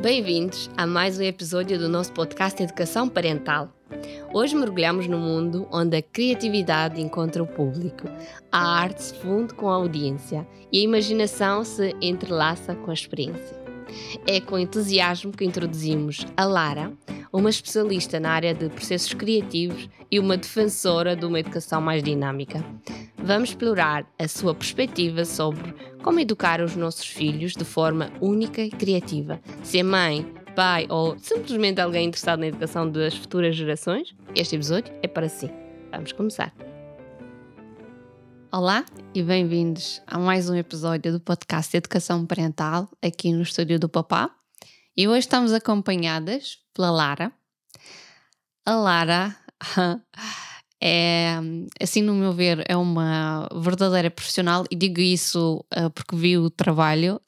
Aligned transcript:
Bem-vindos 0.00 0.70
a 0.76 0.86
mais 0.86 1.18
um 1.18 1.22
episódio 1.22 1.78
do 1.78 1.88
nosso 1.88 2.12
podcast 2.12 2.62
Educação 2.62 3.08
Parental. 3.08 3.68
Hoje 4.32 4.54
mergulhamos 4.54 5.06
no 5.08 5.18
mundo 5.18 5.66
onde 5.72 5.96
a 5.96 6.02
criatividade 6.02 7.00
encontra 7.00 7.42
o 7.42 7.46
público, 7.46 8.08
a 8.52 8.80
arte 8.80 9.02
se 9.02 9.14
funde 9.14 9.54
com 9.54 9.68
a 9.68 9.74
audiência 9.74 10.46
e 10.70 10.80
a 10.80 10.84
imaginação 10.84 11.64
se 11.64 11.94
entrelaça 12.00 12.74
com 12.74 12.90
a 12.90 12.94
experiência. 12.94 13.55
É 14.26 14.40
com 14.40 14.58
entusiasmo 14.58 15.32
que 15.32 15.44
introduzimos 15.44 16.26
a 16.36 16.44
Lara, 16.44 16.92
uma 17.32 17.50
especialista 17.50 18.18
na 18.18 18.30
área 18.30 18.54
de 18.54 18.68
processos 18.68 19.12
criativos 19.12 19.88
e 20.10 20.18
uma 20.18 20.36
defensora 20.36 21.14
de 21.14 21.24
uma 21.24 21.40
educação 21.40 21.80
mais 21.80 22.02
dinâmica. 22.02 22.64
Vamos 23.18 23.50
explorar 23.50 24.06
a 24.18 24.28
sua 24.28 24.54
perspectiva 24.54 25.24
sobre 25.24 25.74
como 26.02 26.20
educar 26.20 26.60
os 26.60 26.76
nossos 26.76 27.06
filhos 27.06 27.52
de 27.52 27.64
forma 27.64 28.10
única 28.20 28.62
e 28.62 28.70
criativa. 28.70 29.40
Ser 29.62 29.82
mãe, 29.82 30.24
pai 30.54 30.86
ou 30.88 31.18
simplesmente 31.18 31.80
alguém 31.80 32.06
interessado 32.06 32.40
na 32.40 32.46
educação 32.46 32.90
das 32.90 33.14
futuras 33.14 33.54
gerações, 33.54 34.14
este 34.34 34.54
episódio 34.54 34.94
é 35.02 35.08
para 35.08 35.28
si. 35.28 35.50
Vamos 35.90 36.12
começar. 36.12 36.65
Olá 38.52 38.84
e 39.12 39.22
bem-vindos 39.22 40.00
a 40.06 40.18
mais 40.18 40.48
um 40.48 40.54
episódio 40.54 41.10
do 41.10 41.20
podcast 41.20 41.76
Educação 41.76 42.24
Parental 42.24 42.88
aqui 43.02 43.32
no 43.32 43.42
estúdio 43.42 43.78
do 43.78 43.88
Papá. 43.88 44.30
E 44.96 45.08
hoje 45.08 45.20
estamos 45.20 45.52
acompanhadas 45.52 46.58
pela 46.72 46.90
Lara. 46.90 47.32
A 48.64 48.74
Lara 48.76 49.36
é, 50.80 51.34
assim 51.80 52.02
no 52.02 52.14
meu 52.14 52.32
ver, 52.32 52.64
é 52.68 52.76
uma 52.76 53.48
verdadeira 53.52 54.10
profissional 54.10 54.64
e 54.70 54.76
digo 54.76 55.00
isso 55.00 55.64
uh, 55.76 55.90
porque 55.90 56.14
vi 56.14 56.38
o 56.38 56.48
trabalho 56.48 57.20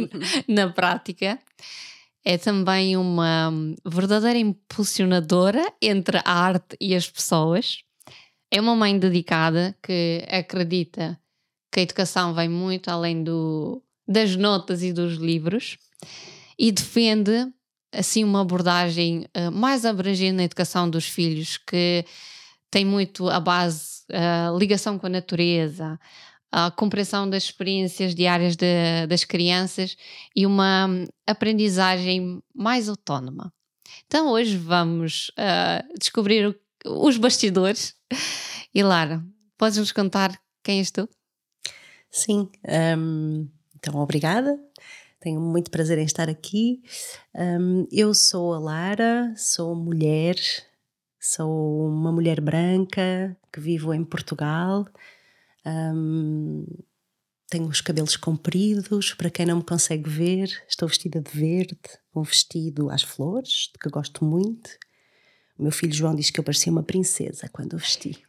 na 0.46 0.68
prática. 0.68 1.38
É 2.22 2.36
também 2.36 2.96
uma 2.96 3.50
verdadeira 3.84 4.38
impulsionadora 4.38 5.72
entre 5.80 6.18
a 6.18 6.32
arte 6.32 6.76
e 6.78 6.94
as 6.94 7.08
pessoas. 7.08 7.85
É 8.50 8.60
uma 8.60 8.76
mãe 8.76 8.98
dedicada 8.98 9.76
que 9.82 10.24
acredita 10.28 11.18
que 11.72 11.80
a 11.80 11.82
educação 11.82 12.32
vai 12.32 12.48
muito 12.48 12.88
além 12.90 13.22
do, 13.22 13.82
das 14.06 14.36
notas 14.36 14.82
e 14.82 14.92
dos 14.92 15.14
livros 15.14 15.76
e 16.58 16.70
defende 16.70 17.52
assim 17.92 18.24
uma 18.24 18.42
abordagem 18.42 19.26
uh, 19.36 19.50
mais 19.50 19.84
abrangente 19.84 20.32
na 20.32 20.44
educação 20.44 20.88
dos 20.88 21.06
filhos 21.06 21.56
que 21.56 22.04
tem 22.70 22.84
muito 22.84 23.28
a 23.28 23.40
base 23.40 24.04
a 24.12 24.56
ligação 24.56 24.98
com 24.98 25.06
a 25.06 25.10
natureza 25.10 25.98
a 26.50 26.70
compreensão 26.70 27.28
das 27.28 27.44
experiências 27.44 28.14
diárias 28.14 28.56
de, 28.56 29.06
das 29.08 29.24
crianças 29.24 29.96
e 30.34 30.46
uma 30.46 30.88
aprendizagem 31.26 32.40
mais 32.54 32.88
autónoma. 32.88 33.52
Então 34.06 34.30
hoje 34.30 34.56
vamos 34.56 35.30
uh, 35.30 35.98
descobrir 35.98 36.46
o, 36.46 36.54
os 36.86 37.16
bastidores. 37.16 37.94
E 38.74 38.82
Lara, 38.82 39.24
podes 39.56 39.78
nos 39.78 39.92
contar 39.92 40.38
quem 40.62 40.78
és 40.78 40.90
tu? 40.90 41.08
Sim, 42.10 42.50
um, 42.98 43.48
então 43.76 43.96
obrigada 43.96 44.58
tenho 45.26 45.40
muito 45.40 45.72
prazer 45.72 45.98
em 45.98 46.04
estar 46.04 46.28
aqui. 46.28 46.80
Um, 47.34 47.84
eu 47.90 48.14
sou 48.14 48.54
a 48.54 48.60
Lara, 48.60 49.34
sou 49.36 49.74
mulher, 49.74 50.36
sou 51.18 51.88
uma 51.88 52.12
mulher 52.12 52.40
branca 52.40 53.36
que 53.52 53.58
vivo 53.58 53.92
em 53.92 54.04
Portugal. 54.04 54.86
Um, 55.66 56.64
tenho 57.48 57.66
os 57.66 57.80
cabelos 57.80 58.16
compridos, 58.16 59.14
para 59.14 59.28
quem 59.28 59.46
não 59.46 59.56
me 59.56 59.64
consegue 59.64 60.08
ver, 60.08 60.48
estou 60.68 60.86
vestida 60.86 61.20
de 61.20 61.30
verde, 61.30 61.78
um 62.14 62.22
vestido 62.22 62.88
às 62.88 63.02
flores, 63.02 63.70
de 63.72 63.78
que 63.80 63.88
gosto 63.88 64.24
muito. 64.24 64.70
O 65.58 65.62
meu 65.62 65.72
filho 65.72 65.92
João 65.92 66.14
diz 66.14 66.30
que 66.30 66.38
eu 66.38 66.44
parecia 66.44 66.72
uma 66.72 66.82
princesa 66.82 67.48
quando 67.52 67.74
o 67.74 67.78
vesti. 67.78 68.18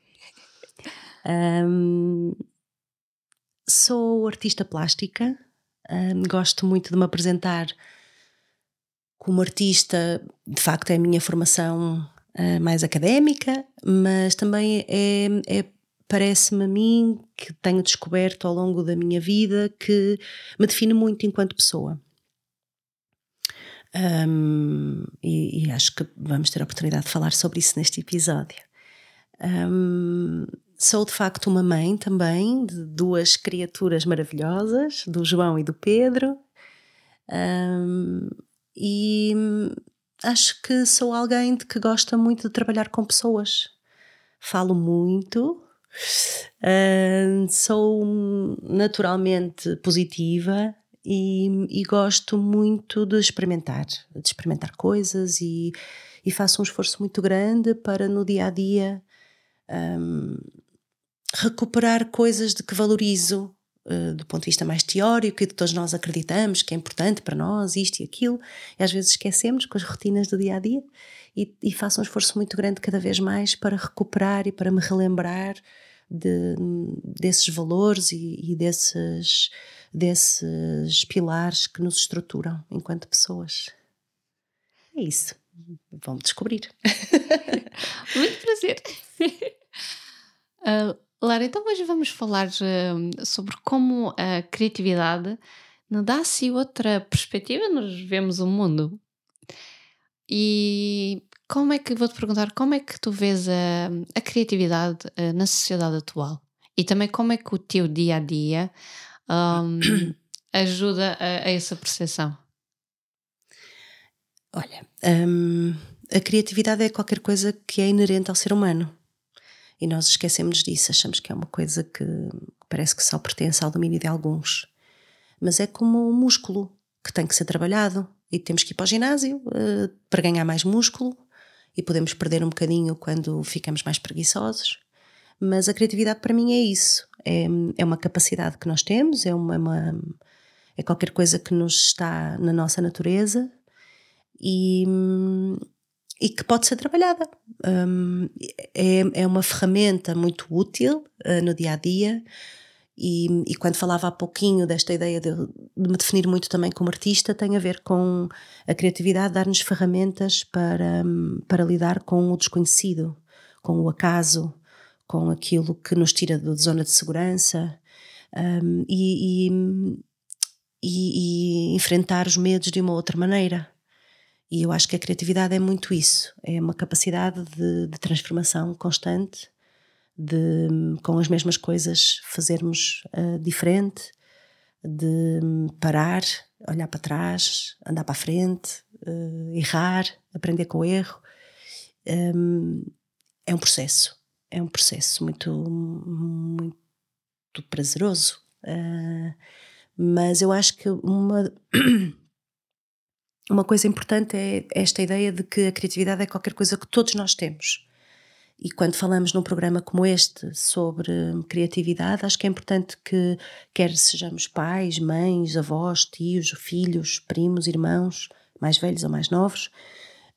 Um, 1.29 2.31
sou 3.69 4.25
artista 4.27 4.63
plástica, 4.63 5.37
um, 5.89 6.23
gosto 6.23 6.65
muito 6.65 6.89
de 6.89 6.97
me 6.97 7.03
apresentar 7.03 7.67
como 9.17 9.41
artista, 9.41 10.25
de 10.45 10.61
facto 10.61 10.91
é 10.91 10.95
a 10.95 10.99
minha 10.99 11.19
formação 11.19 12.09
uh, 12.39 12.61
mais 12.61 12.81
académica, 12.81 13.65
mas 13.83 14.35
também 14.35 14.85
é, 14.87 15.27
é 15.47 15.65
parece-me 16.07 16.63
a 16.63 16.67
mim 16.67 17.19
que 17.35 17.51
tenho 17.53 17.83
descoberto 17.83 18.47
ao 18.47 18.53
longo 18.53 18.81
da 18.81 18.95
minha 18.95 19.19
vida 19.19 19.73
que 19.77 20.17
me 20.57 20.65
define 20.65 20.93
muito 20.93 21.25
enquanto 21.25 21.55
pessoa. 21.55 21.99
Um, 23.95 25.05
e, 25.23 25.65
e, 25.65 25.71
acho 25.71 25.95
que 25.95 26.07
vamos 26.15 26.49
ter 26.49 26.61
a 26.61 26.63
oportunidade 26.63 27.05
de 27.05 27.11
falar 27.11 27.31
sobre 27.31 27.59
isso 27.59 27.77
neste 27.77 28.01
episódio. 28.01 28.59
Um, 29.41 30.45
sou 30.77 31.05
de 31.05 31.11
facto 31.11 31.47
uma 31.47 31.63
mãe 31.63 31.95
também 31.97 32.65
de 32.65 32.85
duas 32.85 33.37
criaturas 33.37 34.05
maravilhosas, 34.05 35.03
do 35.07 35.23
João 35.23 35.57
e 35.57 35.63
do 35.63 35.73
Pedro, 35.73 36.37
um, 37.31 38.29
e 38.75 39.33
acho 40.23 40.61
que 40.61 40.85
sou 40.85 41.13
alguém 41.13 41.55
de 41.55 41.65
que 41.65 41.79
gosta 41.79 42.17
muito 42.17 42.47
de 42.47 42.53
trabalhar 42.53 42.89
com 42.89 43.03
pessoas. 43.03 43.69
Falo 44.39 44.75
muito, 44.75 45.63
sou 47.49 48.05
naturalmente 48.61 49.75
positiva 49.77 50.75
e, 51.09 51.79
e, 51.79 51.83
gosto 51.83 52.37
muito 52.37 53.05
de 53.05 53.17
experimentar, 53.17 53.85
de 53.85 54.21
experimentar 54.25 54.75
coisas 54.75 55.39
e, 55.39 55.71
e, 56.25 56.29
faço 56.29 56.61
um 56.61 56.63
esforço 56.63 56.97
muito 56.99 57.21
grande 57.21 57.73
para 57.73 58.09
no 58.09 58.25
dia 58.25 58.47
a 58.47 58.49
dia 58.49 59.01
um, 59.69 60.37
recuperar 61.33 62.09
coisas 62.11 62.53
de 62.53 62.61
que 62.61 62.75
valorizo 62.75 63.55
uh, 63.85 64.15
do 64.15 64.25
ponto 64.25 64.41
de 64.41 64.47
vista 64.47 64.65
mais 64.65 64.83
teórico 64.83 65.41
e 65.41 65.47
que 65.47 65.53
todos 65.53 65.71
nós 65.71 65.93
acreditamos 65.93 66.61
que 66.61 66.73
é 66.73 66.77
importante 66.77 67.21
para 67.21 67.37
nós, 67.37 67.77
isto 67.77 68.01
e 68.01 68.03
aquilo, 68.03 68.37
e 68.77 68.83
às 68.83 68.91
vezes 68.91 69.11
esquecemos 69.11 69.65
com 69.65 69.77
as 69.77 69.85
rotinas 69.85 70.27
do 70.27 70.37
dia 70.37 70.57
a 70.57 70.59
dia 70.59 70.83
e, 71.37 71.55
e 71.63 71.71
faço 71.71 72.01
um 72.01 72.03
esforço 72.03 72.37
muito 72.37 72.57
grande 72.57 72.81
cada 72.81 72.99
vez 72.99 73.17
mais 73.17 73.55
para 73.55 73.77
recuperar 73.77 74.45
e 74.45 74.51
para 74.51 74.69
me 74.69 74.81
relembrar 74.81 75.55
de, 76.11 76.55
desses 77.03 77.47
valores 77.47 78.11
e, 78.11 78.51
e 78.51 78.55
desses, 78.57 79.49
desses 79.93 81.05
pilares 81.05 81.67
que 81.67 81.81
nos 81.81 81.97
estruturam 81.97 82.63
enquanto 82.71 83.07
pessoas. 83.07 83.71
É 84.95 85.01
isso. 85.01 85.35
Vamos 85.91 86.23
descobrir. 86.23 86.69
Muito 88.15 88.41
prazer. 88.41 88.81
Uh, 90.61 90.97
Lara, 91.21 91.45
então 91.45 91.65
hoje 91.65 91.83
vamos 91.83 92.09
falar 92.09 92.47
uh, 92.47 93.25
sobre 93.25 93.55
como 93.63 94.13
a 94.17 94.41
criatividade 94.43 95.37
nos 95.89 96.03
dá 96.03 96.19
assim 96.19 96.51
outra 96.51 97.01
perspectiva, 97.01 97.69
nos 97.69 97.99
vemos 98.01 98.39
o 98.39 98.45
mundo. 98.45 98.99
E 100.29 101.23
como 101.47 101.71
é 101.73 101.79
que, 101.79 101.95
vou-te 101.95 102.13
perguntar, 102.13 102.51
como 102.51 102.73
é 102.73 102.79
que 102.79 102.99
tu 102.99 103.11
vês 103.11 103.47
a, 103.47 103.89
a 104.13 104.21
criatividade 104.21 105.07
uh, 105.07 105.33
na 105.33 105.47
sociedade 105.47 105.95
atual? 105.97 106.41
E 106.77 106.83
também 106.83 107.07
como 107.07 107.31
é 107.31 107.37
que 107.37 107.55
o 107.55 107.57
teu 107.57 107.87
dia 107.87 108.17
a 108.17 108.19
dia 108.19 108.69
um, 109.29 109.79
ajuda 110.53 111.17
a, 111.19 111.47
a, 111.47 111.51
essa 111.51 111.75
percepção? 111.75 112.37
Olha, 114.53 114.85
um, 115.27 115.75
a 116.11 116.19
criatividade 116.19 116.83
é 116.83 116.89
qualquer 116.89 117.19
coisa 117.19 117.53
que 117.65 117.81
é 117.81 117.87
inerente 117.87 118.29
ao 118.29 118.35
ser 118.35 118.53
humano. 118.53 118.91
E 119.79 119.85
nós 119.85 120.07
esquecemos 120.07 120.63
disso, 120.63 120.91
achamos 120.91 121.19
que 121.19 121.31
é 121.31 121.35
uma 121.35 121.45
coisa 121.45 121.83
que 121.83 122.03
parece 122.67 122.95
que 122.95 123.03
só 123.03 123.19
pertence 123.19 123.63
ao 123.63 123.69
domínio 123.69 123.99
de 123.99 124.07
alguns. 124.07 124.67
Mas 125.39 125.59
é 125.59 125.67
como 125.67 126.09
um 126.09 126.13
músculo 126.13 126.75
que 127.03 127.13
tem 127.13 127.27
que 127.27 127.35
ser 127.35 127.45
trabalhado 127.45 128.07
e 128.31 128.39
temos 128.39 128.63
que 128.63 128.73
ir 128.73 128.75
para 128.75 128.85
o 128.85 128.87
ginásio 128.87 129.37
uh, 129.37 129.89
para 130.09 130.23
ganhar 130.23 130.43
mais 130.43 130.63
músculo 130.63 131.15
e 131.75 131.83
podemos 131.83 132.13
perder 132.13 132.43
um 132.43 132.49
bocadinho 132.49 132.95
quando 132.95 133.43
ficamos 133.43 133.83
mais 133.83 133.99
preguiçosos. 133.99 134.79
Mas 135.39 135.69
a 135.69 135.73
criatividade 135.73 136.19
para 136.19 136.33
mim 136.33 136.51
é 136.51 136.59
isso, 136.59 137.07
é, 137.25 137.45
é 137.77 137.85
uma 137.85 137.97
capacidade 137.97 138.57
que 138.57 138.67
nós 138.67 138.81
temos, 138.81 139.25
é 139.25 139.33
uma, 139.33 139.57
uma 139.57 139.99
é 140.77 140.83
qualquer 140.83 141.11
coisa 141.11 141.39
que 141.39 141.53
nos 141.53 141.87
está 141.87 142.37
na 142.37 142.53
nossa 142.53 142.81
natureza 142.81 143.51
e, 144.39 144.85
e 146.21 146.29
que 146.29 146.43
pode 146.43 146.67
ser 146.67 146.75
trabalhada. 146.75 147.27
Um, 147.65 148.29
é, 148.75 149.21
é 149.21 149.27
uma 149.27 149.41
ferramenta 149.41 150.13
muito 150.13 150.45
útil 150.49 151.03
uh, 151.25 151.43
no 151.43 151.55
dia 151.55 151.73
a 151.73 151.75
dia 151.75 152.23
E, 152.95 153.27
e, 153.47 153.55
quando 153.55 153.75
falava 153.75 154.07
há 154.07 154.11
pouquinho 154.11 154.67
desta 154.67 154.93
ideia 154.93 155.19
de, 155.19 155.31
de, 155.35 155.89
me 155.89 155.97
definir 155.97 156.27
muito 156.27 156.49
também 156.49 156.71
como 156.71 156.89
artista, 156.89 157.33
tem 157.33 157.55
a 157.55 157.59
ver 157.59 157.81
com 157.81 158.27
a 158.67 158.73
criatividade 158.73 159.33
dar-nos 159.33 159.61
ferramentas 159.61 160.43
para, 160.43 161.03
para 161.47 161.63
lidar 161.63 162.03
com 162.03 162.31
o 162.31 162.37
desconhecido, 162.37 163.15
com 163.61 163.79
o 163.81 163.89
acaso, 163.89 164.53
com 165.07 165.29
aquilo 165.29 165.73
que 165.75 165.95
nos 165.95 166.11
tira 166.11 166.37
da 166.37 166.53
zona 166.53 166.83
de 166.83 166.91
segurança 166.91 167.79
um, 168.35 168.85
e, 168.87 169.47
e, 169.47 169.99
e, 170.83 171.75
enfrentar 171.75 172.27
os 172.27 172.37
medos 172.37 172.69
de 172.69 172.81
uma 172.81 172.93
outra 172.93 173.17
maneira. 173.17 173.69
E 174.51 174.61
eu 174.63 174.71
acho 174.71 174.87
que 174.87 174.95
a 174.95 174.99
criatividade 174.99 175.55
é 175.55 175.59
muito 175.59 175.93
isso, 175.93 176.33
é 176.43 176.59
uma 176.59 176.73
capacidade 176.73 177.43
de, 177.43 177.87
de 177.87 177.99
transformação 177.99 178.73
constante 178.73 179.49
de 180.17 180.67
com 181.03 181.19
as 181.19 181.27
mesmas 181.27 181.57
coisas 181.57 182.21
fazermos 182.23 183.03
uh, 183.15 183.37
diferente, 183.39 184.11
de 184.83 185.39
parar, 185.79 186.23
olhar 186.67 186.87
para 186.87 186.99
trás, 186.99 187.77
andar 187.85 188.03
para 188.03 188.13
a 188.13 188.15
frente, 188.15 188.83
uh, 189.05 189.53
errar, 189.53 190.05
aprender 190.33 190.65
com 190.65 190.79
o 190.79 190.85
erro. 190.85 191.21
Um, 192.07 192.83
é 193.45 193.53
um 193.53 193.57
processo, 193.57 194.16
é 194.49 194.61
um 194.61 194.67
processo 194.67 195.23
muito, 195.23 195.51
muito 195.51 196.77
prazeroso. 197.69 198.39
Uh, 198.63 199.33
mas 199.97 200.41
eu 200.41 200.51
acho 200.51 200.77
que 200.77 200.89
uma, 200.89 201.51
uma 203.49 203.63
coisa 203.63 203.87
importante 203.87 204.37
é 204.37 204.67
esta 204.73 205.01
ideia 205.01 205.31
de 205.31 205.43
que 205.43 205.67
a 205.67 205.71
criatividade 205.71 206.21
é 206.21 206.25
qualquer 206.25 206.53
coisa 206.53 206.77
que 206.77 206.87
todos 206.87 207.13
nós 207.15 207.33
temos. 207.33 207.85
E 208.59 208.71
quando 208.71 208.95
falamos 208.95 209.33
num 209.33 209.43
programa 209.43 209.81
como 209.81 210.05
este 210.05 210.53
sobre 210.55 211.11
criatividade, 211.47 212.25
acho 212.25 212.39
que 212.39 212.47
é 212.47 212.49
importante 212.49 212.97
que, 213.05 213.37
quer 213.71 213.95
sejamos 213.95 214.47
pais, 214.47 214.97
mães, 214.97 215.55
avós, 215.55 216.05
tios, 216.05 216.49
filhos, 216.57 217.19
primos, 217.19 217.67
irmãos, 217.67 218.29
mais 218.59 218.79
velhos 218.79 219.03
ou 219.03 219.11
mais 219.11 219.29
novos, 219.29 219.69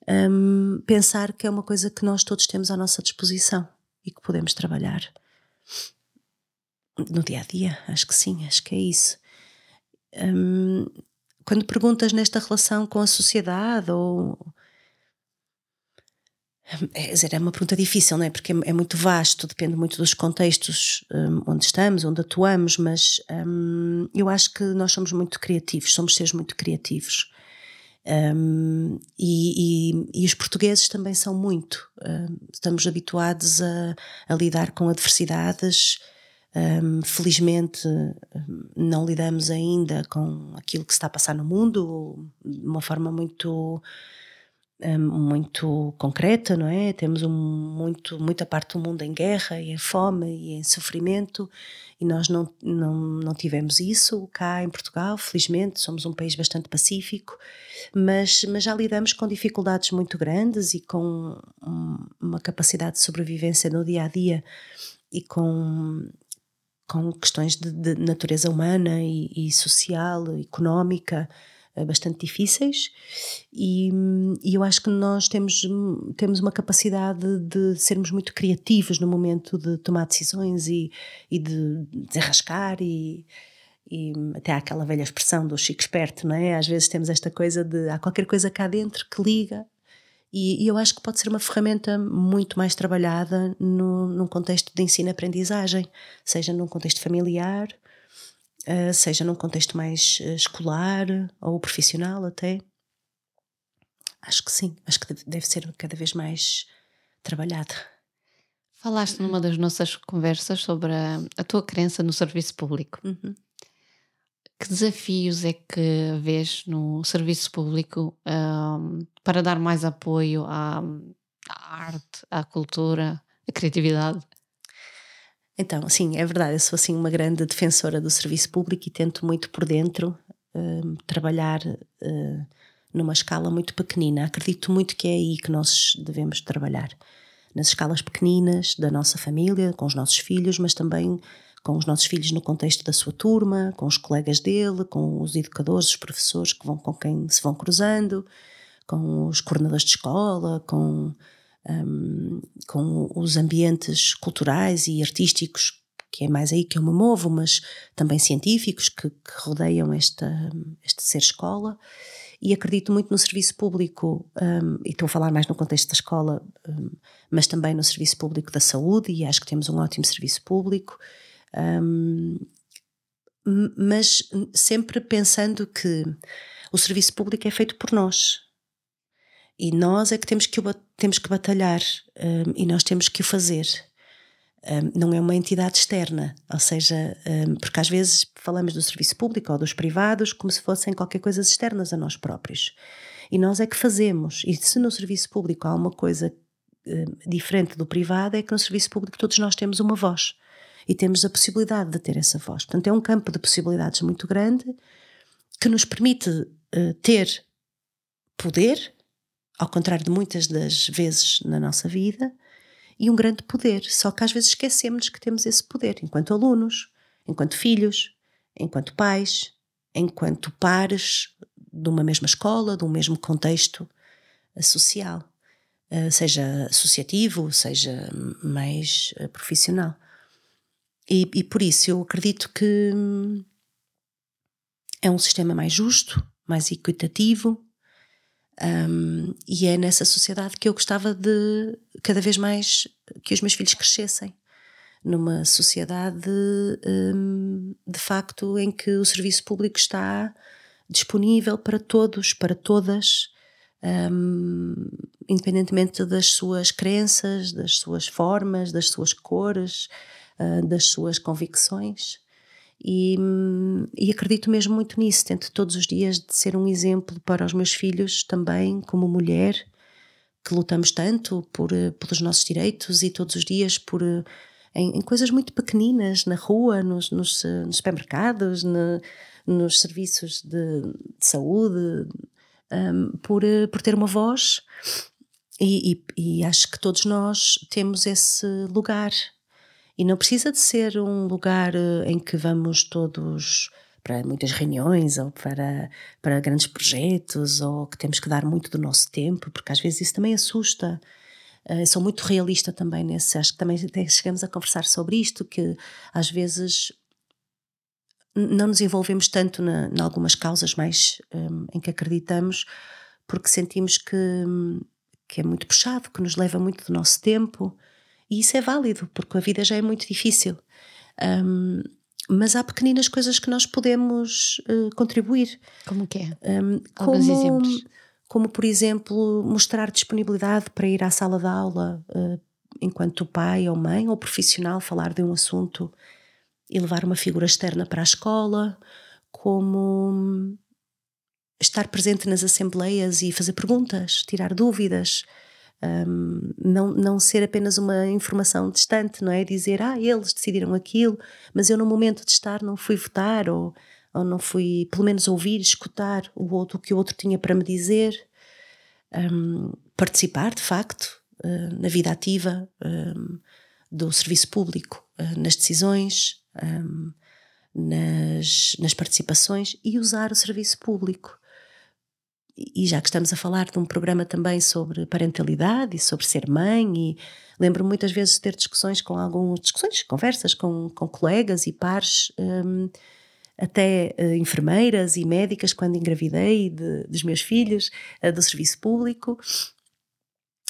um, 0.06 0.82
pensar 0.86 1.32
que 1.32 1.46
é 1.46 1.50
uma 1.50 1.62
coisa 1.62 1.90
que 1.90 2.04
nós 2.04 2.22
todos 2.22 2.46
temos 2.46 2.70
à 2.70 2.76
nossa 2.76 3.02
disposição 3.02 3.66
e 4.10 4.14
que 4.14 4.20
podemos 4.20 4.52
trabalhar 4.52 5.02
no 7.08 7.22
dia 7.22 7.40
a 7.40 7.44
dia. 7.44 7.78
Acho 7.88 8.06
que 8.06 8.14
sim, 8.14 8.46
acho 8.46 8.62
que 8.62 8.74
é 8.74 8.78
isso. 8.78 9.16
Um, 10.16 10.86
quando 11.44 11.64
perguntas 11.64 12.12
nesta 12.12 12.38
relação 12.38 12.86
com 12.86 12.98
a 12.98 13.06
sociedade 13.06 13.90
ou 13.90 14.38
é, 16.94 17.14
é 17.34 17.38
uma 17.38 17.50
pergunta 17.50 17.74
difícil, 17.74 18.16
não 18.16 18.24
é? 18.24 18.30
Porque 18.30 18.52
é, 18.52 18.56
é 18.66 18.72
muito 18.72 18.96
vasto, 18.96 19.46
depende 19.46 19.74
muito 19.74 19.96
dos 19.96 20.14
contextos 20.14 21.04
um, 21.12 21.42
onde 21.46 21.64
estamos, 21.64 22.04
onde 22.04 22.20
atuamos, 22.20 22.76
mas 22.76 23.20
um, 23.30 24.08
eu 24.14 24.28
acho 24.28 24.52
que 24.52 24.64
nós 24.64 24.92
somos 24.92 25.12
muito 25.12 25.40
criativos, 25.40 25.92
somos 25.92 26.14
seres 26.14 26.32
muito 26.32 26.54
criativos. 26.54 27.30
Um, 28.10 28.98
e, 29.16 29.92
e, 29.92 30.22
e, 30.22 30.26
os 30.26 30.34
portugueses 30.34 30.88
também 30.88 31.14
são 31.14 31.32
muito. 31.32 31.88
Hum, 32.04 32.38
estamos 32.52 32.84
habituados 32.86 33.62
a, 33.62 33.94
a, 34.28 34.34
lidar 34.34 34.72
com 34.72 34.88
adversidades. 34.88 36.00
Hum, 36.54 37.00
felizmente, 37.04 37.86
não 38.76 39.06
lidamos 39.06 39.48
ainda 39.48 40.02
com 40.10 40.52
aquilo 40.56 40.84
que 40.84 40.92
se 40.92 40.96
está 40.96 41.06
a 41.06 41.10
passar 41.10 41.34
no 41.34 41.44
mundo 41.44 42.28
de 42.44 42.66
uma 42.66 42.82
forma 42.82 43.12
muito 43.12 43.80
muito 44.96 45.94
concreta, 45.98 46.56
não 46.56 46.66
é? 46.66 46.92
Temos 46.92 47.22
um, 47.22 47.30
muito, 47.30 48.18
muita 48.18 48.46
parte 48.46 48.76
do 48.76 48.82
mundo 48.82 49.02
em 49.02 49.12
guerra 49.12 49.60
e 49.60 49.70
em 49.70 49.78
fome 49.78 50.26
e 50.26 50.52
em 50.52 50.64
sofrimento 50.64 51.48
e 52.00 52.04
nós 52.04 52.30
não, 52.30 52.48
não, 52.62 52.94
não 52.94 53.34
tivemos 53.34 53.78
isso 53.78 54.26
cá 54.32 54.64
em 54.64 54.70
Portugal, 54.70 55.18
felizmente, 55.18 55.80
somos 55.80 56.06
um 56.06 56.14
país 56.14 56.34
bastante 56.34 56.66
pacífico, 56.66 57.36
mas, 57.94 58.42
mas 58.44 58.64
já 58.64 58.74
lidamos 58.74 59.12
com 59.12 59.28
dificuldades 59.28 59.90
muito 59.90 60.16
grandes 60.16 60.72
e 60.72 60.80
com 60.80 61.38
uma 62.18 62.40
capacidade 62.40 62.92
de 62.92 63.02
sobrevivência 63.02 63.68
no 63.68 63.84
dia 63.84 64.04
a 64.04 64.08
dia 64.08 64.42
e 65.12 65.20
com, 65.20 66.08
com 66.88 67.12
questões 67.12 67.56
de, 67.56 67.70
de 67.70 67.94
natureza 67.96 68.48
humana 68.48 69.02
e, 69.02 69.30
e 69.36 69.52
social, 69.52 70.24
económica 70.38 71.28
bastante 71.86 72.26
difíceis 72.26 72.90
e, 73.52 73.90
e, 74.42 74.54
eu 74.54 74.62
acho 74.62 74.82
que 74.82 74.90
nós 74.90 75.28
temos, 75.28 75.62
temos 76.16 76.40
uma 76.40 76.52
capacidade 76.52 77.38
de 77.40 77.76
sermos 77.76 78.10
muito 78.10 78.34
criativos 78.34 78.98
no 78.98 79.06
momento 79.06 79.56
de 79.56 79.78
tomar 79.78 80.06
decisões 80.06 80.66
e, 80.66 80.90
e 81.30 81.38
de 81.38 81.86
desarrascar 81.92 82.78
e, 82.80 83.24
e 83.90 84.12
até 84.34 84.52
há 84.52 84.58
aquela 84.58 84.84
velha 84.84 85.02
expressão 85.02 85.46
do 85.46 85.56
chico 85.56 85.80
esperto, 85.80 86.26
não 86.26 86.34
é? 86.34 86.56
Às 86.56 86.66
vezes 86.66 86.88
temos 86.88 87.08
esta 87.08 87.30
coisa 87.30 87.64
de 87.64 87.88
há 87.88 87.98
qualquer 87.98 88.26
coisa 88.26 88.50
cá 88.50 88.68
dentro 88.68 89.06
que 89.10 89.22
liga 89.22 89.64
e, 90.32 90.62
e 90.62 90.66
eu 90.68 90.76
acho 90.76 90.94
que 90.94 91.02
pode 91.02 91.18
ser 91.18 91.28
uma 91.28 91.40
ferramenta 91.40 91.98
muito 91.98 92.56
mais 92.56 92.74
trabalhada 92.74 93.56
no, 93.58 94.06
num 94.06 94.26
contexto 94.26 94.72
de 94.74 94.82
ensino-aprendizagem, 94.82 95.86
seja 96.24 96.52
num 96.52 96.68
contexto 96.68 97.00
familiar, 97.00 97.68
uh, 98.68 98.94
seja 98.94 99.24
num 99.24 99.34
contexto 99.34 99.76
mais 99.76 100.18
uh, 100.20 100.34
escolar 100.34 101.06
ou 101.40 101.60
profissional 101.60 102.24
até. 102.24 102.58
Acho 104.22 104.44
que 104.44 104.52
sim, 104.52 104.76
acho 104.86 105.00
que 105.00 105.14
deve 105.26 105.46
ser 105.46 105.72
cada 105.78 105.96
vez 105.96 106.12
mais 106.12 106.66
trabalhada. 107.22 107.74
Falaste 108.74 109.20
numa 109.20 109.40
das 109.40 109.58
nossas 109.58 109.96
conversas 109.96 110.60
sobre 110.60 110.92
a, 110.92 111.20
a 111.36 111.44
tua 111.44 111.62
crença 111.62 112.02
no 112.02 112.12
serviço 112.12 112.54
público. 112.54 112.98
Uhum. 113.04 113.34
Que 114.58 114.68
desafios 114.68 115.44
é 115.44 115.52
que 115.54 116.18
vês 116.20 116.64
no 116.66 117.02
serviço 117.04 117.50
público 117.50 118.18
um, 118.26 119.06
para 119.24 119.42
dar 119.42 119.58
mais 119.58 119.84
apoio 119.84 120.44
à, 120.44 120.82
à 121.48 121.84
arte, 121.84 122.26
à 122.30 122.44
cultura, 122.44 123.22
à 123.48 123.52
criatividade? 123.52 124.20
Então, 125.60 125.86
sim, 125.90 126.16
é 126.16 126.24
verdade, 126.24 126.54
eu 126.54 126.58
sou 126.58 126.74
assim 126.74 126.96
uma 126.96 127.10
grande 127.10 127.44
defensora 127.44 128.00
do 128.00 128.08
serviço 128.08 128.48
público 128.48 128.84
e 128.86 128.90
tento 128.90 129.26
muito 129.26 129.50
por 129.50 129.66
dentro 129.66 130.16
uh, 130.54 130.96
trabalhar 131.06 131.60
uh, 131.66 132.46
numa 132.94 133.12
escala 133.12 133.50
muito 133.50 133.74
pequenina. 133.74 134.24
Acredito 134.24 134.72
muito 134.72 134.96
que 134.96 135.06
é 135.06 135.10
aí 135.10 135.36
que 135.36 135.52
nós 135.52 135.92
devemos 136.02 136.40
trabalhar. 136.40 136.88
Nas 137.54 137.68
escalas 137.68 138.00
pequeninas 138.00 138.74
da 138.74 138.90
nossa 138.90 139.18
família, 139.18 139.74
com 139.74 139.84
os 139.84 139.94
nossos 139.94 140.16
filhos, 140.16 140.58
mas 140.58 140.72
também 140.72 141.20
com 141.62 141.76
os 141.76 141.84
nossos 141.84 142.06
filhos 142.06 142.32
no 142.32 142.40
contexto 142.40 142.82
da 142.82 142.92
sua 142.92 143.12
turma, 143.12 143.74
com 143.76 143.84
os 143.84 143.98
colegas 143.98 144.40
dele, 144.40 144.86
com 144.86 145.20
os 145.20 145.36
educadores, 145.36 145.88
os 145.88 145.96
professores 145.96 146.54
que 146.54 146.66
vão 146.66 146.78
com 146.78 146.94
quem 146.94 147.28
se 147.28 147.42
vão 147.42 147.54
cruzando, 147.54 148.24
com 148.86 149.26
os 149.26 149.42
coordenadores 149.42 149.84
de 149.84 149.90
escola, 149.90 150.60
com 150.60 151.14
um, 151.68 152.40
com 152.66 153.10
os 153.14 153.36
ambientes 153.36 154.14
culturais 154.14 154.86
e 154.86 155.02
artísticos, 155.02 155.80
que 156.12 156.24
é 156.24 156.28
mais 156.28 156.52
aí 156.52 156.64
que 156.64 156.78
eu 156.78 156.82
me 156.82 156.92
movo, 156.92 157.30
mas 157.30 157.60
também 157.94 158.18
científicos 158.18 158.88
que, 158.88 159.10
que 159.10 159.32
rodeiam 159.38 159.92
esta, 159.92 160.50
este 160.84 161.02
ser 161.02 161.18
escola. 161.18 161.78
E 162.42 162.54
acredito 162.54 162.90
muito 162.90 163.10
no 163.10 163.18
serviço 163.18 163.54
público, 163.54 164.28
um, 164.40 164.78
e 164.84 164.90
estou 164.90 165.06
a 165.06 165.08
falar 165.10 165.30
mais 165.30 165.46
no 165.46 165.54
contexto 165.54 165.88
da 165.88 165.92
escola, 165.92 166.42
um, 166.66 166.90
mas 167.30 167.46
também 167.46 167.74
no 167.74 167.84
serviço 167.84 168.16
público 168.16 168.50
da 168.50 168.60
saúde, 168.60 169.12
e 169.12 169.24
acho 169.24 169.40
que 169.40 169.46
temos 169.46 169.68
um 169.68 169.76
ótimo 169.78 170.04
serviço 170.04 170.42
público. 170.42 170.98
mas 173.76 174.22
sempre 174.54 175.00
pensando 175.00 175.66
que 175.66 176.04
o 176.72 176.78
serviço 176.78 177.12
público 177.14 177.46
é 177.46 177.50
feito 177.50 177.76
por 177.76 177.92
nós, 177.92 178.38
e 179.60 179.70
nós 179.72 180.10
é 180.10 180.16
que 180.16 180.26
temos 180.26 180.46
que, 180.46 180.58
temos 180.96 181.18
que 181.18 181.28
batalhar 181.28 181.82
um, 182.18 182.52
e 182.56 182.64
nós 182.64 182.82
temos 182.82 183.10
que 183.10 183.20
o 183.20 183.24
fazer. 183.24 183.66
Um, 184.64 184.98
não 184.98 185.12
é 185.12 185.20
uma 185.20 185.34
entidade 185.34 185.76
externa, 185.76 186.34
ou 186.50 186.58
seja, 186.58 187.14
um, 187.26 187.56
porque 187.56 187.78
às 187.78 187.88
vezes 187.88 188.26
falamos 188.36 188.72
do 188.72 188.80
serviço 188.80 189.16
público 189.16 189.52
ou 189.52 189.58
dos 189.58 189.74
privados 189.74 190.32
como 190.32 190.50
se 190.50 190.62
fossem 190.62 190.94
qualquer 190.94 191.18
coisa 191.18 191.42
externas 191.42 191.92
a 191.92 191.96
nós 191.98 192.16
próprios. 192.16 192.74
E 193.30 193.38
nós 193.38 193.60
é 193.60 193.66
que 193.66 193.76
fazemos. 193.76 194.42
E 194.46 194.54
se 194.56 194.78
no 194.78 194.90
serviço 194.90 195.28
público 195.28 195.68
há 195.68 195.74
uma 195.74 195.90
coisa 195.90 196.32
hum, 196.86 197.04
diferente 197.26 197.76
do 197.76 197.84
privado, 197.84 198.38
é 198.38 198.42
que 198.42 198.52
no 198.52 198.58
serviço 198.58 198.88
público 198.88 199.18
todos 199.18 199.38
nós 199.38 199.54
temos 199.54 199.78
uma 199.78 199.94
voz 199.94 200.34
e 200.88 200.94
temos 200.94 201.22
a 201.22 201.30
possibilidade 201.30 201.90
de 201.90 201.98
ter 201.98 202.16
essa 202.16 202.38
voz. 202.38 202.64
Portanto, 202.64 202.86
é 202.86 202.92
um 202.92 203.00
campo 203.00 203.30
de 203.30 203.38
possibilidades 203.38 204.00
muito 204.00 204.26
grande 204.26 204.64
que 205.60 205.68
nos 205.68 205.84
permite 205.84 206.30
uh, 206.30 206.94
ter 207.02 207.44
poder 208.38 208.94
ao 209.60 209.68
contrário 209.68 210.02
de 210.02 210.10
muitas 210.10 210.46
das 210.46 210.88
vezes 210.88 211.40
na 211.42 211.60
nossa 211.60 211.86
vida, 211.86 212.32
e 212.98 213.10
um 213.10 213.14
grande 213.14 213.42
poder. 213.42 213.84
Só 213.84 214.10
que 214.10 214.24
às 214.24 214.32
vezes 214.32 214.48
esquecemos 214.48 215.10
que 215.10 215.20
temos 215.20 215.44
esse 215.44 215.62
poder 215.62 215.96
enquanto 216.02 216.32
alunos, 216.32 216.90
enquanto 217.28 217.54
filhos, 217.54 218.16
enquanto 218.58 218.94
pais, 218.94 219.52
enquanto 219.94 220.50
pares 220.52 221.28
de 221.70 221.90
uma 221.90 222.02
mesma 222.02 222.24
escola, 222.24 222.74
de 222.74 222.84
um 222.84 222.88
mesmo 222.88 223.18
contexto 223.18 223.86
social, 224.62 225.22
eh, 225.90 226.10
seja 226.10 226.66
associativo, 226.70 227.52
seja 227.52 228.10
mais 228.42 229.12
eh, 229.18 229.28
profissional. 229.28 229.94
E, 231.08 231.30
e 231.34 231.44
por 231.44 231.60
isso 231.60 231.90
eu 231.90 232.00
acredito 232.00 232.50
que 232.54 232.92
hum, 232.94 233.44
é 235.02 235.10
um 235.10 235.18
sistema 235.18 235.54
mais 235.54 235.72
justo, 235.72 236.26
mais 236.46 236.72
equitativo, 236.72 237.62
um, 238.62 239.34
e 239.48 239.66
é 239.66 239.78
nessa 239.78 240.04
sociedade 240.04 240.56
que 240.56 240.68
eu 240.68 240.74
gostava 240.74 241.14
de 241.14 241.78
cada 242.02 242.20
vez 242.20 242.36
mais 242.36 242.86
que 243.24 243.32
os 243.32 243.40
meus 243.40 243.54
filhos 243.54 243.74
crescessem. 243.74 244.34
Numa 245.02 245.46
sociedade 245.46 246.30
um, 246.86 247.74
de 247.86 247.98
facto 247.98 248.58
em 248.58 248.70
que 248.70 248.90
o 248.90 249.04
serviço 249.04 249.44
público 249.44 249.78
está 249.78 250.34
disponível 250.88 251.56
para 251.56 251.78
todos, 251.78 252.34
para 252.34 252.54
todas, 252.54 253.30
um, 253.82 254.74
independentemente 255.26 256.04
das 256.04 256.26
suas 256.26 256.70
crenças, 256.70 257.52
das 257.52 257.78
suas 257.78 258.08
formas, 258.08 258.72
das 258.72 258.90
suas 258.90 259.14
cores, 259.14 259.88
uh, 260.38 260.66
das 260.66 260.86
suas 260.86 261.18
convicções. 261.18 262.18
E, 262.82 263.16
e, 263.96 264.10
acredito 264.10 264.50
mesmo 264.50 264.74
muito 264.74 264.98
nisso. 264.98 265.24
Tento 265.26 265.52
todos 265.52 265.76
os 265.76 265.86
dias 265.86 266.18
de 266.18 266.34
ser 266.34 266.56
um 266.56 266.66
exemplo 266.66 267.20
para 267.20 267.44
os 267.44 267.52
meus 267.52 267.74
filhos 267.74 268.24
também, 268.24 268.80
como 268.80 269.06
mulher, 269.06 269.54
que 270.44 270.54
lutamos 270.54 270.90
tanto 270.90 271.46
por, 271.52 271.72
eh, 271.72 271.90
pelos 271.92 272.20
nossos 272.22 272.44
direitos 272.44 273.02
e 273.02 273.10
todos 273.10 273.36
os 273.36 273.44
dias 273.44 273.76
por. 273.78 274.02
Eh, 274.02 274.24
em, 274.74 274.98
em 274.98 275.00
coisas 275.02 275.30
muito 275.30 275.52
pequeninas, 275.52 276.24
na 276.24 276.36
rua, 276.36 276.82
nos, 276.82 277.10
nos, 277.10 277.44
eh, 277.44 277.64
nos 277.66 277.76
supermercados, 277.78 278.62
no, 278.62 279.00
nos 279.46 279.80
serviços 279.80 280.42
de, 280.42 280.82
de 280.82 281.26
saúde, 281.26 282.08
um, 282.72 283.10
por, 283.18 283.42
por 283.70 283.82
ter 283.82 283.94
uma 283.94 284.06
voz. 284.06 284.62
E, 285.60 286.02
e, 286.16 286.38
e 286.38 286.44
acho 286.44 286.70
que 286.70 286.80
todos 286.80 287.04
nós 287.04 287.58
temos 287.68 288.06
esse 288.06 288.46
lugar 288.72 289.12
e 290.00 290.04
não 290.04 290.16
precisa 290.16 290.50
de 290.50 290.58
ser 290.58 290.98
um 290.98 291.26
lugar 291.26 291.74
eh, 291.74 292.04
em 292.06 292.18
que 292.18 292.34
vamos 292.34 292.84
todos 292.84 293.68
para 294.02 294.22
muitas 294.24 294.50
reuniões 294.50 295.18
ou 295.18 295.30
para, 295.30 295.90
para 296.22 296.40
grandes 296.40 296.66
projetos 296.66 297.60
ou 297.60 297.86
que 297.86 297.98
temos 297.98 298.18
que 298.18 298.26
dar 298.26 298.42
muito 298.46 298.70
do 298.70 298.78
nosso 298.78 299.12
tempo, 299.12 299.50
porque 299.50 299.70
às 299.70 299.78
vezes 299.78 300.00
isso 300.00 300.14
também 300.14 300.32
assusta. 300.32 300.98
Uh, 301.68 301.86
sou 301.86 302.00
muito 302.00 302.22
realista 302.22 302.72
também 302.72 303.04
nesse, 303.04 303.36
acho 303.36 303.52
que 303.52 303.58
também 303.58 303.76
chegamos 304.08 304.42
a 304.42 304.48
conversar 304.48 304.86
sobre 304.86 305.16
isto, 305.16 305.44
que 305.44 305.76
às 306.14 306.30
vezes 306.30 306.90
não 308.34 308.68
nos 308.68 308.80
envolvemos 308.80 309.28
tanto 309.28 309.62
em 309.62 310.00
algumas 310.00 310.34
causas 310.34 310.74
mais 310.76 311.20
um, 311.30 311.66
em 311.74 311.78
que 311.78 311.90
acreditamos, 311.90 312.64
porque 313.26 313.50
sentimos 313.50 313.98
que, 313.98 314.16
que 315.28 315.42
é 315.42 315.44
muito 315.44 315.66
puxado, 315.66 316.10
que 316.10 316.22
nos 316.22 316.36
leva 316.36 316.58
muito 316.58 316.86
do 316.86 316.94
nosso 316.94 317.20
tempo 317.20 317.76
e 318.30 318.40
isso 318.40 318.56
é 318.56 318.60
válido, 318.60 319.08
porque 319.12 319.36
a 319.36 319.40
vida 319.40 319.64
já 319.64 319.76
é 319.76 319.82
muito 319.82 320.06
difícil. 320.06 320.56
Um, 321.20 321.82
mas 322.28 322.54
há 322.54 322.62
pequeninas 322.62 323.08
coisas 323.08 323.38
que 323.40 323.50
nós 323.50 323.66
podemos 323.66 324.62
uh, 324.68 324.94
contribuir. 324.94 325.60
Como 325.86 326.06
que 326.06 326.18
é? 326.18 326.62
Um, 326.62 326.80
Alguns 326.94 327.26
como, 327.26 327.40
exemplos. 327.40 327.84
Como, 328.28 328.48
por 328.48 328.64
exemplo, 328.64 329.42
mostrar 329.42 329.90
disponibilidade 329.90 330.70
para 330.70 330.86
ir 330.86 331.02
à 331.02 331.10
sala 331.10 331.38
de 331.40 331.46
aula 331.46 332.04
uh, 332.10 332.40
enquanto 332.80 333.26
pai 333.26 333.68
ou 333.68 333.74
mãe 333.74 334.08
ou 334.08 334.16
profissional, 334.16 334.80
falar 334.80 335.12
de 335.12 335.22
um 335.22 335.32
assunto 335.32 335.92
e 336.70 336.78
levar 336.78 337.04
uma 337.04 337.16
figura 337.16 337.44
externa 337.44 337.84
para 337.84 338.00
a 338.00 338.04
escola, 338.04 338.78
como 339.32 340.56
estar 341.60 341.88
presente 341.88 342.28
nas 342.28 342.44
assembleias 342.44 343.22
e 343.22 343.32
fazer 343.32 343.52
perguntas, 343.52 344.22
tirar 344.22 344.54
dúvidas. 344.54 345.24
Um, 345.82 346.52
não, 346.58 346.92
não 346.92 347.18
ser 347.18 347.42
apenas 347.42 347.78
uma 347.78 348.06
informação 348.06 348.70
distante, 348.70 349.24
não 349.24 349.32
é? 349.32 349.44
Dizer, 349.44 349.80
ah, 349.80 349.98
eles 349.98 350.32
decidiram 350.32 350.74
aquilo, 350.74 351.18
mas 351.54 351.70
eu 351.70 351.78
no 351.78 351.86
momento 351.86 352.24
de 352.24 352.32
estar 352.32 352.62
não 352.62 352.76
fui 352.76 352.96
votar 352.96 353.48
ou, 353.48 353.74
ou 354.12 354.22
não 354.22 354.38
fui, 354.38 354.86
pelo 354.90 355.04
menos, 355.04 355.26
ouvir, 355.26 355.60
escutar 355.60 356.30
o 356.34 356.54
outro, 356.54 356.76
o 356.76 356.80
que 356.80 356.92
o 356.92 356.96
outro 356.96 357.14
tinha 357.16 357.38
para 357.38 357.54
me 357.54 357.64
dizer. 357.64 358.14
Um, 359.12 359.72
participar, 359.96 360.54
de 360.54 360.62
facto, 360.62 361.20
uh, 361.44 361.80
na 361.80 361.88
vida 361.88 362.10
ativa 362.10 362.68
um, 362.84 363.38
do 363.90 364.12
serviço 364.12 364.48
público, 364.48 365.04
uh, 365.18 365.40
nas 365.40 365.56
decisões, 365.56 366.38
nas, 367.72 368.76
nas 368.80 368.92
participações 368.92 369.76
e 369.84 369.98
usar 369.98 370.32
o 370.32 370.34
serviço 370.34 370.76
público 370.78 371.39
e 372.74 372.86
já 372.86 373.00
que 373.00 373.08
estamos 373.08 373.32
a 373.32 373.36
falar 373.36 373.66
de 373.66 373.78
um 373.78 373.84
programa 373.84 374.24
também 374.24 374.60
sobre 374.60 375.06
parentalidade 375.06 375.96
e 375.96 376.00
sobre 376.00 376.26
ser 376.26 376.48
mãe, 376.48 376.92
e 376.96 377.16
lembro 377.58 377.84
muitas 377.84 378.12
vezes 378.12 378.34
de 378.34 378.40
ter 378.42 378.54
discussões 378.54 379.00
com 379.00 379.16
algumas 379.16 379.60
discussões, 379.60 380.02
conversas 380.02 380.52
com, 380.52 380.90
com 380.90 381.08
colegas 381.08 381.66
e 381.66 381.72
pares, 381.72 382.32
um, 382.38 382.90
até 383.58 384.14
uh, 384.18 384.34
enfermeiras 384.34 385.16
e 385.16 385.24
médicas, 385.24 385.72
quando 385.72 385.96
engravidei 385.96 386.70
de, 386.70 387.04
dos 387.04 387.22
meus 387.22 387.40
filhos, 387.40 387.90
uh, 388.22 388.32
do 388.32 388.42
serviço 388.42 388.78
público, 388.78 389.38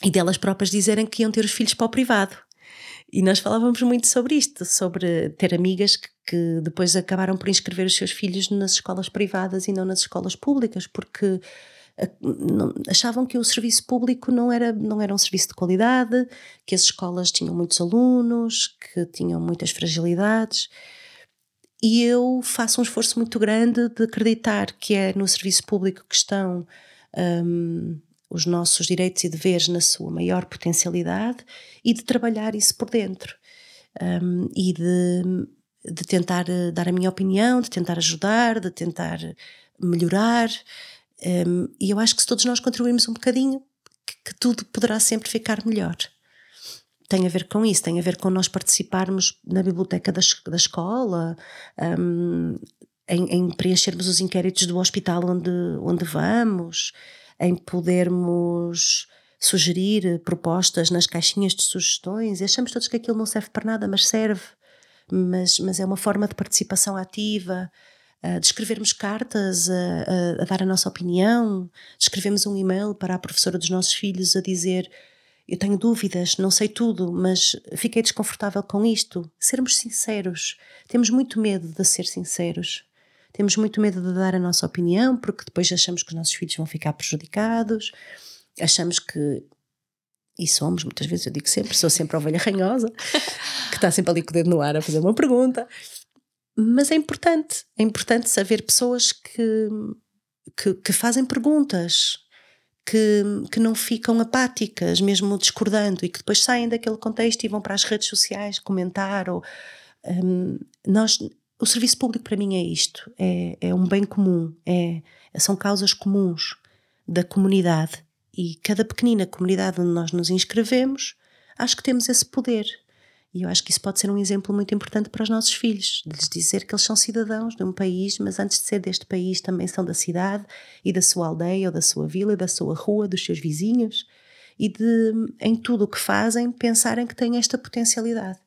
e 0.04 0.10
delas 0.10 0.36
próprias 0.36 0.70
dizerem 0.70 1.06
que 1.06 1.22
iam 1.22 1.30
ter 1.30 1.44
os 1.44 1.52
filhos 1.52 1.74
para 1.74 1.86
o 1.86 1.90
privado. 1.90 2.36
E 3.12 3.22
nós 3.22 3.40
falávamos 3.40 3.82
muito 3.82 4.06
sobre 4.06 4.36
isto, 4.36 4.64
sobre 4.64 5.30
ter 5.30 5.52
amigas 5.52 5.96
que, 5.96 6.08
que, 6.26 6.60
depois 6.62 6.94
acabaram 6.94 7.36
por 7.36 7.48
inscrever 7.48 7.86
os 7.86 7.96
seus 7.96 8.12
filhos 8.12 8.50
nas 8.50 8.72
escolas 8.72 9.08
privadas 9.08 9.66
e 9.66 9.72
não 9.72 9.84
nas 9.84 10.00
escolas 10.00 10.36
públicas, 10.36 10.86
porque 10.86 11.40
achavam 12.88 13.26
que 13.26 13.36
o 13.38 13.44
serviço 13.44 13.84
público 13.86 14.32
não 14.32 14.50
era, 14.50 14.72
não 14.72 15.00
era 15.00 15.14
um 15.14 15.18
serviço 15.18 15.48
de 15.48 15.54
qualidade, 15.54 16.26
que 16.66 16.74
as 16.74 16.82
escolas 16.82 17.30
tinham 17.30 17.54
muitos 17.54 17.80
alunos, 17.80 18.76
que 18.94 19.04
tinham 19.06 19.40
muitas 19.40 19.70
fragilidades. 19.70 20.68
E 21.82 22.02
eu 22.02 22.40
faço 22.42 22.80
um 22.80 22.84
esforço 22.84 23.18
muito 23.18 23.38
grande 23.38 23.88
de 23.88 24.04
acreditar 24.04 24.72
que 24.72 24.94
é 24.94 25.14
no 25.14 25.26
serviço 25.26 25.64
público 25.64 26.04
que 26.08 26.14
estão 26.14 26.66
um, 27.16 27.98
os 28.28 28.46
nossos 28.46 28.86
direitos 28.86 29.24
e 29.24 29.28
deveres 29.28 29.68
na 29.68 29.80
sua 29.80 30.10
maior 30.10 30.44
potencialidade 30.44 31.44
e 31.84 31.92
de 31.92 32.04
trabalhar 32.04 32.54
isso 32.54 32.76
por 32.76 32.88
dentro. 32.90 33.34
Um, 34.00 34.48
e 34.54 34.72
de, 34.72 35.22
de 35.92 36.04
tentar 36.04 36.48
eh, 36.48 36.70
dar 36.70 36.88
a 36.88 36.92
minha 36.92 37.08
opinião, 37.08 37.60
de 37.60 37.68
tentar 37.68 37.98
ajudar, 37.98 38.60
de 38.60 38.70
tentar 38.70 39.18
melhorar. 39.80 40.48
Um, 41.24 41.68
e 41.78 41.90
eu 41.90 41.98
acho 41.98 42.14
que 42.14 42.22
se 42.22 42.28
todos 42.28 42.44
nós 42.44 42.60
contribuirmos 42.60 43.08
um 43.08 43.12
bocadinho, 43.12 43.62
que, 44.06 44.14
que, 44.24 44.34
tudo 44.38 44.64
poderá 44.66 44.98
sempre 44.98 45.28
ficar 45.28 45.64
melhor. 45.66 45.96
Tem 47.08 47.26
a 47.26 47.28
ver 47.28 47.48
com 47.48 47.64
isso, 47.64 47.82
tem 47.82 47.98
a 47.98 48.02
ver 48.02 48.16
com 48.16 48.30
nós 48.30 48.48
participarmos 48.48 49.38
na 49.44 49.62
biblioteca 49.62 50.12
da, 50.12 50.20
da 50.46 50.56
escola, 50.56 51.36
um, 51.98 52.58
em, 53.08 53.24
em, 53.26 53.50
preenchermos 53.50 54.06
os 54.06 54.20
inquéritos 54.20 54.66
do 54.66 54.78
hospital 54.78 55.28
onde, 55.28 55.50
onde 55.80 56.04
vamos, 56.04 56.92
em 57.38 57.56
podermos 57.56 59.08
sugerir 59.38 60.20
propostas 60.20 60.90
nas 60.90 61.06
caixinhas 61.06 61.54
de 61.54 61.62
sugestões. 61.62 62.40
E 62.40 62.44
achamos 62.44 62.70
todos 62.70 62.88
que 62.88 62.96
aquilo 62.96 63.18
não 63.18 63.26
serve 63.26 63.50
para 63.50 63.64
nada, 63.64 63.88
mas 63.88 64.06
serve. 64.06 64.42
Mas, 65.10 65.58
mas 65.58 65.80
é 65.80 65.84
uma 65.84 65.96
forma 65.96 66.28
de 66.28 66.36
participação 66.36 66.96
ativa 66.96 67.70
de 68.22 68.46
escrevermos 68.46 68.92
cartas 68.92 69.70
a, 69.70 69.74
a, 69.74 70.42
a, 70.42 70.44
dar 70.44 70.62
a 70.62 70.66
nossa 70.66 70.88
opinião, 70.88 71.70
de 71.96 72.04
escrevermos 72.04 72.46
um 72.46 72.56
e-mail 72.56 72.94
para 72.94 73.14
a 73.14 73.18
professora 73.18 73.58
dos 73.58 73.70
nossos 73.70 73.94
filhos 73.94 74.36
a 74.36 74.40
dizer 74.40 74.90
eu 75.50 75.58
tenho 75.58 75.76
dúvidas, 75.76 76.36
não 76.36 76.50
sei 76.50 76.68
tudo, 76.68 77.10
mas 77.12 77.56
fiquei 77.76 78.02
desconfortável 78.02 78.62
com 78.62 78.86
isto. 78.86 79.28
Sermos 79.36 79.78
sinceros. 79.78 80.56
Temos 80.86 81.10
muito 81.10 81.40
medo 81.40 81.66
de 81.66 81.84
ser 81.84 82.06
sinceros. 82.06 82.84
Temos 83.32 83.56
muito 83.56 83.80
medo 83.80 84.00
de 84.00 84.14
dar 84.14 84.32
a 84.32 84.38
nossa 84.38 84.64
opinião, 84.64 85.16
porque 85.16 85.44
depois 85.44 85.70
achamos 85.72 86.04
que 86.04 86.10
os 86.10 86.14
nossos 86.14 86.34
filhos 86.34 86.54
vão 86.54 86.66
ficar 86.66 86.92
prejudicados, 86.92 87.90
achamos 88.60 89.00
que. 89.00 89.42
E 90.38 90.46
somos, 90.46 90.84
muitas 90.84 91.06
vezes 91.08 91.26
eu 91.26 91.32
digo 91.32 91.48
sempre, 91.48 91.76
sou 91.76 91.90
sempre 91.90 92.16
a 92.16 92.20
ovelha 92.20 92.38
ranhosa, 92.38 92.88
que 93.70 93.74
está 93.74 93.90
sempre 93.90 94.12
ali 94.12 94.22
com 94.22 94.30
o 94.30 94.32
dedo 94.32 94.48
no 94.48 94.60
ar 94.60 94.76
a 94.76 94.80
fazer 94.80 95.00
uma 95.00 95.12
pergunta. 95.12 95.66
Mas 96.56 96.90
é 96.90 96.94
importante, 96.94 97.64
é 97.78 97.82
importante 97.82 98.28
saber 98.28 98.62
pessoas 98.62 99.12
que, 99.12 99.68
que, 100.56 100.74
que 100.74 100.92
fazem 100.92 101.24
perguntas, 101.24 102.18
que, 102.84 103.22
que 103.50 103.60
não 103.60 103.74
ficam 103.74 104.20
apáticas, 104.20 105.00
mesmo 105.00 105.38
discordando, 105.38 106.04
e 106.04 106.08
que 106.08 106.18
depois 106.18 106.42
saem 106.42 106.68
daquele 106.68 106.96
contexto 106.96 107.44
e 107.44 107.48
vão 107.48 107.60
para 107.60 107.74
as 107.74 107.84
redes 107.84 108.08
sociais 108.08 108.58
comentar. 108.58 109.28
Ou, 109.28 109.42
um, 110.04 110.58
nós, 110.86 111.18
o 111.58 111.66
serviço 111.66 111.98
público 111.98 112.24
para 112.24 112.36
mim 112.36 112.56
é 112.56 112.62
isto: 112.62 113.10
é, 113.18 113.56
é 113.60 113.74
um 113.74 113.86
bem 113.86 114.04
comum, 114.04 114.54
é, 114.66 115.02
são 115.38 115.54
causas 115.54 115.92
comuns 115.92 116.56
da 117.06 117.22
comunidade. 117.22 118.04
E 118.36 118.54
cada 118.56 118.84
pequenina 118.84 119.26
comunidade 119.26 119.80
onde 119.80 119.90
nós 119.90 120.12
nos 120.12 120.30
inscrevemos, 120.30 121.14
acho 121.58 121.76
que 121.76 121.82
temos 121.82 122.08
esse 122.08 122.24
poder. 122.24 122.66
E 123.32 123.42
eu 123.42 123.48
acho 123.48 123.62
que 123.62 123.70
isso 123.70 123.80
pode 123.80 124.00
ser 124.00 124.10
um 124.10 124.18
exemplo 124.18 124.52
muito 124.54 124.74
importante 124.74 125.08
para 125.08 125.22
os 125.22 125.28
nossos 125.28 125.52
filhos, 125.52 126.02
de 126.04 126.16
lhes 126.16 126.28
dizer 126.28 126.66
que 126.66 126.74
eles 126.74 126.82
são 126.82 126.96
cidadãos 126.96 127.54
de 127.54 127.62
um 127.62 127.72
país, 127.72 128.18
mas 128.18 128.40
antes 128.40 128.60
de 128.60 128.66
ser 128.66 128.80
deste 128.80 129.06
país 129.06 129.40
também 129.40 129.68
são 129.68 129.84
da 129.84 129.94
cidade 129.94 130.44
e 130.84 130.92
da 130.92 131.00
sua 131.00 131.28
aldeia, 131.28 131.68
ou 131.68 131.72
da 131.72 131.80
sua 131.80 132.08
vila, 132.08 132.36
da 132.36 132.48
sua 132.48 132.74
rua, 132.74 133.06
dos 133.06 133.24
seus 133.24 133.38
vizinhos, 133.38 134.04
e 134.58 134.68
de, 134.68 135.12
em 135.40 135.54
tudo 135.54 135.84
o 135.84 135.88
que 135.88 135.98
fazem, 135.98 136.50
pensarem 136.50 137.06
que 137.06 137.14
têm 137.14 137.36
esta 137.36 137.56
potencialidade 137.56 138.38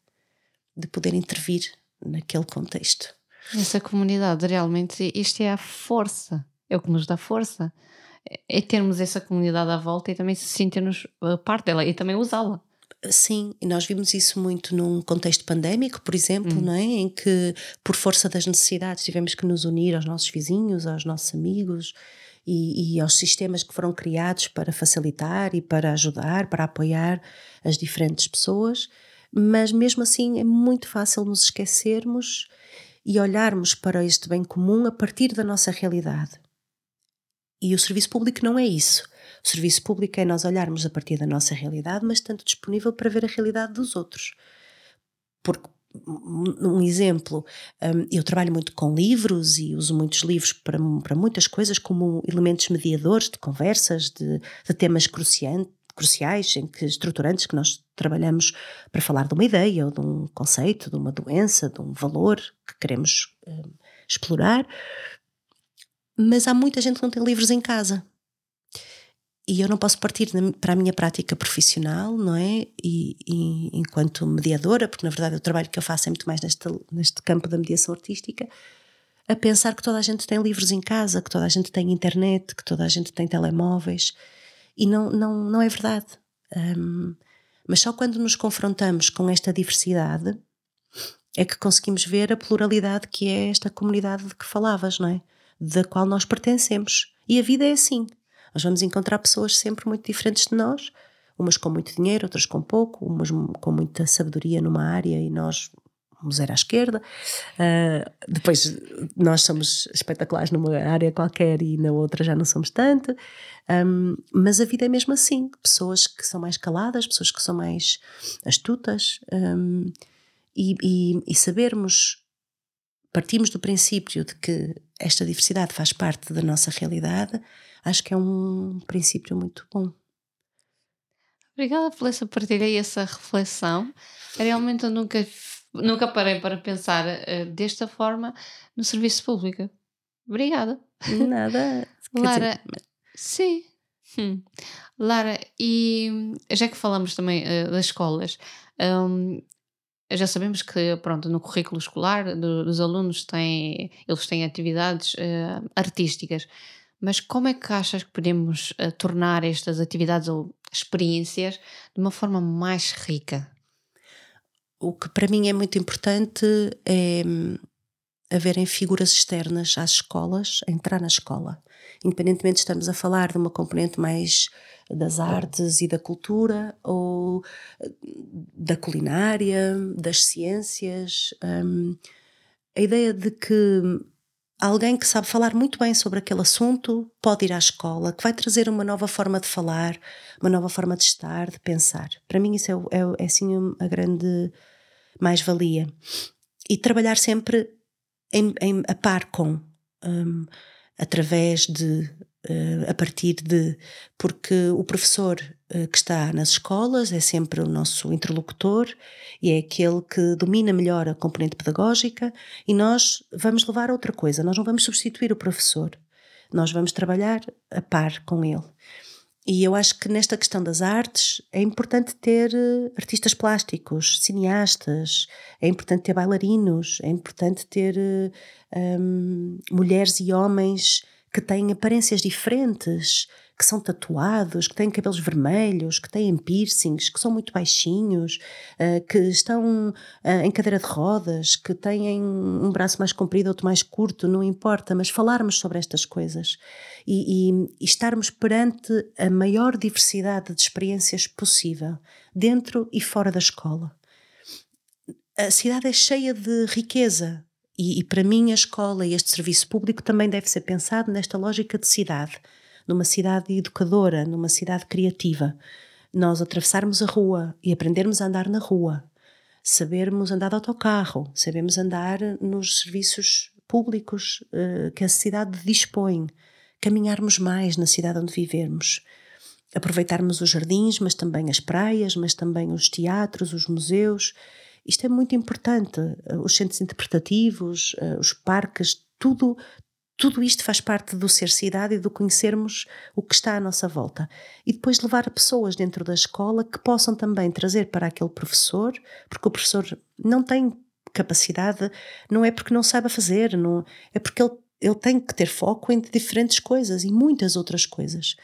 de 0.76 0.88
poder 0.88 1.14
intervir 1.14 1.72
naquele 2.06 2.46
contexto. 2.46 3.16
Essa 3.54 3.80
comunidade, 3.80 4.46
realmente, 4.46 5.12
isto 5.16 5.42
é 5.42 5.52
a 5.52 5.58
força, 5.58 6.46
é 6.70 6.76
o 6.76 6.82
que 6.82 6.92
nos 6.92 7.06
dá 7.06 7.18
força. 7.18 7.72
É 8.48 8.62
termos 8.62 9.00
essa 9.00 9.20
comunidade 9.20 9.70
à 9.72 9.78
volta 9.78 10.12
e 10.12 10.16
também 10.16 10.36
sentirmos 10.36 11.08
parte 11.44 11.66
dela 11.66 11.86
e 11.86 11.94
também 11.94 12.16
usá-la. 12.16 12.62
Sim, 13.10 13.54
e 13.60 13.66
nós 13.66 13.86
vimos 13.86 14.14
isso 14.14 14.40
muito 14.40 14.76
num 14.76 15.02
contexto 15.02 15.44
pandémico, 15.44 16.02
por 16.02 16.16
exemplo, 16.16 16.58
hum. 16.58 16.62
não 16.62 16.74
é? 16.74 16.82
em 16.82 17.10
que, 17.10 17.54
por 17.84 17.96
força 17.96 18.30
das 18.30 18.46
necessidades, 18.46 19.04
tivemos 19.04 19.36
que 19.36 19.46
nos 19.46 19.66
unir 19.66 19.96
aos 19.96 20.06
nossos 20.06 20.30
vizinhos, 20.30 20.88
aos 20.88 21.04
nossos 21.04 21.34
amigos 21.34 21.94
e, 22.48 22.96
e 22.96 23.00
aos 23.00 23.18
sistemas 23.18 23.64
que 23.64 23.74
foram 23.74 23.94
criados 23.94 24.48
para 24.48 24.72
facilitar 24.72 25.54
e 25.54 25.62
para 25.62 25.92
ajudar, 25.92 26.48
para 26.50 26.64
apoiar 26.64 27.22
as 27.64 27.78
diferentes 27.78 28.28
pessoas. 28.28 28.88
Mas 29.32 29.72
mesmo 29.72 30.04
assim 30.04 30.40
é 30.40 30.44
muito 30.44 30.88
fácil 30.88 31.26
nos 31.26 31.44
esquecermos 31.44 32.48
e 33.06 33.20
olharmos 33.20 33.76
para 33.76 34.06
este 34.06 34.30
bem 34.30 34.44
comum 34.44 34.86
a 34.86 34.92
partir 34.92 35.34
da 35.34 35.44
nossa 35.44 35.72
realidade. 35.72 36.40
E 37.62 37.74
o 37.74 37.80
serviço 37.80 38.10
público 38.10 38.44
não 38.44 38.58
é 38.58 38.66
isso. 38.66 39.04
O 39.46 39.50
serviço 39.50 39.84
público 39.84 40.20
é 40.20 40.26
nós 40.26 40.46
olharmos 40.46 40.86
a 40.86 40.90
partir 40.90 41.18
da 41.18 41.28
nossa 41.28 41.54
realidade, 41.54 42.06
mas 42.06 42.20
estando 42.20 42.44
disponível 42.46 42.94
para 42.94 43.10
ver 43.10 43.26
a 43.26 43.28
realidade 43.28 43.74
dos 43.74 43.96
outros. 43.96 44.34
Porque, 45.44 45.70
um 46.08 46.82
exemplo, 46.82 47.46
hum, 47.82 48.08
eu 48.10 48.24
trabalho 48.24 48.54
muito 48.54 48.74
com 48.74 48.96
livros 48.96 49.58
e 49.58 49.76
uso 49.76 49.94
muitos 49.94 50.22
livros 50.22 50.54
para, 50.54 50.80
para 51.04 51.16
muitas 51.16 51.46
coisas, 51.46 51.78
como 51.78 52.24
elementos 52.26 52.70
mediadores 52.70 53.30
de 53.30 53.38
conversas, 53.38 54.10
de, 54.10 54.40
de 54.40 54.74
temas 54.74 55.08
cruciais, 55.08 56.56
em 56.56 56.66
que, 56.66 56.86
estruturantes 56.86 57.46
que 57.46 57.56
nós 57.56 57.84
trabalhamos 57.98 58.54
para 58.94 59.02
falar 59.02 59.28
de 59.28 59.34
uma 59.34 59.44
ideia 59.44 59.86
ou 59.86 59.92
de 59.92 60.00
um 60.00 60.26
conceito, 60.34 60.90
de 60.90 60.96
uma 60.96 61.12
doença, 61.12 61.70
de 61.70 61.82
um 61.82 61.92
valor 61.92 62.38
que 62.66 62.80
queremos 62.80 63.36
hum, 63.46 63.74
explorar. 64.08 64.66
Mas 66.18 66.48
há 66.48 66.54
muita 66.54 66.80
gente 66.80 66.96
que 66.96 67.04
não 67.04 67.12
tem 67.12 67.24
livros 67.24 67.52
em 67.52 67.60
casa 67.60 68.06
e 69.48 69.60
eu 69.60 69.68
não 69.68 69.78
posso 69.78 69.98
partir 70.00 70.30
para 70.62 70.74
a 70.74 70.76
minha 70.76 70.94
prática 70.94 71.36
profissional, 71.36 72.18
não 72.18 72.36
é? 72.36 72.66
E, 72.82 73.18
e, 73.28 73.78
enquanto 73.78 74.26
mediadora, 74.26 74.88
porque 74.88 75.06
na 75.06 75.10
verdade 75.10 75.36
o 75.36 75.40
trabalho 75.40 75.70
que 75.70 75.78
eu 75.78 75.84
faço 75.84 76.08
é 76.08 76.12
muito 76.12 76.26
mais 76.26 76.40
neste, 76.42 76.68
neste 76.92 77.22
campo 77.22 77.50
da 77.50 77.58
mediação 77.58 77.94
artística, 77.94 78.48
a 79.28 79.36
pensar 79.36 79.76
que 79.76 79.84
toda 79.84 79.98
a 79.98 80.02
gente 80.02 80.26
tem 80.26 80.42
livros 80.42 80.72
em 80.72 80.80
casa, 80.80 81.22
que 81.22 81.30
toda 81.30 81.46
a 81.46 81.50
gente 81.50 81.72
tem 81.72 81.92
internet, 81.92 82.56
que 82.56 82.64
toda 82.64 82.86
a 82.86 82.88
gente 82.88 83.12
tem 83.12 83.28
telemóveis. 83.28 84.14
E 84.78 84.86
não, 84.86 85.10
não, 85.12 85.44
não 85.44 85.62
é 85.62 85.68
verdade. 85.68 86.06
Um, 86.56 87.14
mas 87.68 87.82
só 87.82 87.92
quando 87.92 88.20
nos 88.20 88.36
confrontamos 88.36 89.10
com 89.10 89.30
esta 89.30 89.52
diversidade 89.52 90.38
é 91.36 91.44
que 91.44 91.58
conseguimos 91.58 92.06
ver 92.06 92.32
a 92.32 92.38
pluralidade 92.38 93.08
que 93.08 93.28
é 93.28 93.50
esta 93.50 93.70
comunidade 93.70 94.24
de 94.26 94.36
que 94.36 94.46
falavas, 94.46 95.00
não 95.00 95.10
é? 95.10 95.22
Da 95.60 95.84
qual 95.84 96.06
nós 96.06 96.26
pertencemos. 96.26 97.14
E 97.28 97.40
a 97.40 97.42
vida 97.42 97.66
é 97.66 97.72
assim. 97.72 98.08
Nós 98.54 98.64
vamos 98.64 98.82
encontrar 98.82 99.20
pessoas 99.20 99.58
sempre 99.58 99.88
muito 99.88 100.06
diferentes 100.06 100.48
de 100.48 100.56
nós, 100.56 100.92
umas 101.38 101.58
com 101.58 101.70
muito 101.70 101.96
dinheiro, 101.96 102.26
outras 102.26 102.46
com 102.46 102.62
pouco, 102.62 103.06
umas 103.06 103.30
com 103.32 103.72
muita 103.72 104.06
sabedoria 104.06 104.62
numa 104.62 104.84
área 104.84 105.20
e 105.20 105.30
nós 105.30 105.72
vamos 106.24 106.40
ir 106.40 106.50
à 106.50 106.54
esquerda. 106.54 107.02
Uh, 107.56 108.10
depois 108.28 108.78
nós 109.16 109.42
somos 109.42 109.88
espetaculares 109.94 110.52
numa 110.52 110.78
área 110.78 111.12
qualquer 111.12 111.62
e 111.62 111.78
na 111.78 111.92
outra 111.92 112.24
já 112.24 112.36
não 112.36 112.46
somos 112.46 112.70
tanto. 112.70 113.16
Um, 113.70 114.16
mas 114.34 114.60
a 114.62 114.66
vida 114.66 114.86
é 114.86 114.90
mesmo 114.90 115.14
assim: 115.14 115.50
pessoas 115.62 116.08
que 116.08 116.26
são 116.26 116.40
mais 116.40 116.58
caladas, 116.58 117.06
pessoas 117.06 117.32
que 117.32 117.44
são 117.44 117.56
mais 117.56 118.00
astutas, 118.46 119.20
um, 119.32 119.92
e, 120.56 120.76
e, 120.82 121.24
e 121.28 121.36
sabermos. 121.36 122.22
Partimos 123.12 123.52
do 123.52 123.60
princípio 123.60 124.26
de 124.26 124.34
que 124.34 124.76
esta 125.00 125.24
diversidade 125.24 125.72
faz 125.72 125.94
parte 125.94 126.34
da 126.34 126.42
nossa 126.42 126.72
realidade, 126.72 127.40
acho 127.84 128.04
que 128.04 128.14
é 128.14 128.18
um 128.18 128.80
princípio 128.88 129.36
muito 129.36 129.68
bom. 129.72 129.92
Obrigada 131.54 131.92
por 131.92 132.08
essa 132.08 132.26
partilha 132.26 132.68
e 132.68 132.76
essa 132.76 133.02
reflexão. 133.02 133.94
Realmente 134.38 134.86
eu 134.86 134.90
nunca, 134.90 135.26
nunca 135.74 136.08
parei 136.08 136.40
para 136.40 136.58
pensar 136.58 137.06
uh, 137.06 137.46
desta 137.46 137.88
forma 137.88 138.34
no 138.76 138.84
serviço 138.84 139.24
público. 139.24 139.70
Obrigada. 140.28 140.80
Nada. 141.28 141.88
Lara, 142.16 142.60
dizer... 142.66 142.88
sim. 143.16 143.64
Hum. 144.18 144.42
Lara, 144.98 145.40
e 145.60 146.34
já 146.52 146.68
que 146.68 146.78
falamos 146.78 147.16
também 147.16 147.44
uh, 147.44 147.72
das 147.72 147.86
escolas, 147.86 148.38
um, 148.80 149.42
já 150.12 150.28
sabemos 150.28 150.62
que 150.62 150.96
pronto 150.98 151.30
no 151.30 151.40
currículo 151.40 151.80
escolar 151.80 152.36
do, 152.36 152.64
dos 152.64 152.80
alunos 152.80 153.26
têm 153.26 153.92
eles 154.08 154.28
têm 154.28 154.44
atividades 154.44 155.14
uh, 155.16 155.70
artísticas 155.76 156.48
mas 157.04 157.20
como 157.20 157.50
é 157.50 157.54
que 157.54 157.74
achas 157.74 158.02
que 158.02 158.12
podemos 158.12 158.72
uh, 158.72 158.90
tornar 158.98 159.44
estas 159.44 159.82
atividades 159.82 160.30
ou 160.30 160.56
experiências 160.72 161.60
de 161.94 162.00
uma 162.00 162.12
forma 162.12 162.40
mais 162.40 162.94
rica? 162.94 163.52
O 164.80 164.94
que 164.94 165.10
para 165.10 165.28
mim 165.28 165.50
é 165.50 165.54
muito 165.54 165.78
importante 165.78 166.46
é 166.86 167.22
hum, 167.26 167.58
haverem 168.32 168.66
figuras 168.66 169.12
externas 169.12 169.78
às 169.78 169.92
escolas, 169.92 170.62
entrar 170.66 171.02
na 171.02 171.08
escola. 171.08 171.62
Independentemente 172.06 172.60
estamos 172.60 172.88
a 172.88 172.94
falar 172.94 173.34
de 173.34 173.38
uma 173.38 173.50
componente 173.50 174.00
mais 174.00 174.48
das 174.90 175.20
artes 175.20 175.82
e 175.82 175.90
da 175.90 176.00
cultura 176.00 176.74
ou 176.82 177.44
eh, 177.82 177.92
da 178.54 178.78
culinária, 178.78 179.76
das 179.98 180.24
ciências. 180.24 181.34
Um, 181.44 181.98
a 182.78 182.82
ideia 182.82 183.14
de 183.14 183.30
que 183.30 183.82
alguém 184.60 184.98
que 184.98 185.08
sabe 185.08 185.28
falar 185.28 185.54
muito 185.54 185.78
bem 185.78 185.94
sobre 185.94 186.20
aquele 186.20 186.42
assunto 186.42 187.12
pode 187.22 187.46
ir 187.46 187.54
à 187.54 187.58
escola, 187.58 188.14
que 188.14 188.24
vai 188.24 188.34
trazer 188.34 188.70
uma 188.70 188.84
nova 188.84 189.08
forma 189.08 189.40
de 189.40 189.48
falar, 189.48 190.00
uma 190.42 190.50
nova 190.50 190.70
forma 190.70 190.96
de 190.96 191.04
estar, 191.04 191.50
de 191.50 191.60
pensar. 191.60 192.10
Para 192.28 192.40
mim, 192.40 192.56
isso 192.56 192.72
é, 192.72 192.98
é, 192.98 193.24
é 193.24 193.26
assim 193.26 193.50
a 193.80 193.88
grande 193.88 194.52
mais-valia. 195.20 195.88
E 196.70 196.78
trabalhar 196.78 197.18
sempre 197.18 197.70
em, 198.32 198.54
em, 198.62 198.84
a 198.88 198.96
par 198.96 199.26
com, 199.26 199.60
um, 200.04 200.46
através 200.98 201.68
de 201.68 202.10
uh, 202.50 202.90
a 202.90 202.94
partir 202.94 203.36
de. 203.36 203.78
Porque 204.18 204.70
o 204.70 204.84
professor 204.84 205.38
que 205.92 205.98
está 205.98 206.32
nas 206.32 206.50
escolas 206.50 207.12
é 207.12 207.20
sempre 207.20 207.60
o 207.62 207.68
nosso 207.68 208.14
interlocutor 208.14 208.88
e 209.42 209.52
é 209.52 209.58
aquele 209.58 210.02
que 210.02 210.36
domina 210.36 210.72
melhor 210.72 211.10
a 211.10 211.16
componente 211.16 211.56
pedagógica 211.56 212.34
e 212.68 212.74
nós 212.74 213.24
vamos 213.32 213.66
levar 213.68 213.90
a 213.90 213.94
outra 213.94 214.14
coisa, 214.14 214.44
nós 214.44 214.58
não 214.58 214.64
vamos 214.64 214.84
substituir 214.84 215.32
o 215.32 215.36
professor, 215.36 215.98
nós 216.52 216.72
vamos 216.72 216.92
trabalhar 216.92 217.42
a 217.72 217.82
par 217.82 218.24
com 218.26 218.46
ele. 218.46 218.64
E 219.46 219.62
eu 219.62 219.76
acho 219.76 220.00
que 220.00 220.08
nesta 220.08 220.38
questão 220.38 220.64
das 220.64 220.82
artes 220.82 221.42
é 221.52 221.62
importante 221.62 222.16
ter 222.16 222.54
uh, 222.54 222.92
artistas 222.96 223.34
plásticos, 223.34 224.20
cineastas, 224.22 225.28
é 225.60 225.68
importante 225.68 226.04
ter 226.04 226.14
bailarinos, 226.14 227.00
é 227.04 227.10
importante 227.10 227.66
ter 227.66 227.98
uh, 227.98 228.32
um, 228.80 229.60
mulheres 229.70 230.22
e 230.22 230.32
homens 230.32 231.04
que 231.34 231.42
têm 231.42 231.74
aparências 231.74 232.22
diferentes, 232.22 233.28
que 233.58 233.66
são 233.66 233.80
tatuados, 233.80 234.68
que 234.68 234.76
têm 234.76 234.90
cabelos 234.90 235.20
vermelhos, 235.20 236.00
que 236.00 236.10
têm 236.10 236.36
piercings, 236.36 237.10
que 237.10 237.20
são 237.20 237.32
muito 237.32 237.54
baixinhos, 237.54 238.40
uh, 238.80 239.06
que 239.08 239.20
estão 239.20 239.90
uh, 239.90 240.42
em 240.44 240.52
cadeira 240.52 240.80
de 240.80 240.86
rodas, 240.86 241.56
que 241.56 241.74
têm 241.74 242.22
um 242.22 242.72
braço 242.72 242.98
mais 243.00 243.14
comprido, 243.14 243.48
outro 243.48 243.66
mais 243.66 243.84
curto, 243.84 244.28
não 244.28 244.44
importa, 244.44 244.96
mas 244.96 245.10
falarmos 245.10 245.60
sobre 245.60 245.78
estas 245.78 246.06
coisas 246.06 246.58
e, 247.06 247.50
e, 247.50 247.70
e 247.80 247.86
estarmos 247.86 248.30
perante 248.30 248.92
a 249.18 249.30
maior 249.30 249.78
diversidade 249.78 250.54
de 250.54 250.62
experiências 250.62 251.28
possível, 251.28 251.98
dentro 252.36 252.90
e 252.92 253.00
fora 253.00 253.32
da 253.32 253.40
escola. 253.40 253.96
A 255.38 255.52
cidade 255.52 255.88
é 255.88 255.94
cheia 255.94 256.34
de 256.34 256.66
riqueza, 256.66 257.44
e, 257.78 258.00
e, 258.00 258.04
para 258.04 258.24
mim 258.24 258.52
a 258.52 258.54
escola 258.54 259.06
e 259.06 259.14
este 259.14 259.32
serviço 259.32 259.68
público 259.68 260.04
também 260.04 260.30
deve 260.30 260.48
ser 260.48 260.62
pensado 260.62 261.12
nesta 261.12 261.38
lógica 261.40 261.78
de 261.78 261.88
cidade, 261.88 262.40
numa 262.88 263.04
cidade 263.04 263.54
educadora, 263.58 264.26
numa 264.26 264.50
cidade 264.50 264.86
criativa. 264.86 265.58
Nós 266.14 266.42
atravessarmos 266.42 267.02
a 267.02 267.06
rua 267.06 267.56
e 267.64 267.72
aprendermos 267.72 268.22
a 268.22 268.26
andar 268.26 268.48
na 268.50 268.60
rua, 268.60 269.04
sabermos 269.64 270.32
andar 270.32 270.50
de 270.50 270.56
autocarro, 270.56 271.32
sabemos 271.34 271.78
andar 271.78 272.20
nos 272.42 272.82
serviços 272.82 273.52
públicos 273.68 274.44
uh, 274.54 274.92
que 274.92 275.04
a 275.04 275.10
cidade 275.10 275.60
dispõe, 275.66 276.28
caminharmos 276.80 277.40
mais 277.40 277.78
na 277.78 277.86
cidade 277.86 278.20
onde 278.20 278.34
vivemos, 278.34 279.02
aproveitarmos 279.74 280.42
os 280.42 280.50
jardins, 280.50 281.00
mas 281.00 281.16
também 281.16 281.50
as 281.50 281.60
praias, 281.60 282.16
mas 282.16 282.34
também 282.34 282.72
os 282.72 282.90
teatros, 282.90 283.54
os 283.54 283.68
museus 283.68 284.34
isto 284.86 285.06
é 285.06 285.10
muito 285.10 285.34
importante. 285.34 286.00
Eh, 286.26 286.38
os 286.38 286.56
centros 286.56 286.82
interpretativos, 286.82 287.96
eh, 288.00 288.18
os 288.20 288.34
parques, 288.34 289.06
tudo, 289.18 289.58
tudo 290.16 290.44
isto 290.44 290.64
faz 290.64 290.80
parte 290.80 291.16
do 291.16 291.28
ser 291.28 291.50
cidade 291.50 291.96
e 291.96 292.00
do 292.00 292.10
conhecermos 292.10 292.86
o 293.16 293.22
que 293.22 293.36
está 293.36 293.56
à 293.56 293.60
nossa 293.60 293.88
volta. 293.88 294.30
E 294.66 294.74
depois 294.74 295.00
levar 295.00 295.30
pessoas 295.30 295.76
dentro 295.76 296.04
da 296.04 296.14
escola 296.14 296.64
que 296.64 296.78
possam 296.80 297.16
também 297.16 297.52
trazer 297.52 297.88
para 297.88 298.08
aquele 298.08 298.30
professor, 298.30 298.94
porque 299.30 299.48
o 299.48 299.52
professor 299.52 299.98
não 300.18 300.44
tem 300.44 300.72
capacidade, 301.14 301.92
não 302.30 302.46
é 302.46 302.52
porque 302.52 302.74
não 302.74 302.84
saiba 302.84 303.10
fazer, 303.10 303.58
não, 303.58 303.86
é 304.14 304.20
porque 304.20 304.42
ele, 304.42 304.52
ele 304.80 304.96
tem 304.96 305.20
que 305.20 305.34
ter 305.34 305.48
foco 305.48 305.92
em 305.92 306.00
diferentes 306.00 306.60
coisas 306.60 307.04
e 307.04 307.12
muitas 307.12 307.56
outras 307.56 307.86
coisas 307.86 308.36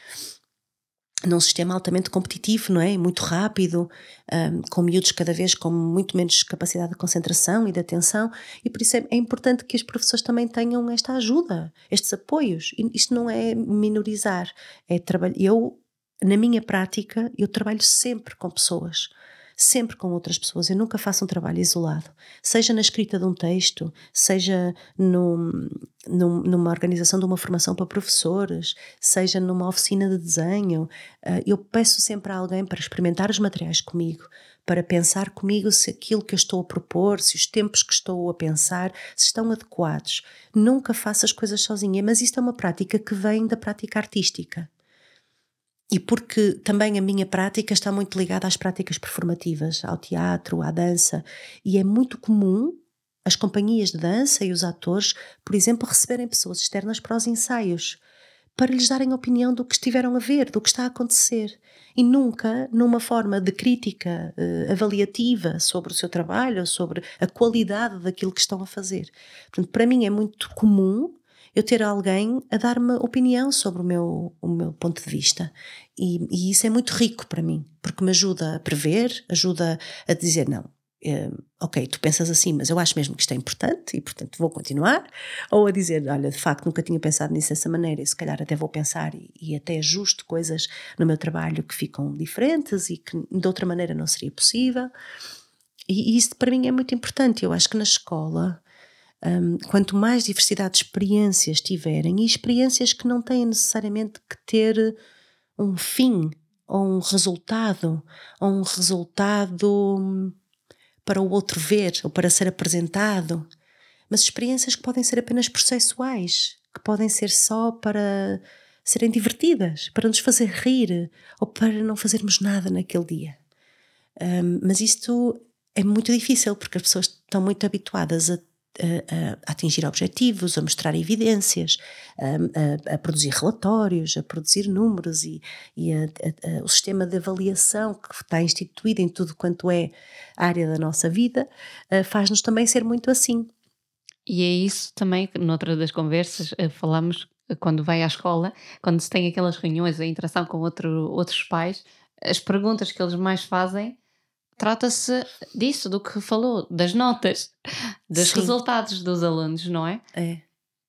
num 1.26 1.40
sistema 1.40 1.74
altamente 1.74 2.08
competitivo, 2.08 2.72
não 2.72 2.80
é? 2.80 2.96
Muito 2.96 3.22
rápido, 3.22 3.90
um, 4.32 4.62
com 4.70 4.82
miúdos 4.82 5.12
cada 5.12 5.32
vez 5.32 5.54
com 5.54 5.70
muito 5.70 6.16
menos 6.16 6.42
capacidade 6.42 6.90
de 6.90 6.96
concentração 6.96 7.68
e 7.68 7.72
de 7.72 7.80
atenção, 7.80 8.30
e 8.64 8.70
por 8.70 8.80
isso 8.80 8.96
é, 8.96 9.06
é, 9.10 9.16
importante 9.16 9.64
que 9.64 9.76
os 9.76 9.82
professores 9.82 10.22
também 10.22 10.48
tenham 10.48 10.88
esta 10.90 11.12
ajuda, 11.14 11.72
estes 11.90 12.12
apoios. 12.12 12.72
E 12.78 12.90
isto 12.94 13.14
não 13.14 13.28
é 13.28 13.54
minorizar, 13.54 14.50
é 14.88 14.98
trabalhar. 14.98 15.34
Eu, 15.38 15.78
na 16.22 16.36
minha 16.36 16.62
prática, 16.62 17.30
eu 17.36 17.48
trabalho 17.48 17.82
sempre 17.82 18.34
com 18.36 18.50
pessoas 18.50 19.08
sempre 19.62 19.94
com 19.94 20.08
outras 20.12 20.38
pessoas. 20.38 20.70
Eu 20.70 20.76
nunca 20.76 20.96
faço 20.96 21.22
um 21.22 21.28
trabalho 21.28 21.58
isolado, 21.58 22.10
seja 22.42 22.72
na 22.72 22.80
escrita 22.80 23.18
de 23.18 23.26
um 23.26 23.34
texto, 23.34 23.92
seja 24.10 24.74
num, 24.96 25.68
num, 26.08 26.40
numa 26.42 26.70
organização 26.70 27.20
de 27.20 27.26
uma 27.26 27.36
formação 27.36 27.74
para 27.74 27.84
professores, 27.84 28.74
seja 28.98 29.38
numa 29.38 29.68
oficina 29.68 30.08
de 30.08 30.16
desenho. 30.16 30.84
Uh, 31.22 31.42
eu 31.46 31.58
peço 31.58 32.00
sempre 32.00 32.32
a 32.32 32.36
alguém 32.36 32.64
para 32.64 32.80
experimentar 32.80 33.30
os 33.30 33.38
materiais 33.38 33.82
comigo, 33.82 34.26
para 34.64 34.82
pensar 34.82 35.28
comigo 35.30 35.70
se 35.70 35.90
aquilo 35.90 36.24
que 36.24 36.34
eu 36.34 36.38
estou 36.38 36.60
a 36.62 36.64
propor, 36.64 37.20
se 37.20 37.36
os 37.36 37.46
tempos 37.46 37.82
que 37.82 37.92
estou 37.92 38.30
a 38.30 38.34
pensar, 38.34 38.92
se 39.14 39.26
estão 39.26 39.52
adequados. 39.52 40.22
Nunca 40.54 40.94
faço 40.94 41.26
as 41.26 41.32
coisas 41.32 41.60
sozinha, 41.60 42.02
mas 42.02 42.22
isto 42.22 42.40
é 42.40 42.42
uma 42.42 42.54
prática 42.54 42.98
que 42.98 43.14
vem 43.14 43.46
da 43.46 43.58
prática 43.58 43.98
artística 43.98 44.70
e 45.90 45.98
porque 45.98 46.52
também 46.64 46.98
a 46.98 47.02
minha 47.02 47.26
prática 47.26 47.72
está 47.72 47.90
muito 47.90 48.18
ligada 48.18 48.46
às 48.46 48.56
práticas 48.56 48.96
performativas, 48.96 49.84
ao 49.84 49.96
teatro, 49.96 50.62
à 50.62 50.70
dança, 50.70 51.24
e 51.64 51.78
é 51.78 51.84
muito 51.84 52.18
comum 52.18 52.72
as 53.24 53.36
companhias 53.36 53.90
de 53.90 53.98
dança 53.98 54.44
e 54.44 54.52
os 54.52 54.64
atores, 54.64 55.14
por 55.44 55.54
exemplo, 55.54 55.88
receberem 55.88 56.28
pessoas 56.28 56.60
externas 56.60 57.00
para 57.00 57.16
os 57.16 57.26
ensaios, 57.26 57.98
para 58.56 58.72
lhes 58.72 58.88
darem 58.88 59.12
opinião 59.12 59.52
do 59.52 59.64
que 59.64 59.74
estiveram 59.74 60.16
a 60.16 60.18
ver, 60.18 60.50
do 60.50 60.60
que 60.60 60.68
está 60.68 60.84
a 60.84 60.86
acontecer, 60.86 61.58
e 61.96 62.04
nunca 62.04 62.68
numa 62.72 63.00
forma 63.00 63.40
de 63.40 63.52
crítica 63.52 64.34
uh, 64.36 64.72
avaliativa 64.72 65.58
sobre 65.58 65.92
o 65.92 65.94
seu 65.94 66.08
trabalho, 66.08 66.66
sobre 66.66 67.02
a 67.18 67.26
qualidade 67.26 67.98
daquilo 68.00 68.32
que 68.32 68.40
estão 68.40 68.62
a 68.62 68.66
fazer. 68.66 69.10
Portanto, 69.50 69.70
para 69.72 69.86
mim 69.86 70.04
é 70.04 70.10
muito 70.10 70.50
comum 70.54 71.14
eu 71.54 71.62
ter 71.62 71.82
alguém 71.82 72.40
a 72.50 72.56
dar-me 72.56 72.94
opinião 72.94 73.50
sobre 73.50 73.82
o 73.82 73.84
meu, 73.84 74.36
o 74.40 74.48
meu 74.48 74.72
ponto 74.72 75.02
de 75.02 75.10
vista. 75.10 75.52
E, 75.98 76.18
e, 76.30 76.50
isso 76.50 76.66
é 76.66 76.70
muito 76.70 76.92
rico 76.92 77.26
para 77.26 77.42
mim, 77.42 77.66
porque 77.82 78.04
me 78.04 78.10
ajuda 78.10 78.56
a 78.56 78.60
prever, 78.60 79.24
ajuda 79.28 79.78
a 80.06 80.14
dizer: 80.14 80.48
não, 80.48 80.64
é, 81.02 81.30
ok, 81.60 81.86
tu 81.86 81.98
pensas 81.98 82.28
assim, 82.28 82.52
mas 82.52 82.68
eu 82.68 82.78
acho 82.78 82.96
mesmo 82.96 83.16
que 83.16 83.22
isto 83.22 83.32
é 83.32 83.36
importante 83.36 83.96
e, 83.96 84.00
portanto, 84.00 84.36
vou 84.38 84.50
continuar. 84.50 85.04
Ou 85.50 85.66
a 85.66 85.70
dizer: 85.70 86.06
olha, 86.08 86.30
de 86.30 86.38
facto, 86.38 86.66
nunca 86.66 86.82
tinha 86.82 87.00
pensado 87.00 87.32
nisso 87.32 87.48
dessa 87.48 87.68
maneira 87.68 88.00
e 88.00 88.06
se 88.06 88.14
calhar 88.14 88.40
até 88.40 88.54
vou 88.54 88.68
pensar 88.68 89.14
e, 89.14 89.30
e 89.40 89.56
até 89.56 89.78
ajusto 89.78 90.24
coisas 90.26 90.68
no 90.98 91.06
meu 91.06 91.16
trabalho 91.16 91.64
que 91.64 91.74
ficam 91.74 92.14
diferentes 92.16 92.90
e 92.90 92.98
que 92.98 93.16
de 93.30 93.46
outra 93.46 93.66
maneira 93.66 93.94
não 93.94 94.06
seria 94.06 94.30
possível. 94.30 94.88
E, 95.88 96.14
e 96.14 96.16
isso 96.16 96.36
para 96.36 96.50
mim 96.50 96.68
é 96.68 96.72
muito 96.72 96.94
importante. 96.94 97.44
Eu 97.44 97.52
acho 97.52 97.68
que 97.68 97.76
na 97.76 97.82
escola 97.82 98.62
um, 99.24 99.58
quanto 99.68 99.96
mais 99.96 100.24
diversidade 100.24 100.74
de 100.78 100.84
experiências 100.84 101.60
tiverem, 101.60 102.20
e 102.20 102.26
experiências 102.26 102.92
que 102.92 103.06
não 103.06 103.20
têm 103.20 103.46
necessariamente 103.46 104.20
que 104.28 104.36
ter 104.46 104.96
um 105.58 105.76
fim 105.76 106.30
ou 106.66 106.96
um 106.96 106.98
resultado, 107.00 108.02
ou 108.40 108.48
um 108.48 108.62
resultado 108.62 109.96
hum, 109.98 110.32
para 111.04 111.20
o 111.20 111.28
outro 111.28 111.58
ver 111.58 111.92
ou 112.04 112.10
para 112.10 112.30
ser 112.30 112.48
apresentado, 112.48 113.46
mas 114.08 114.20
experiências 114.20 114.74
que 114.74 114.82
podem 114.82 115.02
ser 115.02 115.18
apenas 115.18 115.48
processuais, 115.48 116.56
que 116.74 116.80
podem 116.82 117.08
ser 117.08 117.30
só 117.30 117.72
para 117.72 118.40
serem 118.84 119.10
divertidas, 119.10 119.88
para 119.90 120.08
nos 120.08 120.18
fazer 120.18 120.46
rir 120.46 121.10
ou 121.40 121.46
para 121.46 121.72
não 121.82 121.96
fazermos 121.96 122.40
nada 122.40 122.70
naquele 122.70 123.04
dia. 123.04 123.38
Um, 124.20 124.60
mas 124.62 124.80
isto 124.80 125.40
é 125.74 125.84
muito 125.84 126.12
difícil 126.12 126.56
porque 126.56 126.78
as 126.78 126.82
pessoas 126.82 127.06
estão 127.06 127.40
muito 127.40 127.64
habituadas 127.64 128.30
a 128.30 128.38
a, 128.78 129.14
a, 129.14 129.52
atingir 129.52 129.84
objetivos, 129.86 130.56
a 130.56 130.62
mostrar 130.62 130.94
evidências, 130.94 131.78
a, 132.18 132.94
a, 132.94 132.98
produzir 132.98 133.30
relatórios, 133.30 134.16
a 134.16 134.22
produzir 134.22 134.68
números 134.68 135.24
e, 135.24 135.40
e 135.76 135.92
o 136.62 136.68
sistema 136.68 137.06
de 137.06 137.16
avaliação 137.16 137.94
que 137.94 138.14
está 138.14 138.42
instituído 138.42 139.00
em 139.00 139.08
tudo 139.08 139.34
quanto 139.34 139.70
é 139.70 139.90
área 140.36 140.66
da 140.66 140.78
nossa 140.78 141.08
vida 141.08 141.48
faz-nos 142.04 142.42
também 142.42 142.66
ser 142.66 142.84
muito 142.84 143.10
assim. 143.10 143.46
E 144.26 144.42
é 144.42 144.64
isso 144.64 144.92
também, 144.94 145.28
noutra 145.38 145.76
das 145.76 145.90
conversas, 145.90 146.54
eh, 146.56 146.68
falamos 146.68 147.28
quando 147.58 147.82
vai 147.82 148.02
à 148.02 148.06
escola, 148.06 148.52
quando 148.80 149.00
se 149.00 149.10
tem 149.10 149.26
aquelas 149.26 149.56
reuniões, 149.56 149.98
a 149.98 150.06
interação 150.06 150.44
com 150.44 150.58
outro, 150.58 151.10
outros 151.10 151.42
pais, 151.42 151.84
as 152.22 152.38
perguntas 152.38 152.92
que 152.92 153.02
eles 153.02 153.14
mais 153.14 153.42
fazem 153.42 153.98
trata-se 154.60 155.24
disso, 155.54 155.88
do 155.88 155.98
que 155.98 156.20
falou, 156.20 156.66
das 156.70 156.92
notas, 156.92 157.50
dos 158.08 158.28
Sim. 158.28 158.40
resultados 158.40 159.02
dos 159.02 159.24
alunos, 159.24 159.66
não 159.66 159.86
é? 159.86 160.02
É. 160.14 160.42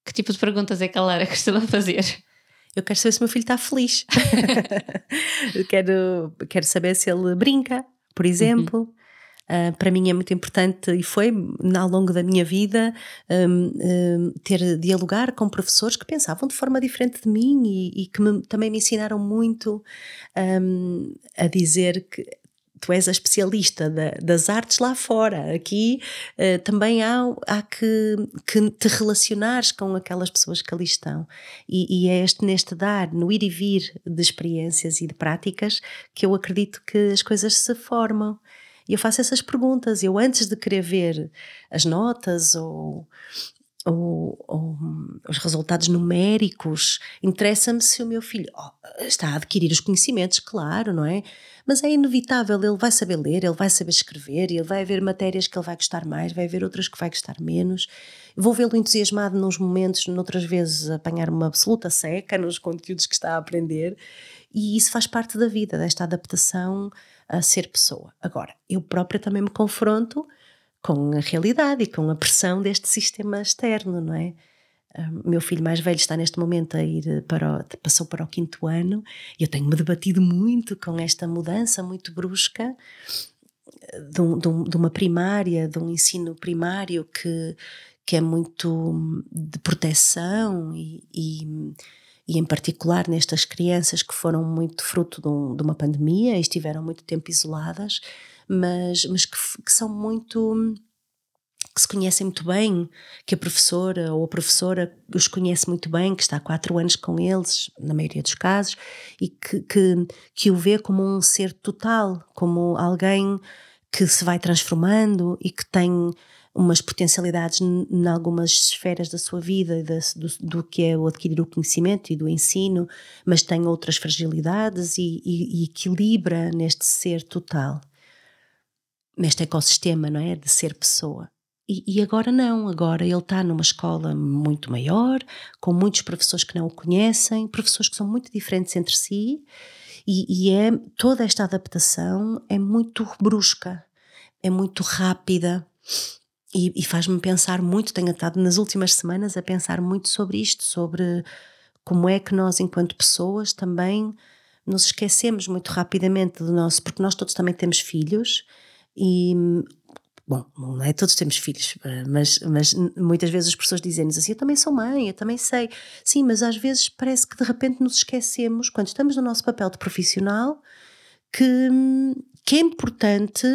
Que 0.05 0.11
tipo 0.11 0.33
de 0.33 0.37
perguntas 0.37 0.81
é 0.81 0.89
que 0.89 0.97
a 0.97 1.01
Lara 1.01 1.25
costuma 1.25 1.61
fazer? 1.61 2.03
Eu 2.75 2.83
quero 2.83 2.99
saber 2.99 3.13
se 3.13 3.19
o 3.19 3.23
meu 3.23 3.29
filho 3.29 3.43
está 3.43 3.57
feliz. 3.57 4.05
quero, 5.69 6.35
quero 6.49 6.65
saber 6.65 6.95
se 6.95 7.09
ele 7.09 7.33
brinca, 7.33 7.85
por 8.13 8.25
exemplo. 8.25 8.81
Uhum. 8.81 8.93
Uh, 9.49 9.77
para 9.77 9.89
mim 9.89 10.09
é 10.09 10.13
muito 10.13 10.33
importante 10.33 10.91
e 10.91 11.03
foi 11.03 11.33
ao 11.77 11.87
longo 11.89 12.13
da 12.13 12.23
minha 12.23 12.45
vida 12.45 12.93
um, 13.29 13.71
um, 13.83 14.33
ter 14.43 14.77
dialogar 14.77 15.33
com 15.33 15.49
professores 15.49 15.97
que 15.97 16.05
pensavam 16.05 16.47
de 16.47 16.55
forma 16.55 16.79
diferente 16.79 17.23
de 17.23 17.27
mim 17.27 17.61
e, 17.65 18.03
e 18.03 18.07
que 18.07 18.21
me, 18.21 18.41
também 18.43 18.69
me 18.69 18.77
ensinaram 18.77 19.19
muito 19.19 19.83
um, 20.61 21.13
a 21.37 21.47
dizer 21.47 22.07
que 22.09 22.25
tu 22.81 22.91
és 22.91 23.07
a 23.07 23.11
especialista 23.11 23.89
da, 23.89 24.11
das 24.21 24.49
artes 24.49 24.79
lá 24.79 24.95
fora. 24.95 25.53
Aqui 25.53 26.01
uh, 26.37 26.59
também 26.63 27.03
há, 27.03 27.23
há 27.47 27.61
que, 27.61 28.15
que, 28.45 28.71
te 28.71 28.87
relacionares 28.87 29.71
com 29.71 29.95
aquelas 29.95 30.31
pessoas 30.31 30.61
que 30.61 30.73
ali 30.73 30.83
estão. 30.83 31.27
E, 31.69 32.05
e, 32.05 32.09
é 32.09 32.23
este, 32.23 32.43
neste 32.43 32.73
dar, 32.73 33.13
no 33.13 33.31
ir 33.31 33.43
e 33.43 33.49
vir 33.49 34.01
de 34.05 34.21
experiências 34.21 34.99
e 34.99 35.07
de 35.07 35.13
práticas, 35.13 35.79
que 36.13 36.25
eu 36.25 36.33
acredito 36.33 36.81
que 36.85 37.11
as 37.11 37.21
coisas 37.21 37.55
se 37.55 37.75
formam. 37.75 38.39
E 38.89 38.93
eu 38.93 38.99
faço 38.99 39.21
essas 39.21 39.41
perguntas. 39.41 40.03
Eu, 40.03 40.17
antes 40.17 40.47
de 40.47 40.55
querer 40.55 40.81
ver 40.81 41.31
as 41.69 41.85
notas 41.85 42.55
ou, 42.55 43.07
ou, 43.85 44.43
ou, 44.47 44.77
os 45.27 45.37
resultados 45.37 45.87
numéricos, 45.87 46.99
interessa-me 47.21 47.81
se 47.81 48.03
o 48.03 48.05
meu 48.05 48.21
filho 48.21 48.51
oh, 48.55 49.03
está 49.03 49.29
a 49.29 49.35
adquirir 49.35 49.71
os 49.71 49.79
conhecimentos, 49.79 50.39
claro, 50.39 50.93
não 50.93 51.05
é? 51.05 51.23
Mas 51.65 51.83
é 51.83 51.89
inevitável, 51.89 52.61
ele 52.61 52.77
vai 52.77 52.91
saber 52.91 53.15
ler, 53.15 53.43
ele 53.43 53.53
vai 53.53 53.69
saber 53.69 53.91
escrever, 53.91 54.51
ele 54.51 54.63
vai 54.63 54.81
haver 54.81 55.01
matérias 55.01 55.47
que 55.47 55.57
ele 55.57 55.65
vai 55.65 55.75
gostar 55.75 56.05
mais, 56.05 56.33
vai 56.33 56.45
haver 56.45 56.63
outras 56.63 56.87
que 56.87 56.97
vai 56.97 57.09
gostar 57.09 57.35
menos. 57.39 57.87
Vou 58.35 58.53
vê-lo 58.53 58.75
entusiasmado 58.75 59.37
nos 59.37 59.57
momentos, 59.57 60.05
noutras 60.07 60.43
vezes 60.43 60.89
apanhar 60.89 61.29
uma 61.29 61.47
absoluta 61.47 61.89
seca 61.89 62.37
nos 62.37 62.59
conteúdos 62.59 63.05
que 63.05 63.15
está 63.15 63.33
a 63.33 63.37
aprender, 63.37 63.97
e 64.53 64.77
isso 64.77 64.91
faz 64.91 65.07
parte 65.07 65.37
da 65.37 65.47
vida, 65.47 65.77
desta 65.77 66.03
adaptação 66.03 66.91
a 67.27 67.41
ser 67.41 67.69
pessoa. 67.69 68.13
Agora, 68.21 68.53
eu 68.69 68.81
própria 68.81 69.19
também 69.19 69.41
me 69.41 69.49
confronto 69.49 70.27
com 70.81 71.15
a 71.15 71.19
realidade 71.19 71.83
e 71.83 71.87
com 71.87 72.09
a 72.09 72.15
pressão 72.15 72.61
deste 72.61 72.87
sistema 72.87 73.41
externo, 73.41 74.01
não 74.01 74.13
é? 74.13 74.33
O 75.23 75.29
meu 75.29 75.39
filho 75.39 75.63
mais 75.63 75.79
velho 75.79 75.95
está 75.95 76.17
neste 76.17 76.37
momento 76.37 76.75
a 76.75 76.83
ir 76.83 77.23
para 77.23 77.59
o, 77.59 77.77
passou 77.77 78.05
para 78.05 78.25
o 78.25 78.27
quinto 78.27 78.67
ano 78.67 79.01
e 79.39 79.43
eu 79.43 79.47
tenho-me 79.47 79.73
debatido 79.73 80.21
muito 80.21 80.75
com 80.75 80.99
esta 80.99 81.25
mudança 81.25 81.81
muito 81.81 82.13
brusca 82.13 82.75
de, 84.11 84.21
um, 84.21 84.37
de, 84.37 84.47
um, 84.49 84.63
de, 84.63 84.75
uma 84.75 84.89
primária, 84.89 85.67
de 85.67 85.79
um 85.79 85.89
ensino 85.89 86.35
primário 86.35 87.05
que, 87.05 87.55
que 88.05 88.17
é 88.17 88.21
muito 88.21 89.23
de 89.31 89.59
proteção 89.59 90.75
e, 90.75 91.03
e, 91.13 91.73
e 92.27 92.37
em 92.37 92.43
particular 92.43 93.07
nestas 93.07 93.45
crianças 93.45 94.03
que 94.03 94.13
foram 94.13 94.43
muito 94.43 94.83
fruto 94.83 95.21
de, 95.21 95.27
um, 95.29 95.55
de 95.55 95.63
uma 95.63 95.75
pandemia 95.75 96.35
e 96.35 96.41
estiveram 96.41 96.83
muito 96.83 97.03
tempo 97.03 97.31
isoladas, 97.31 98.01
mas, 98.47 99.05
mas 99.05 99.25
que, 99.25 99.37
que 99.63 99.71
são 99.71 99.89
muito 99.89 100.75
que 101.73 101.81
se 101.81 101.87
conhecem 101.87 102.25
muito 102.25 102.43
bem, 102.43 102.89
que 103.25 103.33
a 103.33 103.37
professora 103.37 104.13
ou 104.13 104.23
a 104.25 104.27
professora 104.27 104.93
os 105.13 105.27
conhece 105.27 105.69
muito 105.69 105.89
bem, 105.89 106.15
que 106.15 106.21
está 106.21 106.37
há 106.37 106.39
quatro 106.39 106.77
anos 106.77 106.95
com 106.95 107.19
eles, 107.19 107.71
na 107.79 107.93
maioria 107.93 108.21
dos 108.21 108.35
casos, 108.35 108.75
e 109.21 109.29
que, 109.29 109.61
que, 109.61 110.07
que 110.35 110.51
o 110.51 110.55
vê 110.55 110.77
como 110.77 111.01
um 111.01 111.21
ser 111.21 111.53
total, 111.53 112.23
como 112.33 112.75
alguém 112.77 113.39
que 113.91 114.05
se 114.05 114.23
vai 114.25 114.37
transformando 114.37 115.37
e 115.41 115.49
que 115.49 115.65
tem 115.69 115.91
umas 116.53 116.81
potencialidades 116.81 117.61
em 117.61 118.07
algumas 118.07 118.51
esferas 118.51 119.07
da 119.07 119.17
sua 119.17 119.39
vida, 119.39 119.81
do, 120.17 120.27
do, 120.41 120.63
que 120.63 120.83
é 120.83 120.97
o 120.97 121.07
adquirir 121.07 121.39
o 121.39 121.45
conhecimento 121.45 122.11
e 122.11 122.17
do 122.17 122.27
ensino, 122.27 122.87
mas 123.25 123.41
tem 123.41 123.65
outras 123.65 123.95
fragilidades 123.95 124.97
e, 124.97 125.21
e, 125.23 125.61
e 125.61 125.63
equilibra 125.63 126.51
neste 126.51 126.85
ser 126.85 127.23
total 127.23 127.79
neste 129.17 129.43
ecossistema, 129.43 130.09
não 130.09 130.19
é? 130.19 130.35
De 130.35 130.49
ser 130.49 130.73
pessoa. 130.75 131.29
e, 131.67 131.83
e, 131.87 132.01
agora 132.01 132.31
não, 132.31 132.67
agora 132.67 133.05
ele 133.05 133.17
está 133.17 133.43
numa 133.43 133.61
escola 133.61 134.13
muito 134.13 134.69
maior, 134.69 135.19
com 135.59 135.73
muitos 135.73 136.01
professores 136.01 136.43
que 136.43 136.55
não 136.55 136.67
o 136.67 136.71
conhecem, 136.71 137.47
professores 137.47 137.87
que 137.89 137.95
são 137.95 138.07
muito 138.07 138.31
diferentes 138.31 138.75
entre 138.75 138.95
si, 138.95 139.41
e, 140.07 140.49
e 140.49 140.51
é 140.51 140.71
toda 140.97 141.23
esta 141.23 141.43
adaptação 141.43 142.41
é 142.49 142.57
muito 142.57 143.07
brusca, 143.21 143.83
é 144.41 144.49
muito 144.49 144.83
rápida 144.83 145.65
e, 146.53 146.73
e 146.75 146.83
faz-me 146.83 147.19
pensar 147.19 147.61
muito. 147.61 147.93
Tenho 147.93 148.11
estado 148.11 148.39
nas 148.39 148.57
últimas 148.57 148.93
semanas 148.93 149.37
a 149.37 149.41
pensar 149.41 149.79
muito 149.81 150.09
sobre 150.09 150.39
isto, 150.39 150.63
sobre 150.63 151.23
como 151.83 152.09
é 152.09 152.19
que 152.19 152.33
nós, 152.33 152.59
enquanto 152.59 152.95
pessoas, 152.95 153.53
também 153.53 154.13
nos 154.65 154.85
esquecemos 154.85 155.47
muito 155.47 155.69
rapidamente 155.69 156.43
do 156.43 156.51
nosso, 156.51 156.81
porque 156.83 157.01
nós 157.01 157.15
todos 157.15 157.33
também 157.33 157.53
temos 157.53 157.79
filhos 157.79 158.43
e 158.95 159.33
bom, 160.27 160.45
não 160.57 160.83
é 160.83 160.93
todos 160.93 161.15
temos 161.15 161.37
filhos, 161.37 161.77
eh, 161.83 162.03
mas, 162.07 162.39
mas 162.39 162.73
muitas 162.95 163.29
vezes 163.29 163.49
as 163.49 163.55
pessoas 163.55 163.81
dizem-nos 163.81 164.17
assim: 164.17 164.31
Eu 164.31 164.37
também 164.37 164.55
sou 164.55 164.71
mãe, 164.73 165.07
eu 165.07 165.13
também 165.13 165.37
sei. 165.37 165.69
Sim, 166.03 166.23
mas 166.23 166.41
às 166.41 166.55
vezes 166.57 166.89
parece 166.89 167.27
que 167.27 167.37
de 167.37 167.43
repente 167.43 167.81
nos 167.81 167.97
esquecemos, 167.97 168.69
quando 168.69 168.87
estamos 168.87 169.15
no 169.15 169.21
nosso 169.21 169.43
papel 169.43 169.69
de 169.69 169.77
profissional, 169.77 170.61
que, 171.31 171.69
que 172.45 172.57
é 172.57 172.59
importante 172.59 173.47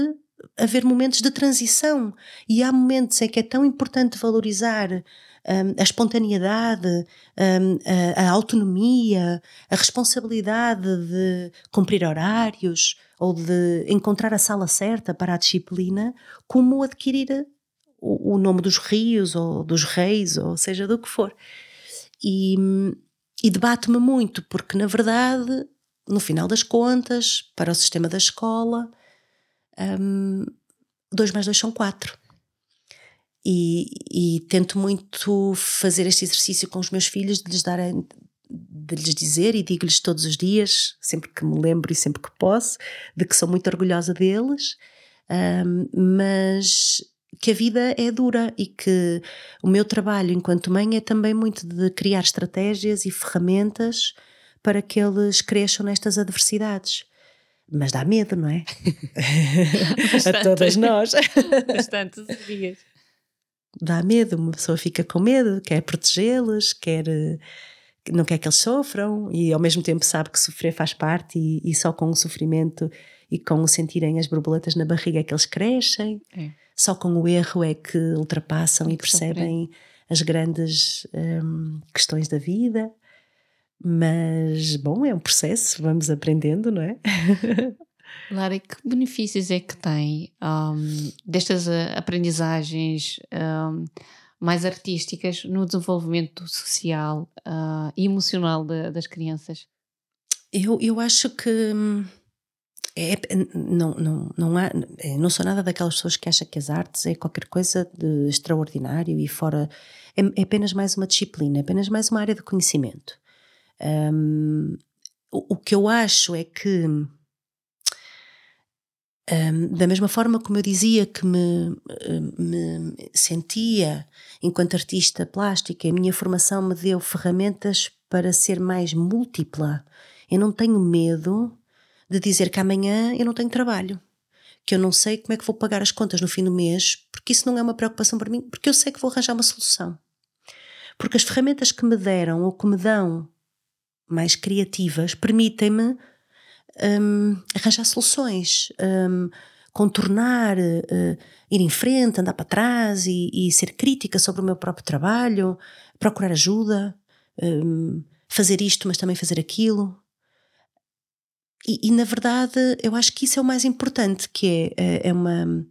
haver 0.57 0.85
momentos 0.85 1.21
de 1.21 1.31
transição. 1.31 2.15
E 2.49 2.63
há 2.63 2.73
momentos 2.73 3.21
em 3.23 3.29
que 3.29 3.41
é 3.41 3.43
tão 3.43 3.65
importante 3.65 4.19
valorizar 4.19 4.91
um, 4.93 5.75
a 5.79 5.83
espontaneidade, 5.83 6.89
um, 6.89 7.79
a, 8.17 8.23
a, 8.23 8.31
autonomia, 8.31 9.43
a 9.71 9.77
responsabilidade 9.77 10.89
de 11.07 11.53
cumprir 11.71 12.05
horários 12.05 12.97
ou 13.19 13.33
de 13.33 13.85
encontrar 13.89 14.35
a 14.35 14.39
sala 14.39 14.67
certa 14.67 15.15
para 15.15 15.35
a 15.35 15.39
disciplina, 15.39 16.15
como 16.47 16.83
adquirir 16.83 17.47
o, 18.01 18.35
o 18.35 18.39
nome 18.39 18.61
dos 18.61 18.79
rios 18.79 19.35
ou 19.35 19.65
dos 19.65 19.85
reis, 19.85 20.37
ou 20.37 20.57
seja 20.57 20.87
do 20.87 20.99
que 20.99 21.09
for. 21.09 21.35
E, 22.23 22.57
e 23.43 23.51
debate-me 23.51 23.99
muito, 23.99 24.43
porque 24.45 24.77
na 24.77 24.87
verdade, 24.87 25.67
no 26.09 26.21
final 26.21 26.47
das 26.47 26.63
contas, 26.63 27.53
para 27.57 27.73
o 27.73 27.75
sistema 27.75 28.09
da 28.09 28.19
escola, 28.19 28.91
um, 30.01 30.45
dois 31.13 31.31
mais 31.31 31.47
dois 31.47 31.59
são 31.59 31.73
quatro. 31.73 32.17
E, 33.45 33.87
e, 34.11 34.41
tento 34.49 34.77
muito 34.77 35.55
fazer 35.55 36.05
este 36.05 36.25
exercício 36.25 36.69
com 36.69 36.81
os 36.81 36.91
meus 36.91 37.07
filhos 37.07 37.39
de 37.41 37.51
lhes 37.53 37.63
dar 37.63 37.79
de 38.87 38.95
lhes 38.95 39.15
dizer 39.15 39.55
e 39.55 39.63
digo-lhes 39.63 40.01
todos 40.01 40.25
os 40.25 40.37
dias, 40.37 40.97
sempre 41.01 41.31
que 41.31 41.45
me 41.45 41.61
lembro 41.61 41.93
e 41.93 41.97
sempre 41.97 42.23
que 42.23 42.31
posso, 42.39 42.79
de 43.17 43.25
que 43.25 43.35
sou 43.35 43.49
muito 43.49 43.67
orgulhosa 43.69 44.15
deles, 44.15 44.77
um, 45.31 46.19
mas 46.19 47.03
que 47.41 47.51
a 47.51 47.55
vida 47.55 47.95
é 47.99 48.11
dura 48.11 48.55
e 48.57 48.67
que 48.67 49.21
o 49.63 49.69
meu 49.69 49.85
trabalho 49.85 50.33
enquanto 50.33 50.71
mãe 50.71 50.97
é 50.97 51.01
também 51.01 51.35
muito 51.35 51.67
de 51.67 51.91
criar 51.91 52.21
estratégias 52.21 53.05
e 53.05 53.11
ferramentas 53.11 54.15
para 54.63 54.81
que 54.81 55.01
eles 55.01 55.43
cresçam 55.43 55.85
nestas 55.85 56.19
adversidades. 56.19 57.05
Mas 57.71 57.91
dá 57.91 58.05
medo, 58.05 58.37
não 58.37 58.49
é? 58.49 58.65
a 60.31 60.43
todas 60.43 60.77
nós. 60.77 61.13
Bastante 61.67 62.25
dias 62.47 62.79
dá 63.81 64.03
medo, 64.03 64.37
uma 64.37 64.53
pessoa 64.53 64.79
fica 64.79 65.05
com 65.05 65.21
medo, 65.21 65.61
quer 65.61 65.83
protegê-los, 65.83 66.73
quer 66.73 67.05
não 68.13 68.25
quer 68.25 68.39
que 68.39 68.47
eles 68.47 68.57
sofram 68.57 69.31
e 69.33 69.53
ao 69.53 69.61
mesmo 69.61 69.83
tempo 69.83 70.05
sabe 70.05 70.31
que 70.31 70.39
sofrer 70.39 70.73
faz 70.73 70.93
parte 70.93 71.39
e, 71.39 71.61
e 71.65 71.75
só 71.75 71.93
com 71.93 72.11
o 72.11 72.17
sofrimento 72.17 72.91
e 73.31 73.39
com 73.39 73.61
o 73.61 73.69
sentirem 73.69 74.19
as 74.19 74.27
borboletas 74.27 74.75
na 74.75 74.85
barriga 74.85 75.21
é 75.21 75.23
que 75.23 75.33
eles 75.33 75.47
crescem. 75.47 76.21
É. 76.37 76.51
Só 76.75 76.95
com 76.95 77.09
o 77.15 77.27
erro 77.27 77.65
é 77.65 77.75
que 77.75 77.99
ultrapassam 78.17 78.91
e 78.91 78.97
percebem 78.97 79.71
as 80.09 80.23
grandes 80.23 81.07
um, 81.15 81.81
questões 81.93 82.29
da 82.29 82.39
vida. 82.39 82.91
Mas, 83.83 84.77
bom, 84.77 85.05
é 85.05 85.15
um 85.15 85.19
processo, 85.19 85.83
vamos 85.83 86.09
aprendendo, 86.11 86.71
não 86.71 86.83
é? 86.83 86.97
Lara, 88.31 88.59
que 88.59 88.77
benefícios 88.85 89.51
é 89.51 89.61
que 89.61 89.77
tem 89.77 90.33
um, 90.43 91.13
destas 91.25 91.67
uh, 91.67 91.93
aprendizagens 91.95 93.21
um, 93.33 93.85
mais 94.39 94.65
artísticas 94.65 95.45
no 95.45 95.65
desenvolvimento 95.65 96.47
social 96.47 97.29
uh, 97.47 97.93
e 97.97 98.05
emocional 98.05 98.65
de, 98.65 98.91
das 98.91 99.07
crianças? 99.07 99.67
Eu, 100.53 100.79
eu 100.81 101.01
acho 101.01 101.31
que 101.31 101.73
hum, 101.75 102.05
é, 102.99 103.15
não, 103.55 103.95
não, 103.95 104.31
não, 104.37 104.57
há, 104.57 104.71
é, 104.99 105.19
não 105.19 105.29
sou 105.29 105.45
nada 105.45 105.63
daquelas 105.63 105.97
pessoas 105.97 106.17
que 106.17 106.31
acham 106.31 106.49
que 106.49 106.59
as 106.59 106.71
artes 106.71 107.05
é 107.05 107.15
qualquer 107.15 107.47
coisa 107.47 107.87
de 107.97 108.27
extraordinário 108.27 109.21
e 109.21 109.29
fora. 109.29 109.69
É, 110.17 110.23
é 110.41 110.43
apenas 110.43 110.73
mais 110.73 110.97
uma 110.97 111.07
disciplina, 111.07 111.59
é 111.59 111.61
apenas 111.61 111.91
mais 111.91 112.11
uma 112.11 112.21
área 112.21 112.35
de 112.35 112.43
conhecimento. 112.43 113.19
Um, 113.79 114.79
o, 115.31 115.55
o 115.55 115.57
que 115.57 115.75
eu 115.75 115.89
acho 115.89 116.35
é 116.35 116.43
que 116.43 116.87
um, 119.31 119.69
da 119.75 119.87
mesma 119.87 120.07
forma 120.07 120.39
como 120.39 120.59
eu 120.59 120.63
dizia 120.63 121.05
que 121.05 121.27
me, 121.27 121.77
me, 122.39 122.95
sentia 123.13 124.07
enquanto 124.43 124.75
artista 124.75 125.27
plástica, 125.27 125.89
a 125.89 125.93
minha 125.93 126.13
formação 126.13 126.63
me 126.63 126.75
deu 126.75 127.01
ferramentas 127.01 127.91
para 128.09 128.33
ser 128.33 128.61
mais 128.61 128.95
múltipla. 128.95 129.85
Eu 130.31 130.39
não 130.39 130.53
tenho 130.53 130.79
medo 130.79 131.57
de 132.09 132.21
dizer 132.21 132.51
que 132.51 132.61
amanhã 132.61 133.15
eu 133.17 133.25
não 133.25 133.35
tenho 133.35 133.51
trabalho, 133.51 134.01
que 134.65 134.75
eu 134.75 134.79
não 134.79 134.93
sei 134.93 135.19
como 135.19 135.35
é 135.35 135.37
que 135.37 135.45
vou 135.45 135.55
pagar 135.55 135.83
as 135.83 135.91
contas 135.91 136.21
no 136.21 136.29
fim 136.29 136.45
do 136.45 136.53
mês, 136.53 137.07
porque 137.11 137.33
isso 137.33 137.51
não 137.51 137.59
é 137.59 137.63
uma 137.63 137.75
preocupação 137.75 138.19
para 138.19 138.31
mim, 138.31 138.41
porque 138.41 138.69
eu 138.69 138.75
sei 138.75 138.93
que 138.93 139.01
vou 139.01 139.11
arranjar 139.11 139.33
uma 139.33 139.43
solução. 139.43 139.99
Porque 140.97 141.17
as 141.17 141.25
ferramentas 141.25 141.73
que 141.73 141.85
me 141.85 141.97
deram 141.97 142.43
ou 142.43 142.53
que 142.53 142.67
me 142.67 142.77
dão 142.77 143.29
mais 144.09 144.37
criativas 144.37 145.15
permitem-me 145.15 145.97
um, 146.83 147.37
arranjar 147.55 147.85
soluções, 147.85 148.73
um, 148.81 149.31
contornar, 149.73 150.57
uh, 150.59 151.19
ir 151.51 151.61
em 151.61 151.69
frente, 151.69 152.21
andar 152.21 152.35
para 152.35 152.45
trás 152.45 153.07
e, 153.07 153.31
e, 153.33 153.53
ser 153.53 153.75
crítica 153.77 154.19
sobre 154.19 154.41
o 154.41 154.45
meu 154.45 154.57
próprio 154.57 154.85
trabalho, 154.85 155.59
procurar 155.99 156.33
ajuda, 156.33 156.95
um, 157.43 158.03
fazer 158.29 158.61
isto, 158.61 158.89
mas 158.89 158.97
também 158.97 159.17
fazer 159.17 159.39
aquilo. 159.39 159.97
E, 161.69 161.89
e, 161.89 161.91
na 161.91 162.05
verdade, 162.05 162.59
eu 162.83 162.95
acho 162.95 163.13
que 163.13 163.25
isso 163.25 163.39
é 163.39 163.43
o 163.43 163.45
mais 163.45 163.65
importante, 163.65 164.29
que 164.29 164.73
é, 164.77 164.83
é, 164.83 165.09
é 165.09 165.13
uma 165.13 165.67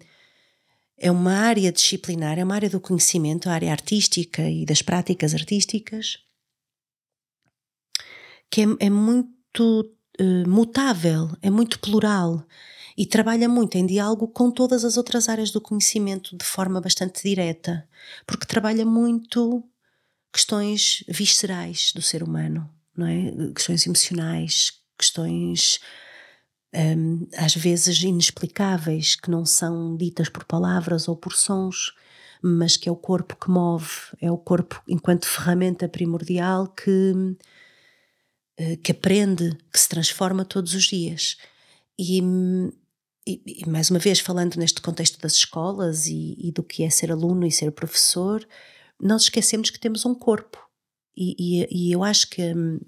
é 0.97 1.11
uma 1.11 1.33
área 1.33 1.71
disciplinar, 1.71 2.39
é 2.39 2.43
uma 2.43 2.55
área 2.55 2.69
do 2.69 2.79
conhecimento, 2.79 3.49
a 3.49 3.53
área 3.53 3.71
artística 3.71 4.49
e 4.49 4.65
das 4.65 4.81
práticas 4.81 5.33
artísticas, 5.33 6.19
que 8.49 8.61
é, 8.61 8.65
é 8.79 8.89
muito 8.89 9.93
uh, 10.19 10.49
mutável, 10.49 11.30
é 11.41 11.49
muito 11.49 11.80
plural 11.80 12.45
e 12.97 13.06
trabalha 13.06 13.49
muito 13.49 13.75
em 13.75 13.86
diálogo 13.86 14.28
com 14.28 14.49
todas 14.49 14.86
as 14.86 14.97
outras 14.97 15.28
áreas 15.28 15.51
do 15.51 15.60
conhecimento 15.60 16.38
de 16.38 16.45
forma 16.45 16.80
bastante 16.80 17.21
direta, 17.23 17.88
porque 18.25 18.45
trabalha 18.45 18.86
muito 18.86 19.63
questões 20.32 21.04
viscerais 21.08 21.91
do 21.93 22.01
ser 22.01 22.23
humano, 22.23 22.69
não 22.95 23.08
é? 23.08 23.51
Questões 23.54 23.86
emocionais, 23.86 24.73
questões 24.97 25.80
um, 26.73 27.28
às 27.38 27.56
vezes 27.56 28.01
inexplicáveis, 28.04 29.15
que 29.15 29.32
não 29.32 29.45
são 29.45 29.95
ditas 29.95 30.30
por 30.30 30.43
palavras 30.43 31.08
ou 31.08 31.15
por 31.15 31.34
sons, 31.34 31.93
mas 32.41 32.78
que 32.78 32.89
é 32.89 32.91
o 32.91 32.97
corpo 32.97 33.36
que 33.36 33.49
move, 33.49 33.89
é 34.21 34.30
o 34.30 34.38
corpo 34.38 34.82
enquanto 34.88 35.25
ferramenta 35.25 35.88
primordial 35.88 36.67
que 36.67 36.91
eh, 36.91 37.45
que 38.83 38.91
aprende, 38.91 39.57
que 39.71 39.79
se 39.79 39.89
transforma 39.89 40.45
todos 40.45 40.73
os 40.73 40.85
dias. 40.85 41.37
E, 41.99 42.21
e, 43.27 43.63
e 43.63 43.69
mais 43.69 43.89
uma 43.89 43.99
vez, 43.99 44.19
falando 44.19 44.55
neste 44.55 44.81
contexto 44.81 45.19
das 45.19 45.33
escolas 45.33 46.07
e, 46.07 46.35
e, 46.39 46.51
do 46.51 46.63
que 46.63 46.83
é 46.83 46.89
ser 46.89 47.11
aluno 47.11 47.45
e 47.45 47.51
ser 47.51 47.71
professor, 47.71 48.47
nós 48.99 49.23
esquecemos 49.23 49.69
que 49.69 49.79
temos 49.79 50.05
um 50.05 50.15
corpo. 50.15 50.57
E, 51.17 51.91
eu 51.91 52.03
acho 52.03 52.29
que 52.29 52.41
hum, 52.53 52.79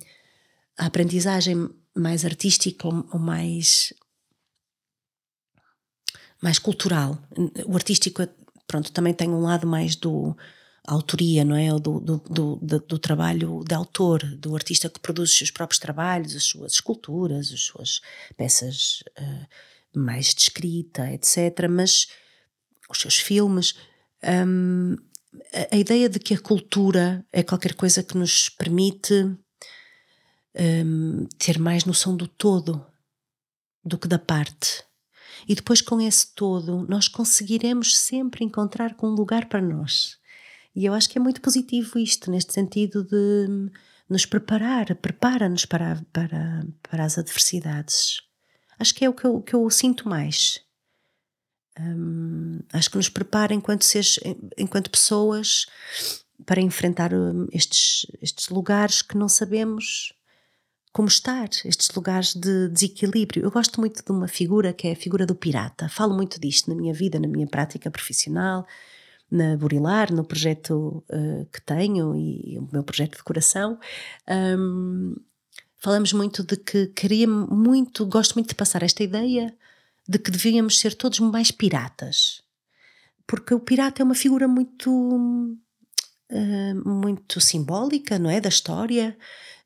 a 0.78 0.86
aprendizagem 0.86 1.70
mais 1.96 2.26
artística 2.26 2.88
ou 2.88 3.20
mais 3.20 3.94
mais 6.42 6.60
cultural. 6.60 7.18
O 7.66 7.76
artístico, 7.76 8.28
pronto, 8.68 8.92
também 8.92 9.14
tem 9.14 9.30
um 9.30 9.42
lado 9.42 9.66
mais 9.66 9.96
do 9.96 10.38
a 10.88 10.94
autoria, 10.94 11.44
não 11.44 11.56
é? 11.56 11.70
Do, 11.80 12.00
do, 12.00 12.18
do, 12.18 12.80
do, 12.80 12.98
trabalho 12.98 13.62
de 13.68 13.76
autor, 13.76 14.24
do 14.38 14.56
artista 14.56 14.90
que 14.90 15.02
produz 15.02 15.32
os 15.32 15.38
seus 15.38 15.52
próprios 15.52 15.80
trabalhos, 15.80 16.34
as 16.34 16.46
suas 16.46 16.74
esculturas, 16.74 17.52
as 17.52 17.62
suas 17.62 18.00
peças 18.38 19.04
uh, 19.20 20.00
mais 20.00 20.34
de 20.34 20.44
escrita, 20.44 21.12
etc. 21.12 21.68
Mas 21.70 22.08
os 22.90 23.00
seus 23.00 23.18
filmes. 23.18 23.76
Um, 24.24 24.96
a, 25.72 25.76
ideia 25.76 26.08
de 26.08 26.20
que 26.20 26.34
a 26.34 26.40
cultura 26.40 27.26
é 27.34 27.44
qualquer 27.44 27.74
coisa 27.76 28.02
que 28.02 28.18
nos 28.18 28.48
permite 28.48 29.14
um, 30.58 31.28
ter 31.38 31.60
mais 31.60 31.84
noção 31.84 32.16
do 32.16 32.28
todo 32.28 32.84
do 33.84 33.98
que 33.98 34.08
da 34.08 34.18
parte. 34.18 34.84
E 35.48 35.54
depois, 35.54 35.82
com 35.82 36.02
esse 36.02 36.34
todo, 36.34 36.86
nós 36.90 37.08
conseguiremos 37.08 37.96
sempre 37.98 38.44
encontrar 38.44 38.96
um 39.02 39.08
lugar 39.08 39.48
para 39.48 39.62
nós. 39.62 40.18
E 40.78 40.86
eu 40.86 40.94
acho 40.94 41.10
que 41.10 41.18
é 41.18 41.22
muito 41.22 41.42
positivo 41.42 41.98
isto, 41.98 42.30
neste 42.30 42.54
sentido 42.54 43.04
de 43.04 43.72
nos 44.08 44.28
preparar, 44.28 44.94
prepara-nos 44.98 45.66
para, 45.66 46.00
para, 46.14 46.68
para 46.88 47.04
as 47.04 47.18
adversidades. 47.18 48.22
Acho 48.78 48.94
que 48.94 49.04
é 49.04 49.10
o 49.10 49.14
que 49.14 49.26
eu, 49.26 49.42
que 49.42 49.56
eu 49.56 49.68
sinto 49.72 50.08
mais. 50.08 50.62
Hum, 51.80 52.60
acho 52.72 52.92
que 52.92 52.98
nos 52.98 53.10
prepara 53.10 53.56
enquanto, 53.56 53.86
seres, 53.86 54.20
enquanto 54.56 54.92
pessoas 54.92 55.66
para 56.46 56.62
enfrentar 56.62 57.12
hum, 57.12 57.48
estes, 57.52 58.06
estes 58.22 58.50
lugares 58.50 59.02
que 59.02 59.18
não 59.18 59.28
sabemos 59.28 60.14
como 60.94 61.08
estar, 61.08 61.50
estes 61.66 61.90
lugares 61.90 62.36
de 62.36 62.70
desequilíbrio. 62.70 63.44
Eu 63.44 63.50
gosto 63.50 63.80
muito 63.80 64.06
de 64.06 64.12
uma 64.12 64.28
figura 64.28 64.72
que 64.74 64.88
é 64.88 64.92
a 64.92 64.96
figura 64.96 65.26
do 65.26 65.34
pirata. 65.34 65.90
Falo 65.90 66.14
muito 66.14 66.40
disto 66.40 66.70
na 66.70 66.76
minha 66.76 66.94
vida, 66.94 67.20
na 67.20 67.28
minha 67.28 67.48
prática 67.48 67.90
profissional, 67.90 68.64
na 69.30 69.58
Burilar, 69.58 70.14
no 70.14 70.24
projeto 70.24 71.04
uh, 71.10 71.46
que 71.52 71.62
tenho 71.62 72.16
e, 72.16 72.58
o 72.58 72.68
meu 72.72 72.84
projeto 72.84 73.18
de 73.18 73.24
coração. 73.24 73.80
Um, 74.28 75.16
falamos 75.78 76.14
muito 76.14 76.44
de 76.44 76.58
que 76.58 76.88
queria 76.88 77.28
muito, 77.28 78.06
gosto 78.06 78.36
muito 78.36 78.50
de 78.50 78.56
passar 78.56 78.84
esta 78.84 79.04
ideia 79.04 79.54
de 80.08 80.18
que 80.18 80.32
devíamos 80.32 80.80
ser 80.80 80.96
todos 80.96 81.20
mais 81.20 81.52
piratas. 81.52 82.42
Porque 83.26 83.54
o 83.54 83.60
pirata 83.60 84.02
é 84.02 84.06
uma 84.06 84.16
figura 84.16 84.48
muito 84.48 85.58
uh, 86.32 86.90
muito 86.90 87.40
simbólica, 87.40 88.18
não 88.20 88.30
é? 88.30 88.40
Da 88.40 88.50
história, 88.50 89.18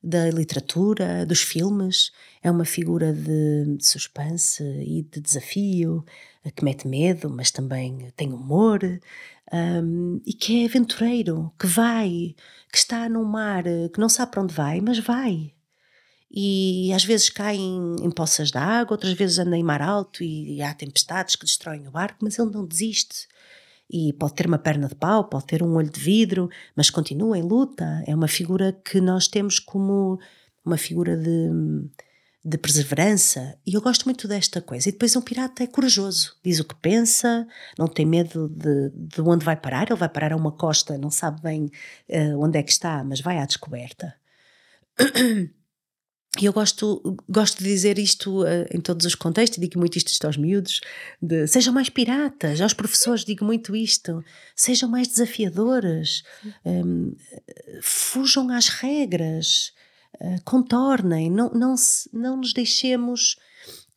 da 0.03 0.29
literatura, 0.29 1.25
dos 1.25 1.41
filmes. 1.41 2.11
É 2.41 2.49
uma 2.49 2.65
figura 2.65 3.13
de, 3.13 3.77
de 3.77 3.85
suspense 3.85 4.63
e 4.63 5.03
de 5.03 5.21
desafio, 5.21 6.03
que 6.55 6.63
mete 6.63 6.87
medo, 6.87 7.29
mas 7.29 7.51
também 7.51 8.11
tem 8.15 8.33
humor. 8.33 8.79
Um, 9.53 10.21
e 10.25 10.33
que 10.33 10.63
é 10.63 10.65
aventureiro, 10.65 11.51
que 11.59 11.67
vai, 11.67 12.35
que 12.71 12.77
está 12.77 13.09
no 13.09 13.23
mar, 13.25 13.63
que 13.93 13.99
não 13.99 14.07
sabe 14.07 14.31
para 14.31 14.43
onde 14.43 14.53
vai, 14.53 14.79
mas 14.79 14.97
vai. 14.99 15.53
E 16.33 16.93
às 16.93 17.03
vezes 17.03 17.29
cai 17.29 17.57
em, 17.57 17.95
em 18.01 18.09
poças 18.09 18.51
de 18.51 18.57
água, 18.57 18.93
outras 18.93 19.11
vezes 19.13 19.37
anda 19.37 19.57
em 19.57 19.63
mar 19.63 19.81
alto 19.81 20.23
e, 20.23 20.55
e 20.55 20.61
há 20.61 20.73
tempestades 20.73 21.35
que 21.35 21.45
destroem 21.45 21.87
o 21.87 21.91
barco, 21.91 22.19
mas 22.21 22.39
ele 22.39 22.51
não 22.51 22.65
desiste 22.65 23.27
e 23.91 24.13
pode 24.13 24.35
ter 24.35 24.47
uma 24.47 24.57
perna 24.57 24.87
de 24.87 24.95
pau, 24.95 25.25
pode 25.25 25.45
ter 25.45 25.61
um 25.61 25.75
olho 25.75 25.89
de 25.89 25.99
vidro, 25.99 26.49
mas 26.75 26.89
continua 26.89 27.37
em 27.37 27.41
luta. 27.41 28.01
É 28.07 28.15
uma 28.15 28.27
figura 28.27 28.71
que 28.71 29.01
nós 29.01 29.27
temos 29.27 29.59
como 29.59 30.17
uma 30.63 30.77
figura 30.77 31.17
de, 31.17 31.49
de 32.45 32.57
perseverança. 32.57 33.57
E 33.67 33.73
eu 33.73 33.81
gosto 33.81 34.05
muito 34.05 34.27
desta 34.29 34.61
coisa. 34.61 34.87
E 34.87 34.91
depois 34.93 35.15
um 35.15 35.21
pirata 35.21 35.63
é 35.63 35.67
corajoso, 35.67 36.37
diz 36.41 36.59
o 36.59 36.63
que 36.63 36.75
pensa, 36.75 37.45
não 37.77 37.87
tem 37.87 38.05
medo 38.05 38.47
de, 38.47 38.91
de 38.91 39.21
onde 39.21 39.43
vai 39.43 39.57
parar. 39.57 39.87
Ele 39.89 39.99
vai 39.99 40.09
parar 40.09 40.31
a 40.31 40.37
uma 40.37 40.53
costa, 40.53 40.97
não 40.97 41.11
sabe 41.11 41.41
bem 41.41 41.65
uh, 42.09 42.39
onde 42.39 42.57
é 42.57 42.63
que 42.63 42.71
está, 42.71 43.03
mas 43.03 43.19
vai 43.19 43.39
à 43.39 43.45
descoberta. 43.45 44.15
E 46.39 46.45
eu 46.45 46.53
gosto, 46.53 47.17
gosto 47.27 47.57
de 47.57 47.65
dizer 47.65 47.99
isto 47.99 48.43
uh, 48.43 48.65
em 48.73 48.79
todos 48.79 49.05
os 49.05 49.15
contextos, 49.15 49.59
digo 49.59 49.77
muito 49.77 49.97
isto, 49.97 50.25
aos 50.25 50.37
miúdos, 50.37 50.79
de 51.21 51.45
sejam 51.45 51.73
mais 51.73 51.89
piratas, 51.89 52.61
aos 52.61 52.73
professores 52.73 53.25
digo 53.25 53.43
muito 53.43 53.75
isto, 53.75 54.23
sejam 54.55 54.89
mais 54.89 55.09
desafiadores, 55.09 56.23
um, 56.65 57.13
fujam 57.81 58.49
às 58.49 58.69
regras, 58.69 59.73
uh, 60.21 60.41
contornem, 60.45 61.29
não, 61.29 61.49
não, 61.49 61.75
se, 61.75 62.09
não 62.13 62.37
nos 62.37 62.53
deixemos 62.53 63.35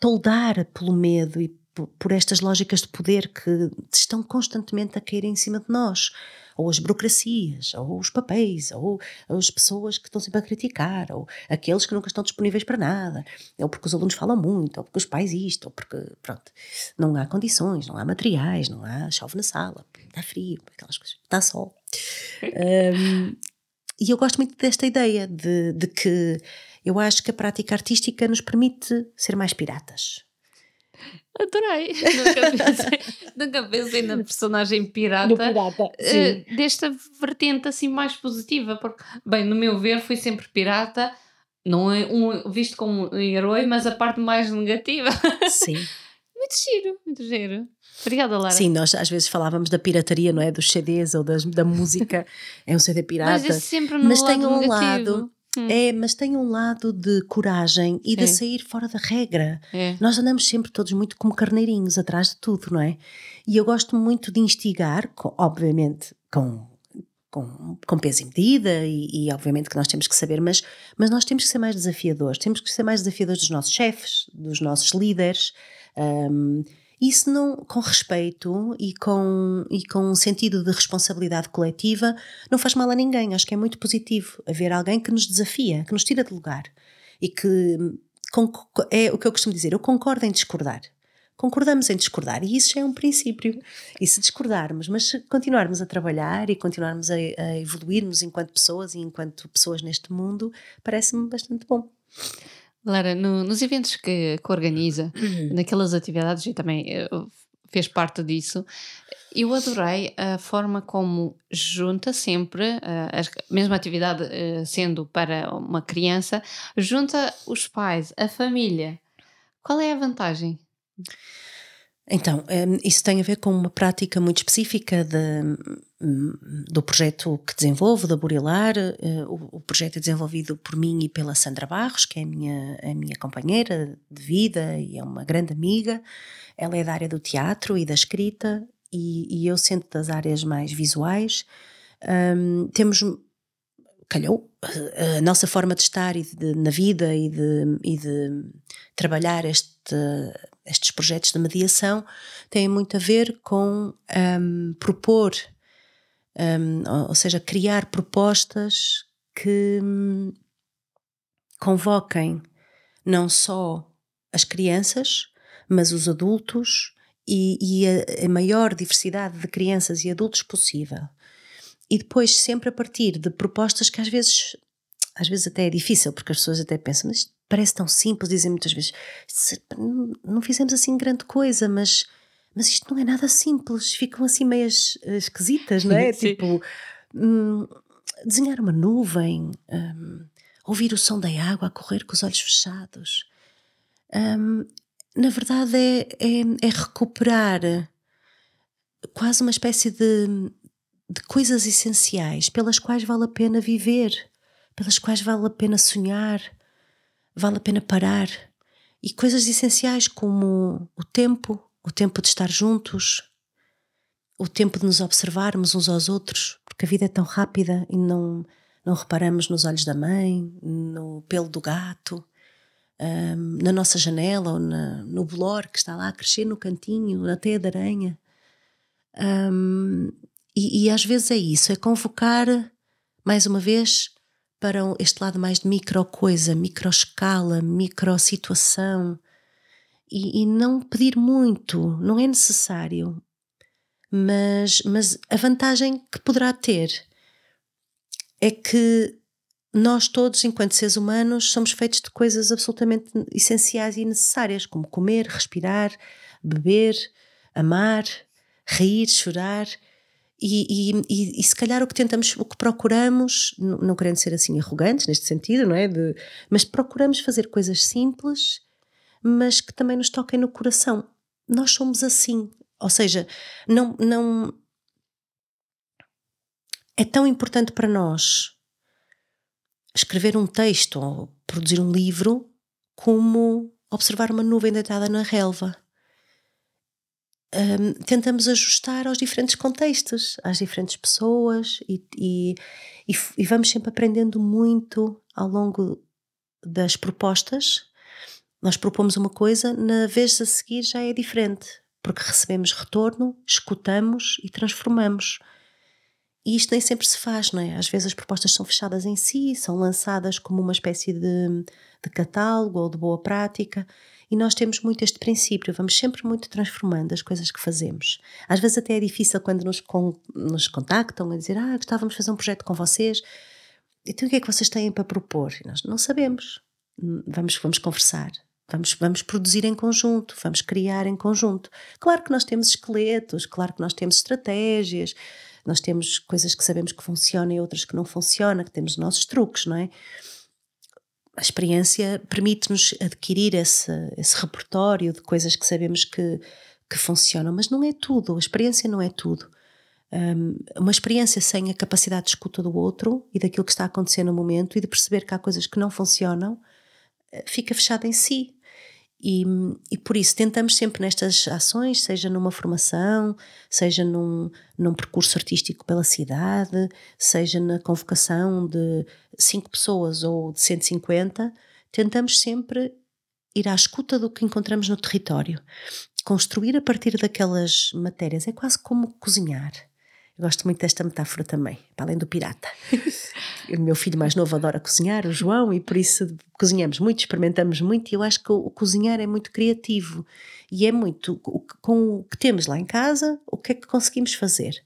toldar 0.00 0.64
pelo 0.66 0.92
medo 0.92 1.40
e 1.40 1.54
por 1.98 2.12
estas 2.12 2.40
lógicas 2.40 2.80
de 2.80 2.88
poder 2.88 3.28
que 3.28 3.70
estão 3.92 4.22
constantemente 4.22 4.96
a 4.96 5.00
cair 5.00 5.24
em 5.24 5.36
cima 5.36 5.58
de 5.58 5.66
nós 5.68 6.10
ou 6.56 6.70
as 6.70 6.78
burocracias, 6.78 7.74
ou 7.74 7.98
os 7.98 8.10
papéis, 8.10 8.70
ou 8.70 9.00
as 9.28 9.50
pessoas 9.50 9.98
que 9.98 10.08
estão 10.08 10.20
sempre 10.20 10.38
a 10.38 10.42
criticar, 10.42 11.10
ou 11.10 11.28
aqueles 11.48 11.84
que 11.84 11.94
nunca 11.94 12.08
estão 12.08 12.22
disponíveis 12.22 12.64
para 12.64 12.76
nada, 12.76 13.24
ou 13.58 13.68
porque 13.68 13.86
os 13.86 13.94
alunos 13.94 14.14
falam 14.14 14.36
muito, 14.36 14.78
ou 14.78 14.84
porque 14.84 14.98
os 14.98 15.04
pais 15.04 15.32
isto, 15.32 15.66
ou 15.66 15.70
porque, 15.70 15.96
pronto, 16.22 16.52
não 16.96 17.16
há 17.16 17.26
condições, 17.26 17.86
não 17.86 17.96
há 17.96 18.04
materiais, 18.04 18.68
não 18.68 18.84
há 18.84 19.10
chove 19.10 19.36
na 19.36 19.42
sala, 19.42 19.84
está 19.98 20.22
frio, 20.22 20.60
aquelas 20.74 20.96
coisas, 20.96 21.16
está 21.22 21.40
sol. 21.40 21.74
um, 22.42 23.34
e 24.00 24.10
eu 24.10 24.16
gosto 24.16 24.36
muito 24.36 24.56
desta 24.56 24.86
ideia 24.86 25.26
de, 25.26 25.72
de 25.72 25.86
que 25.86 26.40
eu 26.84 26.98
acho 26.98 27.22
que 27.22 27.30
a 27.30 27.34
prática 27.34 27.74
artística 27.74 28.28
nos 28.28 28.40
permite 28.40 29.06
ser 29.16 29.36
mais 29.36 29.52
piratas. 29.52 30.24
Adorei. 31.38 31.92
Nunca 32.14 32.64
pensei, 32.64 33.00
nunca 33.36 33.62
pensei 33.64 34.02
na 34.02 34.16
personagem 34.18 34.84
pirata, 34.84 35.34
pirata 35.34 35.84
uh, 35.84 36.56
desta 36.56 36.94
vertente 37.20 37.66
assim 37.66 37.88
mais 37.88 38.14
positiva, 38.14 38.76
porque, 38.76 39.02
bem, 39.26 39.44
no 39.44 39.56
meu 39.56 39.78
ver, 39.78 40.00
fui 40.00 40.16
sempre 40.16 40.46
pirata, 40.48 41.12
não 41.66 41.90
é 41.90 42.06
um, 42.06 42.48
visto 42.50 42.76
como 42.76 43.12
um 43.12 43.18
herói, 43.18 43.66
mas 43.66 43.84
a 43.86 43.90
parte 43.90 44.20
mais 44.20 44.50
negativa. 44.50 45.10
Sim. 45.48 45.74
muito 46.36 46.54
giro, 46.54 46.98
muito 47.04 47.24
giro. 47.24 47.66
Obrigada, 48.02 48.38
Lara. 48.38 48.54
Sim, 48.54 48.70
nós 48.70 48.94
às 48.94 49.08
vezes 49.08 49.26
falávamos 49.26 49.70
da 49.70 49.78
pirataria, 49.78 50.32
não 50.32 50.42
é? 50.42 50.52
Dos 50.52 50.70
CDs 50.70 51.14
ou 51.14 51.24
das, 51.24 51.44
da 51.44 51.64
música. 51.64 52.26
é 52.66 52.76
um 52.76 52.78
CD 52.78 53.02
pirata. 53.02 53.42
Mas, 53.48 53.64
sempre 53.64 53.98
no 53.98 54.04
mas 54.04 54.22
tem 54.22 54.44
um 54.44 54.60
negativo. 54.60 54.68
lado 54.68 55.33
Hum. 55.56 55.68
É, 55.68 55.92
mas 55.92 56.14
tem 56.14 56.36
um 56.36 56.48
lado 56.48 56.92
de 56.92 57.22
coragem 57.22 58.00
e 58.04 58.16
de 58.16 58.24
é. 58.24 58.26
sair 58.26 58.60
fora 58.60 58.88
da 58.88 58.98
regra. 58.98 59.60
É. 59.72 59.96
Nós 60.00 60.18
andamos 60.18 60.48
sempre 60.48 60.70
todos 60.70 60.92
muito 60.92 61.16
como 61.16 61.34
carneirinhos 61.34 61.98
atrás 61.98 62.30
de 62.30 62.36
tudo, 62.36 62.68
não 62.72 62.80
é? 62.80 62.96
E 63.46 63.56
eu 63.56 63.64
gosto 63.64 63.96
muito 63.96 64.32
de 64.32 64.40
instigar, 64.40 65.08
com, 65.14 65.34
obviamente 65.38 66.14
com, 66.32 66.66
com, 67.30 67.78
com 67.86 67.98
peso 67.98 68.22
e 68.22 68.24
medida, 68.26 68.86
e, 68.86 69.08
e, 69.12 69.32
obviamente 69.32 69.68
que 69.68 69.76
nós 69.76 69.86
temos 69.86 70.06
que 70.06 70.16
saber, 70.16 70.40
mas, 70.40 70.62
mas 70.96 71.10
nós 71.10 71.24
temos 71.24 71.44
que 71.44 71.50
ser 71.50 71.58
mais 71.58 71.74
desafiadores, 71.74 72.38
temos 72.38 72.60
que 72.60 72.70
ser 72.70 72.82
mais 72.82 73.02
desafiadores 73.02 73.42
dos 73.42 73.50
nossos 73.50 73.72
chefes, 73.72 74.30
dos 74.32 74.60
nossos 74.60 74.92
líderes. 74.92 75.52
Um, 75.96 76.64
isso 77.08 77.30
não, 77.30 77.56
com 77.56 77.80
respeito 77.80 78.76
e 78.78 78.94
com, 78.94 79.64
e 79.70 79.84
com 79.86 80.10
um 80.10 80.14
sentido 80.14 80.62
de 80.62 80.70
responsabilidade 80.70 81.48
coletiva, 81.48 82.14
não 82.50 82.58
faz 82.58 82.74
mal 82.74 82.90
a 82.90 82.94
ninguém. 82.94 83.34
Acho 83.34 83.46
que 83.46 83.54
é 83.54 83.56
muito 83.56 83.78
positivo 83.78 84.42
haver 84.46 84.72
alguém 84.72 85.00
que 85.00 85.10
nos 85.10 85.26
desafia, 85.26 85.84
que 85.84 85.92
nos 85.92 86.04
tira 86.04 86.22
de 86.22 86.32
lugar 86.32 86.64
e 87.20 87.28
que 87.28 87.78
é 88.90 89.12
o 89.12 89.18
que 89.18 89.26
eu 89.26 89.32
costumo 89.32 89.54
dizer, 89.54 89.72
eu 89.72 89.78
concordo 89.78 90.26
em 90.26 90.32
discordar. 90.32 90.80
Concordamos 91.36 91.90
em 91.90 91.96
discordar 91.96 92.44
e 92.44 92.56
isso 92.56 92.74
já 92.74 92.80
é 92.80 92.84
um 92.84 92.92
princípio. 92.92 93.60
E 94.00 94.06
se 94.06 94.20
discordarmos, 94.20 94.88
mas 94.88 95.08
se 95.08 95.20
continuarmos 95.20 95.82
a 95.82 95.86
trabalhar 95.86 96.48
e 96.48 96.56
continuarmos 96.56 97.10
a, 97.10 97.14
a 97.14 97.58
evoluirmos 97.58 98.22
enquanto 98.22 98.52
pessoas 98.52 98.94
e 98.94 98.98
enquanto 98.98 99.48
pessoas 99.48 99.82
neste 99.82 100.12
mundo, 100.12 100.52
parece-me 100.82 101.28
bastante 101.28 101.66
bom. 101.66 101.88
Lara, 102.84 103.14
no, 103.14 103.42
nos 103.44 103.62
eventos 103.62 103.96
que, 103.96 104.38
que 104.38 104.52
organiza, 104.52 105.12
uhum. 105.16 105.54
naquelas 105.54 105.94
atividades, 105.94 106.44
e 106.46 106.52
também 106.52 106.86
uh, 107.10 107.30
fez 107.68 107.88
parte 107.88 108.22
disso, 108.22 108.64
eu 109.34 109.52
adorei 109.52 110.14
a 110.16 110.38
forma 110.38 110.80
como 110.80 111.36
junta 111.50 112.12
sempre, 112.12 112.76
uh, 112.76 113.50
a 113.50 113.52
mesma 113.52 113.74
atividade 113.74 114.22
uh, 114.22 114.64
sendo 114.66 115.06
para 115.06 115.52
uma 115.54 115.82
criança, 115.82 116.42
junta 116.76 117.32
os 117.46 117.66
pais, 117.66 118.12
a 118.16 118.28
família. 118.28 118.98
Qual 119.62 119.80
é 119.80 119.92
a 119.92 119.98
vantagem? 119.98 120.58
Então, 122.10 122.40
hum, 122.40 122.78
isso 122.84 123.02
tem 123.02 123.20
a 123.20 123.24
ver 123.24 123.36
com 123.36 123.50
uma 123.50 123.70
prática 123.70 124.20
muito 124.20 124.38
específica 124.38 125.02
de, 125.04 125.16
hum, 126.02 126.34
do 126.70 126.82
projeto 126.82 127.38
que 127.46 127.56
desenvolvo, 127.56 128.06
da 128.06 128.16
Burilar. 128.16 128.76
Eh, 128.76 129.24
o, 129.26 129.60
projeto 129.60 129.96
é 129.96 130.00
desenvolvido 130.00 130.56
por 130.56 130.76
mim 130.76 130.98
e 131.02 131.08
pela 131.08 131.34
Sandra 131.34 131.66
Barros, 131.66 132.04
que 132.04 132.20
é 132.20 132.22
a 132.22 132.26
minha, 132.26 132.78
a 132.82 132.94
minha 132.94 133.16
companheira 133.16 133.98
de 134.10 134.22
vida 134.22 134.78
e 134.78 134.98
é 134.98 135.02
uma 135.02 135.24
grande 135.24 135.54
amiga. 135.54 136.02
Ela 136.58 136.76
é 136.76 136.84
da 136.84 136.92
área 136.92 137.08
do 137.08 137.18
teatro 137.18 137.78
e 137.78 137.86
da 137.86 137.94
escrita, 137.94 138.62
e, 138.92 139.42
e 139.42 139.46
eu 139.46 139.56
sento 139.56 139.88
das 139.90 140.10
áreas 140.10 140.44
mais 140.44 140.72
visuais. 140.72 141.46
Um, 142.36 142.68
temos 142.68 143.02
calhou 144.08 144.50
a 145.16 145.20
nossa 145.20 145.46
forma 145.46 145.74
de 145.74 145.82
estar 145.82 146.16
e 146.16 146.22
de, 146.22 146.54
na 146.54 146.70
vida 146.70 147.14
e 147.14 147.28
de, 147.28 147.78
e 147.84 147.96
de 147.96 148.44
trabalhar 148.96 149.44
este, 149.44 149.94
estes 150.64 150.90
projetos 150.90 151.32
de 151.32 151.38
mediação 151.38 152.04
têm 152.50 152.68
muito 152.68 152.96
a 152.96 153.00
ver 153.00 153.38
com 153.42 153.92
um, 154.16 154.74
propor, 154.78 155.32
um, 156.38 157.08
ou 157.08 157.14
seja, 157.14 157.38
criar 157.38 157.86
propostas 157.86 159.04
que 159.34 159.80
um, 159.82 160.32
convoquem 161.60 162.42
não 163.04 163.28
só 163.28 163.90
as 164.32 164.44
crianças, 164.44 165.28
mas 165.68 165.92
os 165.92 166.08
adultos 166.08 166.94
e, 167.26 167.58
e 167.60 167.86
a, 167.86 168.26
a 168.26 168.28
maior 168.28 168.74
diversidade 168.74 169.38
de 169.38 169.48
crianças 169.48 170.04
e 170.04 170.10
adultos 170.10 170.42
possível 170.42 171.08
e 171.90 171.98
depois 171.98 172.36
sempre 172.40 172.68
a 172.68 172.72
partir 172.72 173.18
de 173.18 173.30
propostas 173.30 173.90
que 173.90 174.00
às 174.00 174.08
vezes 174.08 174.56
às 175.14 175.28
vezes 175.28 175.46
até 175.46 175.66
é 175.66 175.70
difícil 175.70 176.12
porque 176.12 176.32
as 176.32 176.38
pessoas 176.38 176.60
até 176.60 176.76
pensam 176.76 177.08
mas 177.08 177.32
parece 177.48 177.74
tão 177.74 177.86
simples, 177.86 178.30
dizem 178.30 178.50
muitas 178.50 178.72
vezes, 178.72 178.92
não 180.24 180.40
fizemos 180.42 180.72
assim 180.72 180.96
grande 180.96 181.24
coisa, 181.24 181.68
mas, 181.68 182.04
mas 182.54 182.68
isto 182.68 182.92
não 182.92 183.00
é 183.00 183.04
nada 183.04 183.28
simples, 183.28 183.94
ficam 183.94 184.24
assim 184.24 184.44
meias 184.44 184.98
eh, 185.02 185.16
esquisitas, 185.16 185.84
não 185.84 185.94
é? 185.94 186.10
tipo, 186.12 186.60
hum, 187.14 187.66
desenhar 188.24 188.60
uma 188.60 188.72
nuvem, 188.72 189.52
hum, 189.70 190.24
ouvir 190.66 190.92
o 190.92 190.98
som 190.98 191.20
da 191.20 191.28
água 191.28 191.68
a 191.68 191.70
correr 191.70 192.04
com 192.04 192.14
os 192.14 192.22
olhos 192.22 192.40
fechados. 192.40 193.24
Hum, 194.12 194.66
na 195.16 195.28
verdade, 195.28 195.76
é, 195.76 196.00
é, 196.18 196.40
é, 196.62 196.68
recuperar 196.68 197.60
quase 199.12 199.42
uma 199.42 199.50
espécie 199.50 199.90
de, 199.92 200.50
de 201.08 201.22
coisas 201.22 201.66
essenciais 201.66 202.48
pelas 202.48 202.78
quais 202.78 203.04
vale 203.04 203.24
a 203.24 203.28
pena 203.28 203.60
viver, 203.60 204.12
pelas 204.74 204.98
quais 204.98 205.20
vale 205.20 205.46
a 205.46 205.50
pena 205.50 205.78
sonhar, 205.78 206.40
vale 207.34 207.56
a 207.56 207.60
pena 207.60 207.80
parar. 207.80 208.28
E 209.02 209.12
coisas 209.12 209.46
essenciais 209.46 210.08
como 210.08 210.88
o 210.96 211.04
tempo, 211.04 211.62
o 211.82 211.90
tempo 211.90 212.22
de 212.22 212.28
estar 212.28 212.50
juntos, 212.50 213.22
o 214.38 214.48
tempo 214.48 214.78
de 214.78 214.86
nos 214.86 215.00
observarmos 215.00 215.74
uns 215.74 215.88
aos 215.88 216.08
outros, 216.08 216.58
porque 216.64 216.84
a 216.84 216.88
vida 216.88 217.04
é 217.04 217.08
tão 217.08 217.24
rápida 217.24 217.86
e 217.90 217.96
não, 217.96 218.44
não 218.84 218.94
reparamos 218.94 219.48
nos 219.48 219.64
olhos 219.64 219.84
da 219.84 219.94
mãe, 219.94 220.52
no 220.62 221.22
pelo 221.28 221.48
do 221.48 221.60
gato, 221.60 222.24
um, 223.00 223.58
na 223.62 223.72
nossa 223.72 223.98
janela 223.98 224.52
ou 224.52 224.58
na, 224.58 225.04
no 225.04 225.24
bolor 225.24 225.68
que 225.68 225.78
está 225.78 225.94
lá 225.96 226.08
a 226.08 226.12
crescer 226.12 226.44
no 226.44 226.56
cantinho, 226.56 227.20
na 227.20 227.36
teia 227.36 227.58
de 227.58 227.68
aranha. 227.68 228.18
Um, 229.16 230.10
e, 230.56 230.84
e 230.84 230.90
às 230.90 231.04
vezes 231.04 231.30
é 231.30 231.36
isso, 231.36 231.72
é 231.72 231.76
convocar 231.76 232.46
mais 233.24 233.46
uma 233.46 233.60
vez 233.60 234.10
para 234.60 234.80
este 234.98 235.22
lado 235.22 235.38
mais 235.38 235.60
de 235.60 235.68
micro 235.68 236.04
coisa, 236.04 236.54
micro 236.54 236.88
escala, 236.88 237.60
micro 237.60 238.18
situação 238.18 239.18
e, 240.10 240.42
e 240.42 240.46
não 240.46 240.80
pedir 240.80 241.16
muito, 241.16 241.96
não 241.98 242.18
é 242.18 242.26
necessário. 242.26 243.22
Mas, 244.10 244.80
mas 244.82 245.18
a 245.28 245.36
vantagem 245.36 245.98
que 246.10 246.20
poderá 246.20 246.52
ter 246.52 246.88
é 248.40 248.50
que 248.50 249.18
nós 249.74 250.06
todos, 250.06 250.44
enquanto 250.44 250.72
seres 250.72 250.96
humanos, 250.96 251.50
somos 251.50 251.72
feitos 251.72 252.00
de 252.00 252.10
coisas 252.10 252.52
absolutamente 252.52 253.10
essenciais 253.32 253.96
e 253.96 254.04
necessárias, 254.04 254.66
como 254.66 254.86
comer, 254.86 255.26
respirar, 255.26 255.92
beber, 256.42 256.94
amar, 257.52 258.04
rir, 258.68 259.08
chorar. 259.08 259.66
E, 260.46 260.92
e, 261.08 261.40
e, 261.40 261.42
se 261.42 261.56
calhar 261.56 261.82
o 261.82 261.86
que 261.86 261.94
tentamos, 261.94 262.36
o 262.36 262.44
que 262.44 262.54
procuramos, 262.54 263.54
não, 263.58 263.78
não 263.78 263.96
querendo 263.96 264.16
ser 264.16 264.34
assim 264.34 264.60
arrogantes 264.60 265.06
neste 265.06 265.24
sentido, 265.24 265.66
não 265.66 265.74
é? 265.74 265.88
De, 265.88 266.14
mas 266.50 266.66
procuramos 266.66 267.20
fazer 267.20 267.48
coisas 267.48 267.82
simples, 267.82 268.60
mas 269.22 269.62
que 269.62 269.72
também 269.72 269.96
nos 269.96 270.10
toquem 270.10 270.38
no 270.38 270.48
coração. 270.48 271.08
Nós 271.48 271.70
somos 271.70 272.04
assim, 272.04 272.50
ou 272.78 272.90
seja, 272.90 273.26
não, 273.66 273.96
não 273.98 274.52
é 276.94 277.06
tão 277.06 277.26
importante 277.26 277.72
para 277.72 277.88
nós 277.88 278.54
escrever 279.96 280.36
um 280.36 280.46
texto 280.46 281.00
ou 281.00 281.34
produzir 281.46 281.80
um 281.80 281.90
livro 281.90 282.50
como 282.94 283.72
observar 283.90 284.30
uma 284.30 284.42
nuvem 284.42 284.72
deitada 284.72 285.08
na 285.08 285.22
relva. 285.22 285.74
Um, 287.54 287.92
tentamos 288.04 288.48
ajustar 288.48 289.06
aos 289.06 289.16
diferentes 289.16 289.54
contextos, 289.54 290.36
às 290.42 290.58
diferentes 290.58 290.96
pessoas 290.96 291.78
e, 291.88 292.04
e, 292.16 292.54
e, 293.08 293.14
e, 293.38 293.46
vamos 293.46 293.70
sempre 293.70 293.90
aprendendo 293.90 294.40
muito 294.40 295.22
ao 295.36 295.46
longo 295.46 296.02
das 296.64 296.96
propostas. 296.96 297.84
Nós 298.60 298.76
propomos 298.76 299.16
uma 299.16 299.30
coisa, 299.30 299.72
na 299.72 300.08
vez 300.08 300.40
a 300.40 300.46
seguir 300.46 300.82
já 300.82 301.00
é 301.00 301.12
diferente, 301.12 301.68
porque 302.02 302.22
recebemos 302.22 302.72
retorno, 302.72 303.36
escutamos 303.46 304.36
e 304.42 304.50
transformamos. 304.50 305.38
E 306.44 306.56
isto 306.56 306.72
nem 306.72 306.80
sempre 306.80 307.06
se 307.06 307.18
faz, 307.18 307.52
não 307.52 307.62
é? 307.62 307.76
Às 307.76 307.88
vezes 307.88 308.08
as 308.08 308.14
propostas 308.14 308.52
são 308.52 308.66
fechadas 308.66 309.04
em 309.04 309.16
si, 309.16 309.54
são 309.54 309.76
lançadas 309.76 310.38
como 310.38 310.60
uma 310.60 310.72
espécie 310.72 311.12
de, 311.12 311.64
de 312.02 312.10
catálogo 312.10 312.80
ou 312.80 312.90
de 312.90 312.98
boa 312.98 313.22
prática. 313.22 313.86
E 314.30 314.36
nós 314.36 314.54
temos 314.54 314.80
muito 314.80 315.02
este 315.02 315.18
princípio, 315.18 315.72
vamos 315.74 315.96
sempre 315.96 316.26
muito 316.26 316.48
transformando 316.48 317.12
as 317.12 317.22
coisas 317.22 317.50
que 317.50 317.60
fazemos. 317.60 318.18
Às 318.48 318.60
vezes 318.60 318.78
até 318.78 318.96
é 318.96 319.00
difícil 319.00 319.40
quando 319.40 319.64
nos, 319.64 319.80
con 319.80 320.14
nos 320.34 320.68
contactam 320.68 321.30
a 321.30 321.36
dizer: 321.36 321.56
Ah, 321.58 321.76
gostávamos 321.76 322.14
de 322.14 322.18
fazer 322.18 322.30
um 322.30 322.36
projeto 322.36 322.64
com 322.64 322.74
vocês. 322.74 323.22
Então 324.06 324.26
o 324.26 324.30
que 324.30 324.36
é 324.36 324.40
que 324.40 324.46
vocês 324.46 324.68
têm 324.68 324.90
para 324.92 325.04
propor? 325.04 325.52
E 325.64 325.66
nós 325.66 325.82
não 325.84 325.98
sabemos. 325.98 326.60
Vamos, 327.26 327.56
vamos 327.56 327.78
conversar. 327.78 328.30
Vamos, 328.70 328.94
vamos 328.94 329.22
produzir 329.22 329.64
em 329.64 329.74
conjunto, 329.74 330.34
vamos 330.42 330.62
criar 330.62 331.06
em 331.06 331.16
conjunto. 331.16 331.70
Claro 332.00 332.22
que 332.22 332.30
nós 332.30 332.44
temos 332.44 332.68
esqueletos, 332.68 333.44
claro 333.44 333.74
que 333.74 333.80
nós 333.80 333.92
temos 333.92 334.16
estratégias, 334.16 335.14
nós 335.66 335.80
temos 335.80 336.18
coisas 336.18 336.54
que 336.54 336.64
sabemos 336.64 336.92
que 336.92 337.02
funcionam 337.02 337.52
e 337.52 337.60
outras 337.60 337.84
que 337.84 337.94
não 337.94 338.04
funcionam, 338.04 338.64
que 338.64 338.70
temos 338.70 338.96
nossos 338.96 339.26
truques, 339.26 339.66
não 339.66 339.76
é? 339.76 339.90
A 341.36 341.40
experiência 341.40 342.22
permite-nos 342.28 342.94
adquirir 343.00 343.54
esse, 343.54 343.90
esse 344.16 344.36
repertório 344.36 345.12
de 345.12 345.20
coisas 345.20 345.56
que 345.56 345.66
sabemos 345.66 346.04
que, 346.04 346.40
que 346.88 346.98
funcionam, 346.98 347.52
mas 347.52 347.70
não 347.70 347.82
é 347.82 347.92
tudo, 347.92 348.36
a 348.36 348.38
experiência 348.38 348.88
não 348.88 349.02
é 349.02 349.08
tudo. 349.08 349.50
Um, 350.12 350.56
uma 350.76 350.92
experiência 350.92 351.40
sem 351.40 351.70
a 351.70 351.74
capacidade 351.74 352.26
de 352.26 352.30
escuta 352.30 352.62
do 352.62 352.76
outro 352.76 353.26
e 353.34 353.38
daquilo 353.40 353.64
que 353.64 353.72
está 353.72 353.82
a 353.82 353.86
acontecer 353.86 354.22
no 354.22 354.32
momento 354.32 354.78
e 354.78 354.80
de 354.80 354.86
perceber 354.86 355.22
que 355.26 355.34
há 355.34 355.38
coisas 355.38 355.66
que 355.66 355.78
não 355.78 355.90
funcionam, 355.90 356.60
eh, 357.32 357.44
fica 357.48 357.74
fechada 357.74 358.06
em 358.06 358.12
si. 358.12 358.54
E, 359.26 359.42
e, 359.90 359.96
por 359.96 360.18
isso 360.18 360.36
tentamos 360.36 360.76
sempre 360.76 361.00
nestas 361.00 361.48
ações, 361.48 362.02
seja 362.02 362.28
numa 362.28 362.50
formação, 362.50 363.34
seja 363.70 364.04
num, 364.04 364.50
num 364.76 364.92
percurso 364.92 365.38
artístico 365.38 365.82
pela 365.82 366.04
cidade, 366.04 366.90
seja 367.18 367.58
na 367.58 367.78
convocação 367.78 368.66
de 368.66 369.06
cinco 369.38 369.70
pessoas 369.70 370.24
ou 370.24 370.52
de 370.52 370.60
150, 370.60 371.50
tentamos 371.90 372.38
sempre 372.38 372.92
ir 373.56 373.66
à 373.66 373.74
escuta 373.74 374.18
do 374.18 374.28
que 374.28 374.44
encontramos 374.44 374.90
no 374.90 374.96
território. 374.96 375.58
Construir 376.22 376.76
a 376.76 376.82
partir 376.82 377.16
daquelas 377.16 377.92
matérias 377.94 378.46
é 378.46 378.52
quase 378.52 378.78
como 378.78 379.14
cozinhar. 379.14 379.72
Eu 380.36 380.44
gosto 380.44 380.64
muito 380.64 380.80
desta 380.80 381.04
metáfora 381.04 381.44
também, 381.44 381.78
para 381.94 382.06
além 382.06 382.18
do 382.18 382.26
pirata. 382.26 382.68
o 383.70 383.80
meu 383.80 383.94
filho 383.94 384.18
mais 384.18 384.34
novo 384.34 384.56
adora 384.56 384.80
cozinhar, 384.80 385.26
o 385.26 385.32
João, 385.32 385.72
e 385.72 385.80
por 385.80 385.96
isso 385.96 386.36
cozinhamos 386.54 386.98
muito, 386.98 387.20
experimentamos 387.20 387.80
muito, 387.80 388.10
e 388.10 388.14
eu 388.14 388.22
acho 388.22 388.42
que 388.42 388.50
o, 388.50 388.68
cozinhar 388.70 389.20
é 389.20 389.26
muito 389.26 389.52
criativo 389.52 390.26
e 390.72 390.86
é 390.86 390.92
muito 390.92 391.36
com 391.80 392.16
o 392.18 392.24
que 392.24 392.36
temos 392.36 392.66
lá 392.66 392.78
em 392.78 392.84
casa, 392.84 393.40
o 393.46 393.56
que 393.56 393.72
é 393.72 393.74
que 393.76 393.86
conseguimos 393.86 394.34
fazer. 394.34 394.82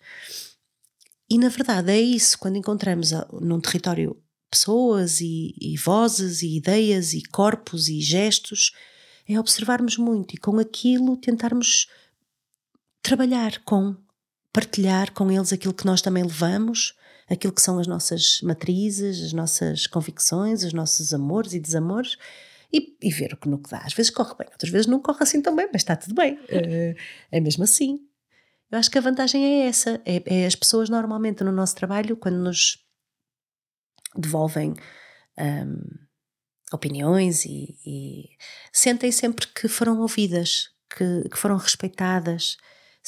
E 1.31 1.39
na 1.39 1.49
verdade 1.49 1.93
é 1.93 2.01
isso, 2.01 2.39
quando 2.39 2.57
encontramos 2.57 3.13
num 3.41 3.61
território 3.61 4.17
pessoas 4.51 5.21
e, 5.21 5.55
e 5.61 5.77
vozes 5.77 6.43
e 6.43 6.57
ideias 6.57 7.15
e 7.15 7.23
corpos 7.23 7.89
e 7.89 8.01
gestos, 8.01 8.73
é 9.27 9.39
observarmos 9.39 9.97
muito 9.97 10.35
e 10.35 10.39
com 10.39 10.59
aquilo 10.59 11.17
tentarmos 11.17 11.89
trabalhar 13.03 13.63
com 13.65 13.95
partilhar 14.53 15.13
com 15.13 15.31
eles 15.31 15.53
aquilo 15.53 15.75
que 15.75 15.87
nós 15.87 16.03
também 16.03 16.23
levamos, 16.23 16.95
aquilo 17.29 17.53
que 17.53 17.63
são 17.63 17.79
as 17.79 17.87
nossas 17.87 18.41
matrizes, 18.43 19.23
as 19.27 19.33
nossas 19.33 19.87
convicções, 19.87 20.65
os 20.65 20.73
nossos 20.73 21.13
amores 21.13 21.53
e 21.53 21.61
desamores. 21.61 22.17
E, 22.71 22.95
e 23.01 23.11
ver 23.11 23.33
o 23.33 23.37
que 23.39 23.49
no 23.49 23.59
que 23.59 23.71
dá. 23.71 23.79
Às 23.79 23.95
vezes 23.95 24.11
corre 24.11 24.35
bem, 24.39 24.47
outras 24.53 24.71
vezes 24.71 24.87
não 24.87 25.01
corre 25.01 25.23
assim 25.23 25.41
tão 25.41 25.57
bem, 25.57 25.67
mas 25.73 25.81
está 25.81 25.97
tudo 25.97 26.15
bem. 26.15 26.39
É, 26.51 26.95
é 27.33 27.41
mesmo 27.41 27.65
assim. 27.65 27.99
Eu 28.71 28.79
acho 28.79 28.91
que 28.91 28.99
a 28.99 29.01
vantagem 29.01 29.43
é 29.43 29.67
essa: 29.67 30.01
é, 30.05 30.23
é, 30.27 30.47
as 30.47 30.55
pessoas 30.55 30.91
normalmente 30.91 31.43
no 31.43 31.51
nosso 31.51 31.75
trabalho, 31.75 32.15
quando 32.15 32.37
nos 32.37 32.79
devolvem 34.15 34.75
um, 35.39 35.81
opiniões 36.73 37.45
e, 37.45 37.79
e, 37.87 38.29
sentem 38.73 39.11
sempre 39.11 39.47
que 39.47 39.69
foram 39.69 40.01
ouvidas, 40.01 40.69
que, 40.95 41.29
que 41.29 41.39
foram 41.39 41.57
respeitadas, 41.57 42.57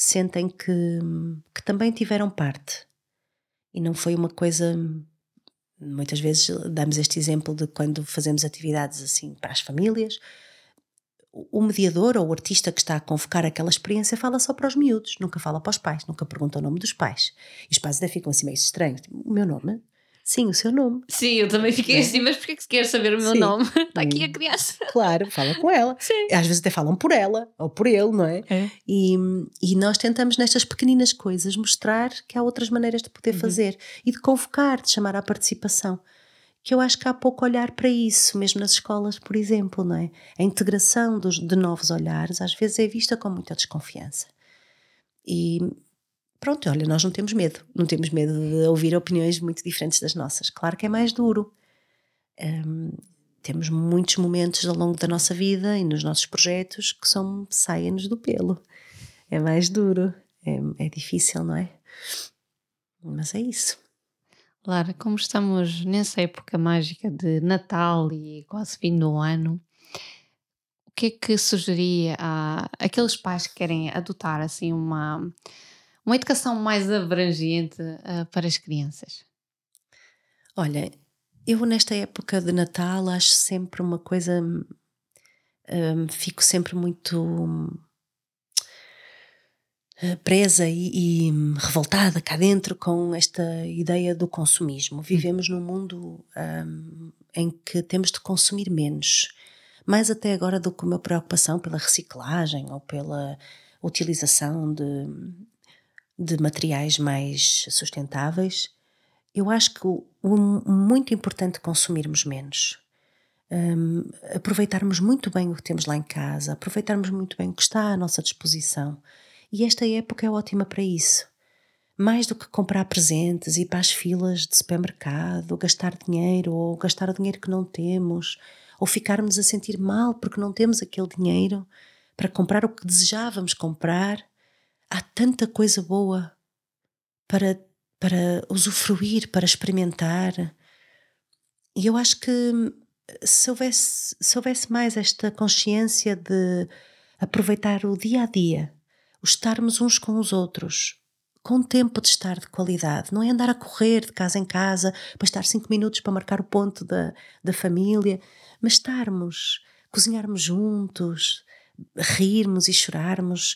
sentem 0.01 0.49
que, 0.49 0.99
que 1.53 1.63
também 1.63 1.91
tiveram 1.91 2.29
parte. 2.29 2.87
E 3.73 3.79
não 3.79 3.93
foi 3.93 4.15
uma 4.15 4.29
coisa. 4.29 4.75
Muitas 5.79 6.19
vezes 6.19 6.49
damos 6.71 6.97
este 6.97 7.19
exemplo 7.19 7.55
de 7.55 7.67
quando 7.67 8.03
fazemos 8.05 8.43
atividades 8.43 9.01
assim 9.01 9.35
para 9.35 9.51
as 9.51 9.61
famílias, 9.61 10.19
o 11.31 11.61
mediador 11.61 12.17
ou 12.17 12.27
o 12.27 12.31
artista 12.33 12.71
que 12.71 12.81
está 12.81 12.95
a 12.95 12.99
convocar 12.99 13.45
aquela 13.45 13.69
experiência 13.69 14.17
fala 14.17 14.37
só 14.37 14.53
para 14.53 14.67
os 14.67 14.75
miúdos, 14.75 15.15
nunca 15.19 15.39
fala 15.39 15.61
para 15.61 15.69
os 15.69 15.77
pais, 15.77 16.05
nunca 16.05 16.25
pergunta 16.25 16.59
o 16.59 16.61
nome 16.61 16.79
dos 16.79 16.93
pais. 16.93 17.33
E 17.69 17.73
os 17.73 17.79
pais 17.79 17.97
até 17.97 18.07
ficam 18.07 18.29
assim 18.29 18.45
meio 18.45 18.55
estranhos. 18.55 19.01
Tipo, 19.01 19.17
o 19.17 19.31
meu 19.31 19.45
nome? 19.45 19.81
Sim, 20.23 20.47
o 20.47 20.53
seu 20.53 20.71
nome. 20.71 21.01
Sim, 21.09 21.35
eu 21.35 21.47
também 21.47 21.71
fiquei 21.71 21.97
é. 21.97 21.99
assim, 21.99 22.21
mas 22.21 22.37
porquê 22.37 22.55
que 22.55 22.67
quer 22.67 22.85
saber 22.85 23.13
o 23.13 23.21
meu 23.21 23.33
Sim. 23.33 23.39
nome? 23.39 23.63
Está 23.63 24.01
aqui 24.01 24.23
a 24.23 24.27
hum. 24.27 24.31
criança. 24.31 24.75
Claro, 24.91 25.29
fala 25.29 25.55
com 25.55 25.69
ela. 25.69 25.95
Sim. 25.99 26.27
Às 26.31 26.47
vezes 26.47 26.59
até 26.59 26.69
falam 26.69 26.95
por 26.95 27.11
ela 27.11 27.49
ou 27.57 27.69
por 27.69 27.87
ele, 27.87 28.11
não 28.11 28.25
é? 28.25 28.43
é. 28.49 28.69
E, 28.87 29.15
e 29.61 29.75
nós 29.75 29.97
tentamos 29.97 30.37
nestas 30.37 30.63
pequeninas 30.63 31.11
coisas 31.11 31.55
mostrar 31.55 32.11
que 32.27 32.37
há 32.37 32.43
outras 32.43 32.69
maneiras 32.69 33.01
de 33.01 33.09
poder 33.09 33.33
uhum. 33.33 33.39
fazer 33.39 33.77
e 34.05 34.11
de 34.11 34.19
convocar, 34.19 34.81
de 34.81 34.91
chamar 34.91 35.15
à 35.15 35.21
participação. 35.21 35.99
que 36.63 36.73
eu 36.73 36.79
acho 36.79 36.97
que 36.97 37.07
há 37.07 37.13
pouco 37.13 37.43
olhar 37.43 37.71
para 37.71 37.89
isso, 37.89 38.37
mesmo 38.37 38.59
nas 38.59 38.71
escolas, 38.71 39.17
por 39.17 39.35
exemplo, 39.35 39.83
não 39.83 39.95
é? 39.95 40.11
A 40.37 40.43
integração 40.43 41.19
dos, 41.19 41.39
de 41.39 41.55
novos 41.55 41.89
olhares 41.89 42.41
às 42.41 42.53
vezes 42.53 42.79
é 42.79 42.87
vista 42.87 43.17
com 43.17 43.29
muita 43.29 43.55
desconfiança. 43.55 44.27
E 45.25 45.59
pronto, 46.41 46.69
olha, 46.69 46.85
nós 46.85 47.03
não 47.03 47.11
temos 47.11 47.31
medo, 47.31 47.61
não 47.73 47.85
temos 47.85 48.09
medo 48.09 48.33
de 48.33 48.67
ouvir 48.67 48.95
opiniões 48.95 49.39
muito 49.39 49.63
diferentes 49.63 49.99
das 50.01 50.15
nossas. 50.15 50.49
Claro 50.49 50.75
que 50.75 50.87
é 50.87 50.89
mais 50.89 51.13
duro. 51.13 51.53
Um, 52.41 52.91
temos 53.43 53.69
muitos 53.69 54.17
momentos 54.17 54.65
ao 54.65 54.75
longo 54.75 54.97
da 54.97 55.07
nossa 55.07 55.33
vida 55.33 55.77
e 55.77 55.85
nos 55.85 56.03
nossos 56.03 56.25
projetos 56.25 56.91
que 56.91 57.07
são 57.07 57.47
saem-nos 57.49 58.07
do 58.07 58.17
pelo. 58.17 58.61
É 59.29 59.39
mais 59.39 59.69
duro, 59.69 60.13
é, 60.45 60.85
é 60.85 60.89
difícil, 60.89 61.43
não 61.43 61.55
é? 61.55 61.69
Mas 63.03 63.33
é 63.35 63.39
isso. 63.39 63.77
Lara, 64.65 64.93
como 64.93 65.15
estamos 65.15 65.85
nessa 65.85 66.21
época 66.21 66.57
mágica 66.57 67.09
de 67.09 67.39
Natal 67.39 68.11
e 68.11 68.45
quase 68.47 68.77
fim 68.77 68.97
do 68.97 69.17
ano, 69.17 69.61
o 70.85 70.91
que 70.95 71.05
é 71.07 71.11
que 71.11 71.37
sugeria 71.37 72.15
a 72.19 72.69
aqueles 72.79 73.15
pais 73.15 73.47
que 73.47 73.55
querem 73.55 73.89
adotar 73.89 74.41
assim 74.41 74.71
uma, 74.71 75.31
uma 76.05 76.15
educação 76.15 76.55
mais 76.55 76.91
abrangente 76.91 77.81
uh, 77.81 78.25
para 78.31 78.47
as 78.47 78.57
crianças? 78.57 79.25
Olha, 80.55 80.91
eu 81.45 81.65
nesta 81.65 81.95
época 81.95 82.41
de 82.41 82.51
Natal 82.51 83.07
acho 83.09 83.29
sempre 83.29 83.81
uma 83.81 83.97
coisa. 83.97 84.41
Um, 85.69 86.07
fico 86.09 86.43
sempre 86.43 86.75
muito 86.75 87.79
eh, 90.03 90.15
presa 90.15 90.67
e, 90.67 90.89
e, 91.27 91.31
revoltada 91.59 92.19
cá 92.19 92.35
dentro 92.35 92.75
com 92.75 93.13
esta 93.13 93.43
ideia 93.67 94.15
do 94.15 94.27
consumismo. 94.27 94.99
Hum. 94.99 95.03
Vivemos 95.03 95.47
num 95.47 95.61
mundo 95.61 96.25
um, 96.35 97.11
em 97.35 97.51
que 97.51 97.83
temos 97.83 98.11
de 98.11 98.19
consumir 98.19 98.71
menos, 98.71 99.31
mais 99.85 100.09
até 100.09 100.33
agora 100.33 100.59
do 100.59 100.71
que 100.71 100.83
uma 100.83 100.97
preocupação 100.97 101.59
pela 101.59 101.77
reciclagem 101.77 102.65
ou 102.71 102.79
pela 102.79 103.37
utilização 103.83 104.73
de, 104.73 104.83
de 106.21 106.41
materiais 106.41 106.99
mais 106.99 107.65
sustentáveis. 107.69 108.69
Eu 109.33 109.49
acho 109.49 109.73
que 109.73 109.87
o, 109.87 110.05
o 110.21 110.37
muito 110.37 111.13
importante 111.13 111.59
consumirmos 111.59 112.25
menos. 112.25 112.79
Um, 113.49 114.09
aproveitarmos 114.33 114.99
muito 114.99 115.29
bem 115.29 115.49
o 115.49 115.55
que 115.55 115.63
temos 115.63 115.85
lá 115.85 115.95
em 115.95 116.03
casa, 116.03 116.53
aproveitarmos 116.53 117.09
muito 117.09 117.35
bem 117.35 117.49
o 117.49 117.53
que 117.53 117.61
está 117.61 117.81
à 117.81 117.97
nossa 117.97 118.21
disposição 118.21 118.97
e 119.51 119.65
esta 119.65 119.85
época 119.85 120.25
é 120.25 120.29
ótima 120.29 120.63
para 120.63 120.81
isso. 120.81 121.27
Mais 121.97 122.25
do 122.25 122.35
que 122.35 122.47
comprar 122.47 122.85
presentes, 122.85 123.57
ir 123.57 123.65
para 123.65 123.79
as 123.79 123.91
filas 123.91 124.47
de 124.47 124.55
supermercado, 124.55 125.57
gastar 125.57 125.97
dinheiro 125.97 126.53
ou 126.53 126.77
gastar 126.77 127.09
o 127.09 127.13
dinheiro 127.13 127.39
que 127.39 127.49
não 127.49 127.65
temos, 127.65 128.39
ou 128.79 128.87
ficarmos 128.87 129.37
a 129.37 129.43
sentir 129.43 129.77
mal 129.77 130.13
porque 130.13 130.39
não 130.39 130.53
temos 130.53 130.81
aquele 130.81 131.09
dinheiro 131.09 131.67
para 132.15 132.29
comprar 132.29 132.63
o 132.63 132.69
que 132.69 132.85
desejávamos 132.85 133.53
comprar, 133.53 134.23
há 134.91 135.01
tanta 135.01 135.47
coisa 135.47 135.81
boa 135.81 136.35
para, 137.27 137.57
para 137.97 138.45
usufruir, 138.49 139.31
para 139.31 139.45
experimentar. 139.45 140.53
E 141.75 141.85
eu 141.85 141.95
acho 141.95 142.19
que 142.19 142.51
se 143.23 143.49
houvesse, 143.49 144.15
se 144.19 144.37
houvesse 144.37 144.69
mais 144.69 144.97
esta 144.97 145.31
consciência 145.31 146.15
de 146.15 146.67
aproveitar 147.17 147.85
o 147.85 147.97
dia 147.97 148.23
a 148.23 148.25
dia, 148.25 148.73
o 149.23 149.25
estarmos 149.25 149.79
uns 149.79 149.97
com 149.97 150.19
os 150.19 150.33
outros, 150.33 150.99
com 151.41 151.63
tempo 151.63 152.01
de 152.01 152.09
estar 152.09 152.37
de 152.37 152.47
qualidade, 152.47 153.13
não 153.13 153.23
é 153.23 153.29
andar 153.29 153.49
a 153.49 153.55
correr 153.55 154.01
de 154.01 154.11
casa 154.11 154.37
em 154.37 154.45
casa 154.45 154.93
para 155.17 155.25
estar 155.25 155.45
cinco 155.45 155.67
minutos 155.69 156.01
para 156.01 156.11
marcar 156.11 156.41
o 156.41 156.43
ponto 156.43 156.83
da, 156.83 157.13
da 157.43 157.53
família, 157.53 158.19
mas 158.59 158.73
estarmos, 158.73 159.61
cozinharmos 159.89 160.41
juntos, 160.41 161.45
rirmos 161.97 162.67
e 162.67 162.73
chorarmos, 162.73 163.55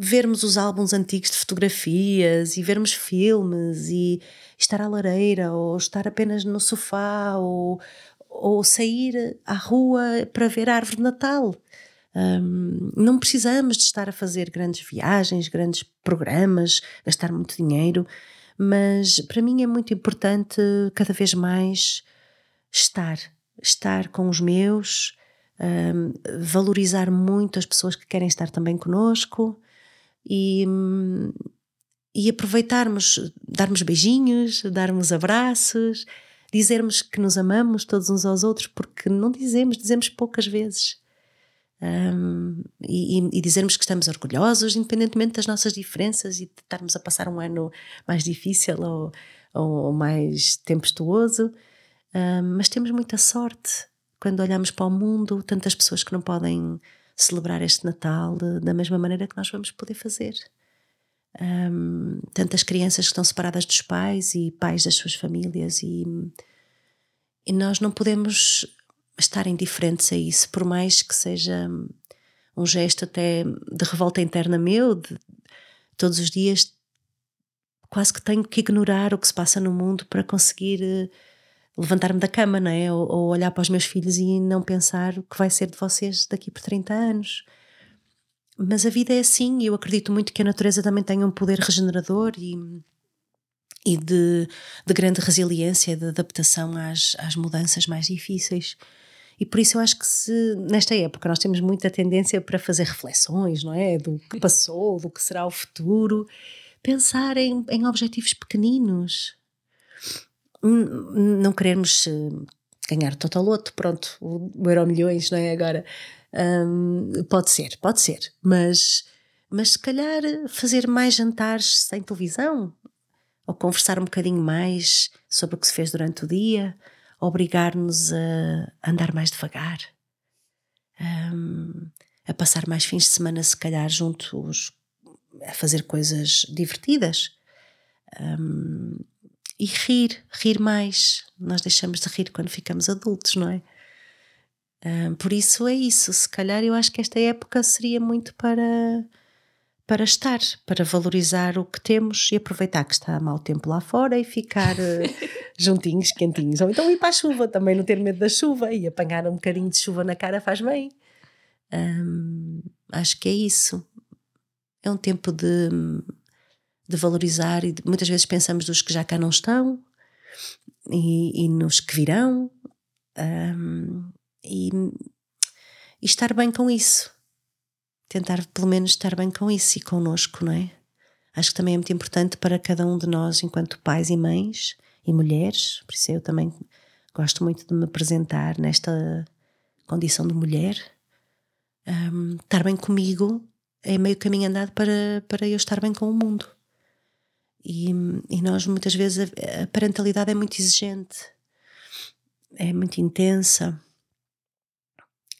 vermos 0.00 0.44
os 0.44 0.56
álbuns 0.56 0.92
antigos 0.92 1.32
de 1.32 1.36
fotografias 1.36 2.56
e 2.56 2.62
vermos 2.62 2.92
filmes 2.92 3.88
e 3.88 4.22
estar 4.56 4.80
à 4.80 4.86
lareira 4.86 5.52
ou 5.52 5.76
estar 5.76 6.06
apenas 6.06 6.44
no 6.44 6.60
sofá 6.60 7.36
ou, 7.36 7.80
ou 8.30 8.62
sair 8.62 9.36
à 9.44 9.54
rua 9.54 10.24
para 10.32 10.46
ver 10.46 10.70
a 10.70 10.76
árvore 10.76 10.98
de 10.98 11.02
Natal. 11.02 11.54
Um, 12.14 12.92
não 12.96 13.18
precisamos 13.18 13.76
de 13.76 13.82
estar 13.82 14.08
a 14.08 14.12
fazer 14.12 14.50
grandes 14.50 14.86
viagens, 14.88 15.48
grandes 15.48 15.82
programas, 16.04 16.80
gastar 17.04 17.32
muito 17.32 17.56
dinheiro, 17.56 18.06
mas 18.56 19.20
para 19.22 19.42
mim 19.42 19.62
é 19.62 19.66
muito 19.66 19.92
importante 19.92 20.60
cada 20.94 21.12
vez 21.12 21.34
mais 21.34 22.04
estar, 22.72 23.18
estar 23.60 24.08
com 24.08 24.28
os 24.28 24.40
meus, 24.40 25.16
um, 25.60 26.12
valorizar 26.40 27.10
muito 27.10 27.58
as 27.58 27.66
pessoas 27.66 27.96
que 27.96 28.06
querem 28.06 28.28
estar 28.28 28.48
também 28.48 28.76
conosco 28.76 29.60
e, 30.24 30.64
e 32.14 32.28
aproveitarmos, 32.30 33.32
darmos 33.46 33.82
beijinhos, 33.82 34.62
darmos 34.64 35.12
abraços, 35.12 36.04
dizermos 36.52 37.02
que 37.02 37.20
nos 37.20 37.36
amamos 37.36 37.84
todos 37.84 38.10
uns 38.10 38.24
aos 38.24 38.44
outros, 38.44 38.66
porque 38.66 39.08
não 39.08 39.30
dizemos, 39.30 39.76
dizemos 39.76 40.08
poucas 40.08 40.46
vezes 40.46 40.98
um, 41.80 42.64
e, 42.82 43.18
e, 43.38 43.40
dizermos 43.40 43.76
que 43.76 43.84
estamos 43.84 44.08
orgulhosos, 44.08 44.74
independentemente 44.74 45.34
das 45.34 45.46
nossas 45.46 45.72
diferenças 45.72 46.40
e 46.40 46.46
de 46.46 46.52
estarmos 46.60 46.96
a 46.96 47.00
passar 47.00 47.28
um 47.28 47.40
ano 47.40 47.70
mais 48.06 48.24
difícil 48.24 48.76
ou, 48.82 49.12
ou 49.54 49.92
mais 49.92 50.56
tempestuoso. 50.56 51.52
Um, 52.14 52.56
mas 52.56 52.68
temos 52.68 52.90
muita 52.90 53.16
sorte 53.16 53.86
quando 54.20 54.40
olhamos 54.40 54.70
para 54.70 54.86
o 54.86 54.90
mundo, 54.90 55.42
tantas 55.42 55.74
pessoas 55.74 56.02
que 56.02 56.12
não 56.12 56.20
podem 56.20 56.80
celebrar 57.22 57.60
este 57.62 57.84
Natal 57.84 58.36
da 58.62 58.72
mesma 58.72 58.96
maneira 58.96 59.26
que 59.26 59.36
nós 59.36 59.50
vamos 59.50 59.70
poder 59.70 59.94
fazer. 59.94 60.34
Um, 61.40 62.20
tantas 62.32 62.62
crianças 62.62 63.06
que 63.06 63.10
estão 63.10 63.24
separadas 63.24 63.66
dos 63.66 63.82
pais 63.82 64.34
e 64.34 64.50
pais 64.52 64.84
das 64.84 64.94
suas 64.94 65.14
famílias, 65.14 65.82
e, 65.82 66.04
e 67.46 67.52
nós 67.52 67.80
não 67.80 67.90
podemos 67.90 68.66
estarem 69.18 69.56
diferentes 69.56 70.12
a 70.12 70.16
isso, 70.16 70.48
por 70.50 70.64
mais 70.64 71.02
que 71.02 71.14
seja 71.14 71.68
um 72.56 72.64
gesto 72.64 73.04
até 73.04 73.44
de 73.44 73.84
revolta 73.84 74.20
interna 74.20 74.58
meu, 74.58 74.94
de, 74.94 75.18
todos 75.96 76.18
os 76.18 76.30
dias 76.30 76.72
quase 77.90 78.12
que 78.12 78.22
tenho 78.22 78.44
que 78.44 78.60
ignorar 78.60 79.12
o 79.12 79.18
que 79.18 79.26
se 79.26 79.34
passa 79.34 79.60
no 79.60 79.72
mundo 79.72 80.06
para 80.06 80.22
conseguir 80.22 80.80
uh, 80.82 81.10
levantar-me 81.78 82.18
da 82.18 82.26
cama, 82.26 82.58
não 82.58 82.70
é? 82.70 82.92
Ou, 82.92 83.08
ou, 83.08 83.28
olhar 83.28 83.52
para 83.52 83.62
os 83.62 83.68
meus 83.68 83.84
filhos 83.84 84.18
e 84.18 84.40
não 84.40 84.60
pensar 84.60 85.16
o 85.16 85.22
que 85.22 85.38
vai 85.38 85.48
ser 85.48 85.70
de 85.70 85.78
vocês 85.78 86.26
daqui 86.26 86.50
por 86.50 86.60
30 86.60 86.92
anos. 86.92 87.44
Mas 88.58 88.84
a 88.84 88.90
vida 88.90 89.14
é 89.14 89.20
assim 89.20 89.60
e 89.60 89.66
eu 89.66 89.74
acredito 89.74 90.10
muito 90.10 90.32
que 90.32 90.42
a 90.42 90.44
natureza 90.44 90.82
também 90.82 91.04
tem 91.04 91.22
um 91.24 91.30
poder 91.30 91.60
regenerador 91.60 92.32
e, 92.36 92.56
e 93.86 93.96
de, 93.96 94.48
de 94.84 94.94
grande 94.94 95.20
resiliência, 95.20 95.96
de 95.96 96.06
adaptação 96.06 96.76
às, 96.76 97.14
às 97.20 97.36
mudanças 97.36 97.86
mais 97.86 98.06
difíceis. 98.06 98.76
E 99.38 99.46
por 99.46 99.60
isso 99.60 99.78
eu 99.78 99.80
acho 99.80 99.96
que 99.96 100.06
se 100.06 100.56
nesta 100.56 100.96
época 100.96 101.28
nós 101.28 101.38
temos 101.38 101.60
muita 101.60 101.88
tendência 101.88 102.40
para 102.40 102.58
fazer 102.58 102.82
reflexões, 102.84 103.62
não 103.62 103.72
é? 103.72 103.96
Do 103.96 104.18
que 104.28 104.40
passou, 104.40 104.98
do 104.98 105.08
que 105.08 105.22
será 105.22 105.46
o 105.46 105.50
futuro, 105.50 106.26
pensar 106.82 107.36
em, 107.36 107.64
em 107.70 107.86
objetivos 107.86 108.34
pequeninos. 108.34 109.36
Não 110.62 111.52
queremos 111.52 112.06
eh, 112.06 112.30
ganhar 112.88 113.14
totaloto, 113.14 113.72
pronto, 113.74 114.16
o, 114.20 114.50
Euro 114.68 114.86
Milhões, 114.86 115.30
não 115.30 115.38
é? 115.38 115.52
Agora, 115.52 115.84
um, 116.34 117.12
pode 117.28 117.50
ser, 117.50 117.76
pode 117.80 118.00
ser, 118.00 118.32
mas, 118.42 119.04
mas 119.48 119.72
se 119.72 119.78
calhar 119.78 120.22
fazer 120.48 120.88
mais 120.88 121.14
jantares 121.14 121.80
sem 121.82 122.02
televisão, 122.02 122.72
ou 123.46 123.54
conversar 123.54 123.98
um 123.98 124.04
bocadinho 124.04 124.42
mais 124.42 125.10
sobre 125.28 125.56
o 125.56 125.58
que 125.58 125.66
se 125.66 125.72
fez 125.72 125.90
durante 125.90 126.24
o 126.24 126.28
dia, 126.28 126.76
obrigar-nos 127.20 128.12
a 128.12 128.90
andar 128.90 129.14
mais 129.14 129.30
devagar, 129.30 129.78
a 132.26 132.34
passar 132.34 132.68
mais 132.68 132.84
fins 132.84 133.04
de 133.04 133.08
semana, 133.10 133.42
se 133.42 133.56
calhar, 133.56 133.88
juntos, 133.88 134.72
a 135.42 135.52
fazer 135.52 135.84
coisas 135.84 136.44
divertidas. 136.48 137.38
Um, 138.20 138.98
e 139.58 139.64
rir, 139.64 140.24
rir 140.30 140.60
mais. 140.60 141.24
Nós 141.38 141.60
deixamos 141.60 142.00
de 142.00 142.08
rir 142.08 142.30
quando 142.30 142.48
ficamos 142.48 142.88
adultos, 142.88 143.34
não 143.34 143.50
é? 143.50 143.62
Um, 144.84 145.14
por 145.14 145.32
isso 145.32 145.66
é 145.66 145.74
isso. 145.74 146.12
Se 146.12 146.28
calhar 146.28 146.62
eu 146.62 146.74
acho 146.74 146.92
que 146.92 147.00
esta 147.00 147.18
época 147.18 147.62
seria 147.62 148.00
muito 148.00 148.34
para 148.34 148.62
para 149.88 150.04
estar, 150.04 150.38
para 150.66 150.84
valorizar 150.84 151.56
o 151.56 151.64
que 151.64 151.80
temos 151.80 152.28
e 152.30 152.36
aproveitar 152.36 152.84
que 152.84 152.92
está 152.92 153.18
mau 153.18 153.38
tempo 153.38 153.70
lá 153.70 153.80
fora 153.80 154.18
e 154.18 154.22
ficar 154.22 154.76
uh, 154.76 155.28
juntinhos, 155.58 156.12
quentinhos. 156.12 156.60
Ou 156.60 156.68
então 156.68 156.90
ir 156.90 156.98
para 156.98 157.08
a 157.08 157.12
chuva, 157.12 157.48
também 157.48 157.74
não 157.74 157.82
ter 157.82 157.98
medo 157.98 158.18
da 158.18 158.28
chuva 158.28 158.70
e 158.70 158.86
apanhar 158.86 159.26
um 159.26 159.36
bocadinho 159.36 159.70
de 159.70 159.78
chuva 159.78 160.04
na 160.04 160.14
cara 160.14 160.42
faz 160.42 160.60
bem. 160.60 160.90
Um, 161.72 162.60
acho 162.92 163.18
que 163.18 163.30
é 163.30 163.32
isso. 163.32 163.82
É 164.82 164.90
um 164.90 164.96
tempo 164.98 165.32
de, 165.32 165.70
de 166.88 166.96
valorizar 166.96 167.64
e 167.64 167.72
de, 167.72 167.82
muitas 167.84 168.08
vezes 168.08 168.24
pensamos 168.24 168.64
dos 168.64 168.80
que 168.80 168.92
já 168.92 169.04
cá 169.04 169.18
não 169.18 169.28
estão, 169.28 169.78
e, 170.90 171.44
e, 171.44 171.48
nos 171.48 171.80
que 171.80 171.94
virão 171.94 172.50
um, 173.18 174.10
e, 174.42 174.70
e 176.00 176.06
estar 176.06 176.32
bem 176.32 176.50
com 176.50 176.70
isso. 176.70 177.10
Tentar 178.08 178.46
pelo 178.46 178.66
menos 178.66 178.90
estar 178.90 179.14
bem 179.14 179.30
com 179.30 179.50
isso 179.50 179.78
e 179.78 179.82
connosco, 179.82 180.44
não 180.44 180.52
é? 180.52 180.70
Acho 181.36 181.50
que 181.50 181.56
também 181.56 181.74
é 181.74 181.76
muito 181.76 181.92
importante 181.92 182.36
para 182.38 182.58
cada 182.58 182.86
um 182.86 182.96
de 182.96 183.06
nós, 183.06 183.42
enquanto 183.42 183.78
pais 183.80 184.08
e 184.08 184.16
mães 184.16 184.76
e 185.06 185.12
mulheres, 185.12 185.82
por 185.86 185.94
isso 185.94 186.10
eu 186.12 186.20
também 186.20 186.52
gosto 187.14 187.44
muito 187.44 187.66
de 187.66 187.74
me 187.74 187.84
apresentar 187.84 188.58
nesta 188.58 189.24
condição 189.86 190.26
de 190.26 190.34
mulher. 190.34 190.76
Um, 191.86 192.36
estar 192.36 192.64
bem 192.64 192.76
comigo 192.76 193.46
é 193.82 193.98
meio 193.98 194.16
caminho 194.16 194.48
andado 194.48 194.72
para, 194.72 195.24
para 195.28 195.46
eu 195.46 195.56
estar 195.56 195.80
bem 195.80 195.92
com 195.92 196.10
o 196.10 196.14
mundo. 196.14 196.46
E, 197.64 197.90
e 198.30 198.42
nós 198.42 198.66
muitas 198.66 198.94
vezes 198.94 199.30
a, 199.30 199.62
a 199.62 199.66
parentalidade 199.66 200.30
é 200.30 200.34
muito 200.34 200.58
exigente, 200.60 201.18
é 202.56 202.72
muito 202.72 202.98
intensa. 203.00 203.80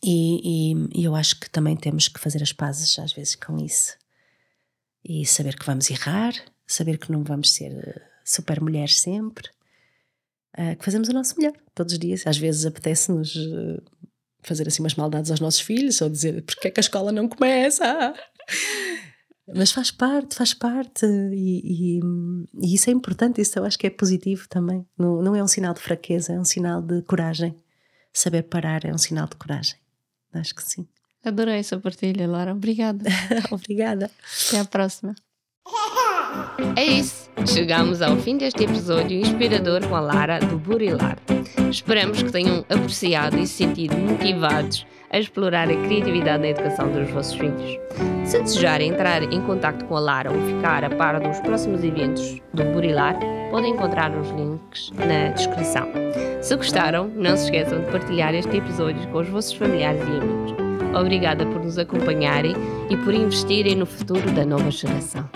E, 0.02 0.72
e, 0.72 1.00
e, 1.00 1.04
eu 1.04 1.14
acho 1.14 1.40
que 1.40 1.50
também 1.50 1.76
temos 1.76 2.06
que 2.06 2.20
fazer 2.20 2.42
as 2.42 2.52
pazes 2.52 2.98
às 2.98 3.12
vezes 3.12 3.34
com 3.34 3.58
isso 3.58 3.96
e 5.04 5.24
saber 5.26 5.58
que 5.58 5.66
vamos 5.66 5.90
errar, 5.90 6.34
saber 6.66 6.98
que 6.98 7.10
não 7.10 7.24
vamos 7.24 7.52
ser 7.52 7.72
eh, 7.72 8.02
super 8.24 8.60
mulheres 8.60 9.00
sempre, 9.00 9.48
uh, 10.58 10.76
que 10.76 10.84
fazemos 10.84 11.08
o 11.08 11.12
nosso 11.12 11.34
melhor 11.38 11.54
todos 11.74 11.94
os 11.94 11.98
dias. 11.98 12.26
Às 12.26 12.36
vezes 12.36 12.66
apetece-nos 12.66 13.34
uh, 13.34 13.82
fazer 14.42 14.68
assim 14.68 14.82
umas 14.82 14.94
maldades 14.94 15.30
aos 15.30 15.40
nossos 15.40 15.60
filhos 15.60 16.00
ou 16.00 16.10
dizer 16.10 16.42
porque 16.42 16.68
é 16.68 16.70
que 16.70 16.80
a 16.80 16.82
escola 16.82 17.10
não 17.10 17.26
começa. 17.26 18.14
Mas 19.54 19.72
faz 19.72 19.90
parte, 19.90 20.34
faz 20.34 20.54
parte, 20.54 21.06
e, 21.06 21.98
e, 21.98 22.00
e, 22.60 22.74
isso 22.74 22.90
é 22.90 22.92
importante, 22.92 23.40
isso 23.40 23.58
eu 23.58 23.64
acho 23.64 23.78
que 23.78 23.86
é 23.86 23.90
positivo 23.90 24.48
também. 24.48 24.86
Não, 24.96 25.22
não 25.22 25.34
é 25.34 25.42
um 25.42 25.48
sinal 25.48 25.74
de 25.74 25.80
fraqueza, 25.80 26.32
é 26.32 26.40
um 26.40 26.44
sinal 26.44 26.82
de 26.82 27.02
coragem. 27.02 27.54
Saber 28.12 28.42
parar 28.42 28.84
é 28.84 28.92
um 28.92 28.98
sinal 28.98 29.26
de 29.26 29.36
coragem. 29.36 29.76
Acho 30.32 30.54
que 30.54 30.62
sim. 30.62 30.86
Adorei 31.24 31.58
essa 31.58 31.78
partilha, 31.78 32.26
Lara. 32.26 32.52
Obrigada. 32.52 33.04
Obrigada. 33.50 34.10
Até 34.48 34.60
a 34.60 34.64
próxima. 34.64 35.14
É 36.76 36.84
isso. 36.84 37.28
Chegamos 37.46 38.02
ao 38.02 38.16
fim 38.16 38.36
deste 38.36 38.64
episódio 38.64 39.18
inspirador 39.18 39.86
com 39.86 39.94
a 39.94 40.00
Lara 40.00 40.38
do 40.40 40.58
Burilar. 40.58 41.16
Esperamos 41.70 42.22
que 42.22 42.32
tenham 42.32 42.64
apreciado 42.68 43.38
e 43.38 43.46
se 43.46 43.64
sentido 43.64 43.96
motivados 43.96 44.86
a 45.10 45.18
explorar 45.18 45.70
a 45.70 45.76
criatividade 45.86 46.42
na 46.42 46.48
educação 46.48 46.90
dos 46.92 47.10
vossos 47.10 47.34
filhos. 47.34 47.78
Se 48.24 48.40
desejarem 48.40 48.90
entrar 48.90 49.22
em 49.22 49.40
contato 49.42 49.84
com 49.86 49.96
a 49.96 50.00
Lara 50.00 50.30
ou 50.30 50.56
ficar 50.56 50.84
a 50.84 50.90
par 50.90 51.18
dos 51.20 51.40
próximos 51.40 51.82
eventos 51.82 52.40
do 52.52 52.64
Burilar, 52.64 53.16
podem 53.50 53.72
encontrar 53.72 54.10
os 54.16 54.28
links 54.30 54.90
na 54.96 55.30
descrição. 55.32 55.88
Se 56.42 56.54
gostaram, 56.56 57.08
não 57.14 57.36
se 57.36 57.44
esqueçam 57.44 57.80
de 57.80 57.90
partilhar 57.90 58.34
este 58.34 58.56
episódio 58.56 59.06
com 59.08 59.18
os 59.18 59.28
vossos 59.28 59.54
familiares 59.54 60.02
e 60.02 60.20
amigos. 60.20 60.54
Obrigada 60.98 61.46
por 61.46 61.62
nos 61.64 61.78
acompanharem 61.78 62.54
e 62.90 62.96
por 62.96 63.14
investirem 63.14 63.76
no 63.76 63.86
futuro 63.86 64.30
da 64.32 64.44
nova 64.44 64.70
geração. 64.70 65.28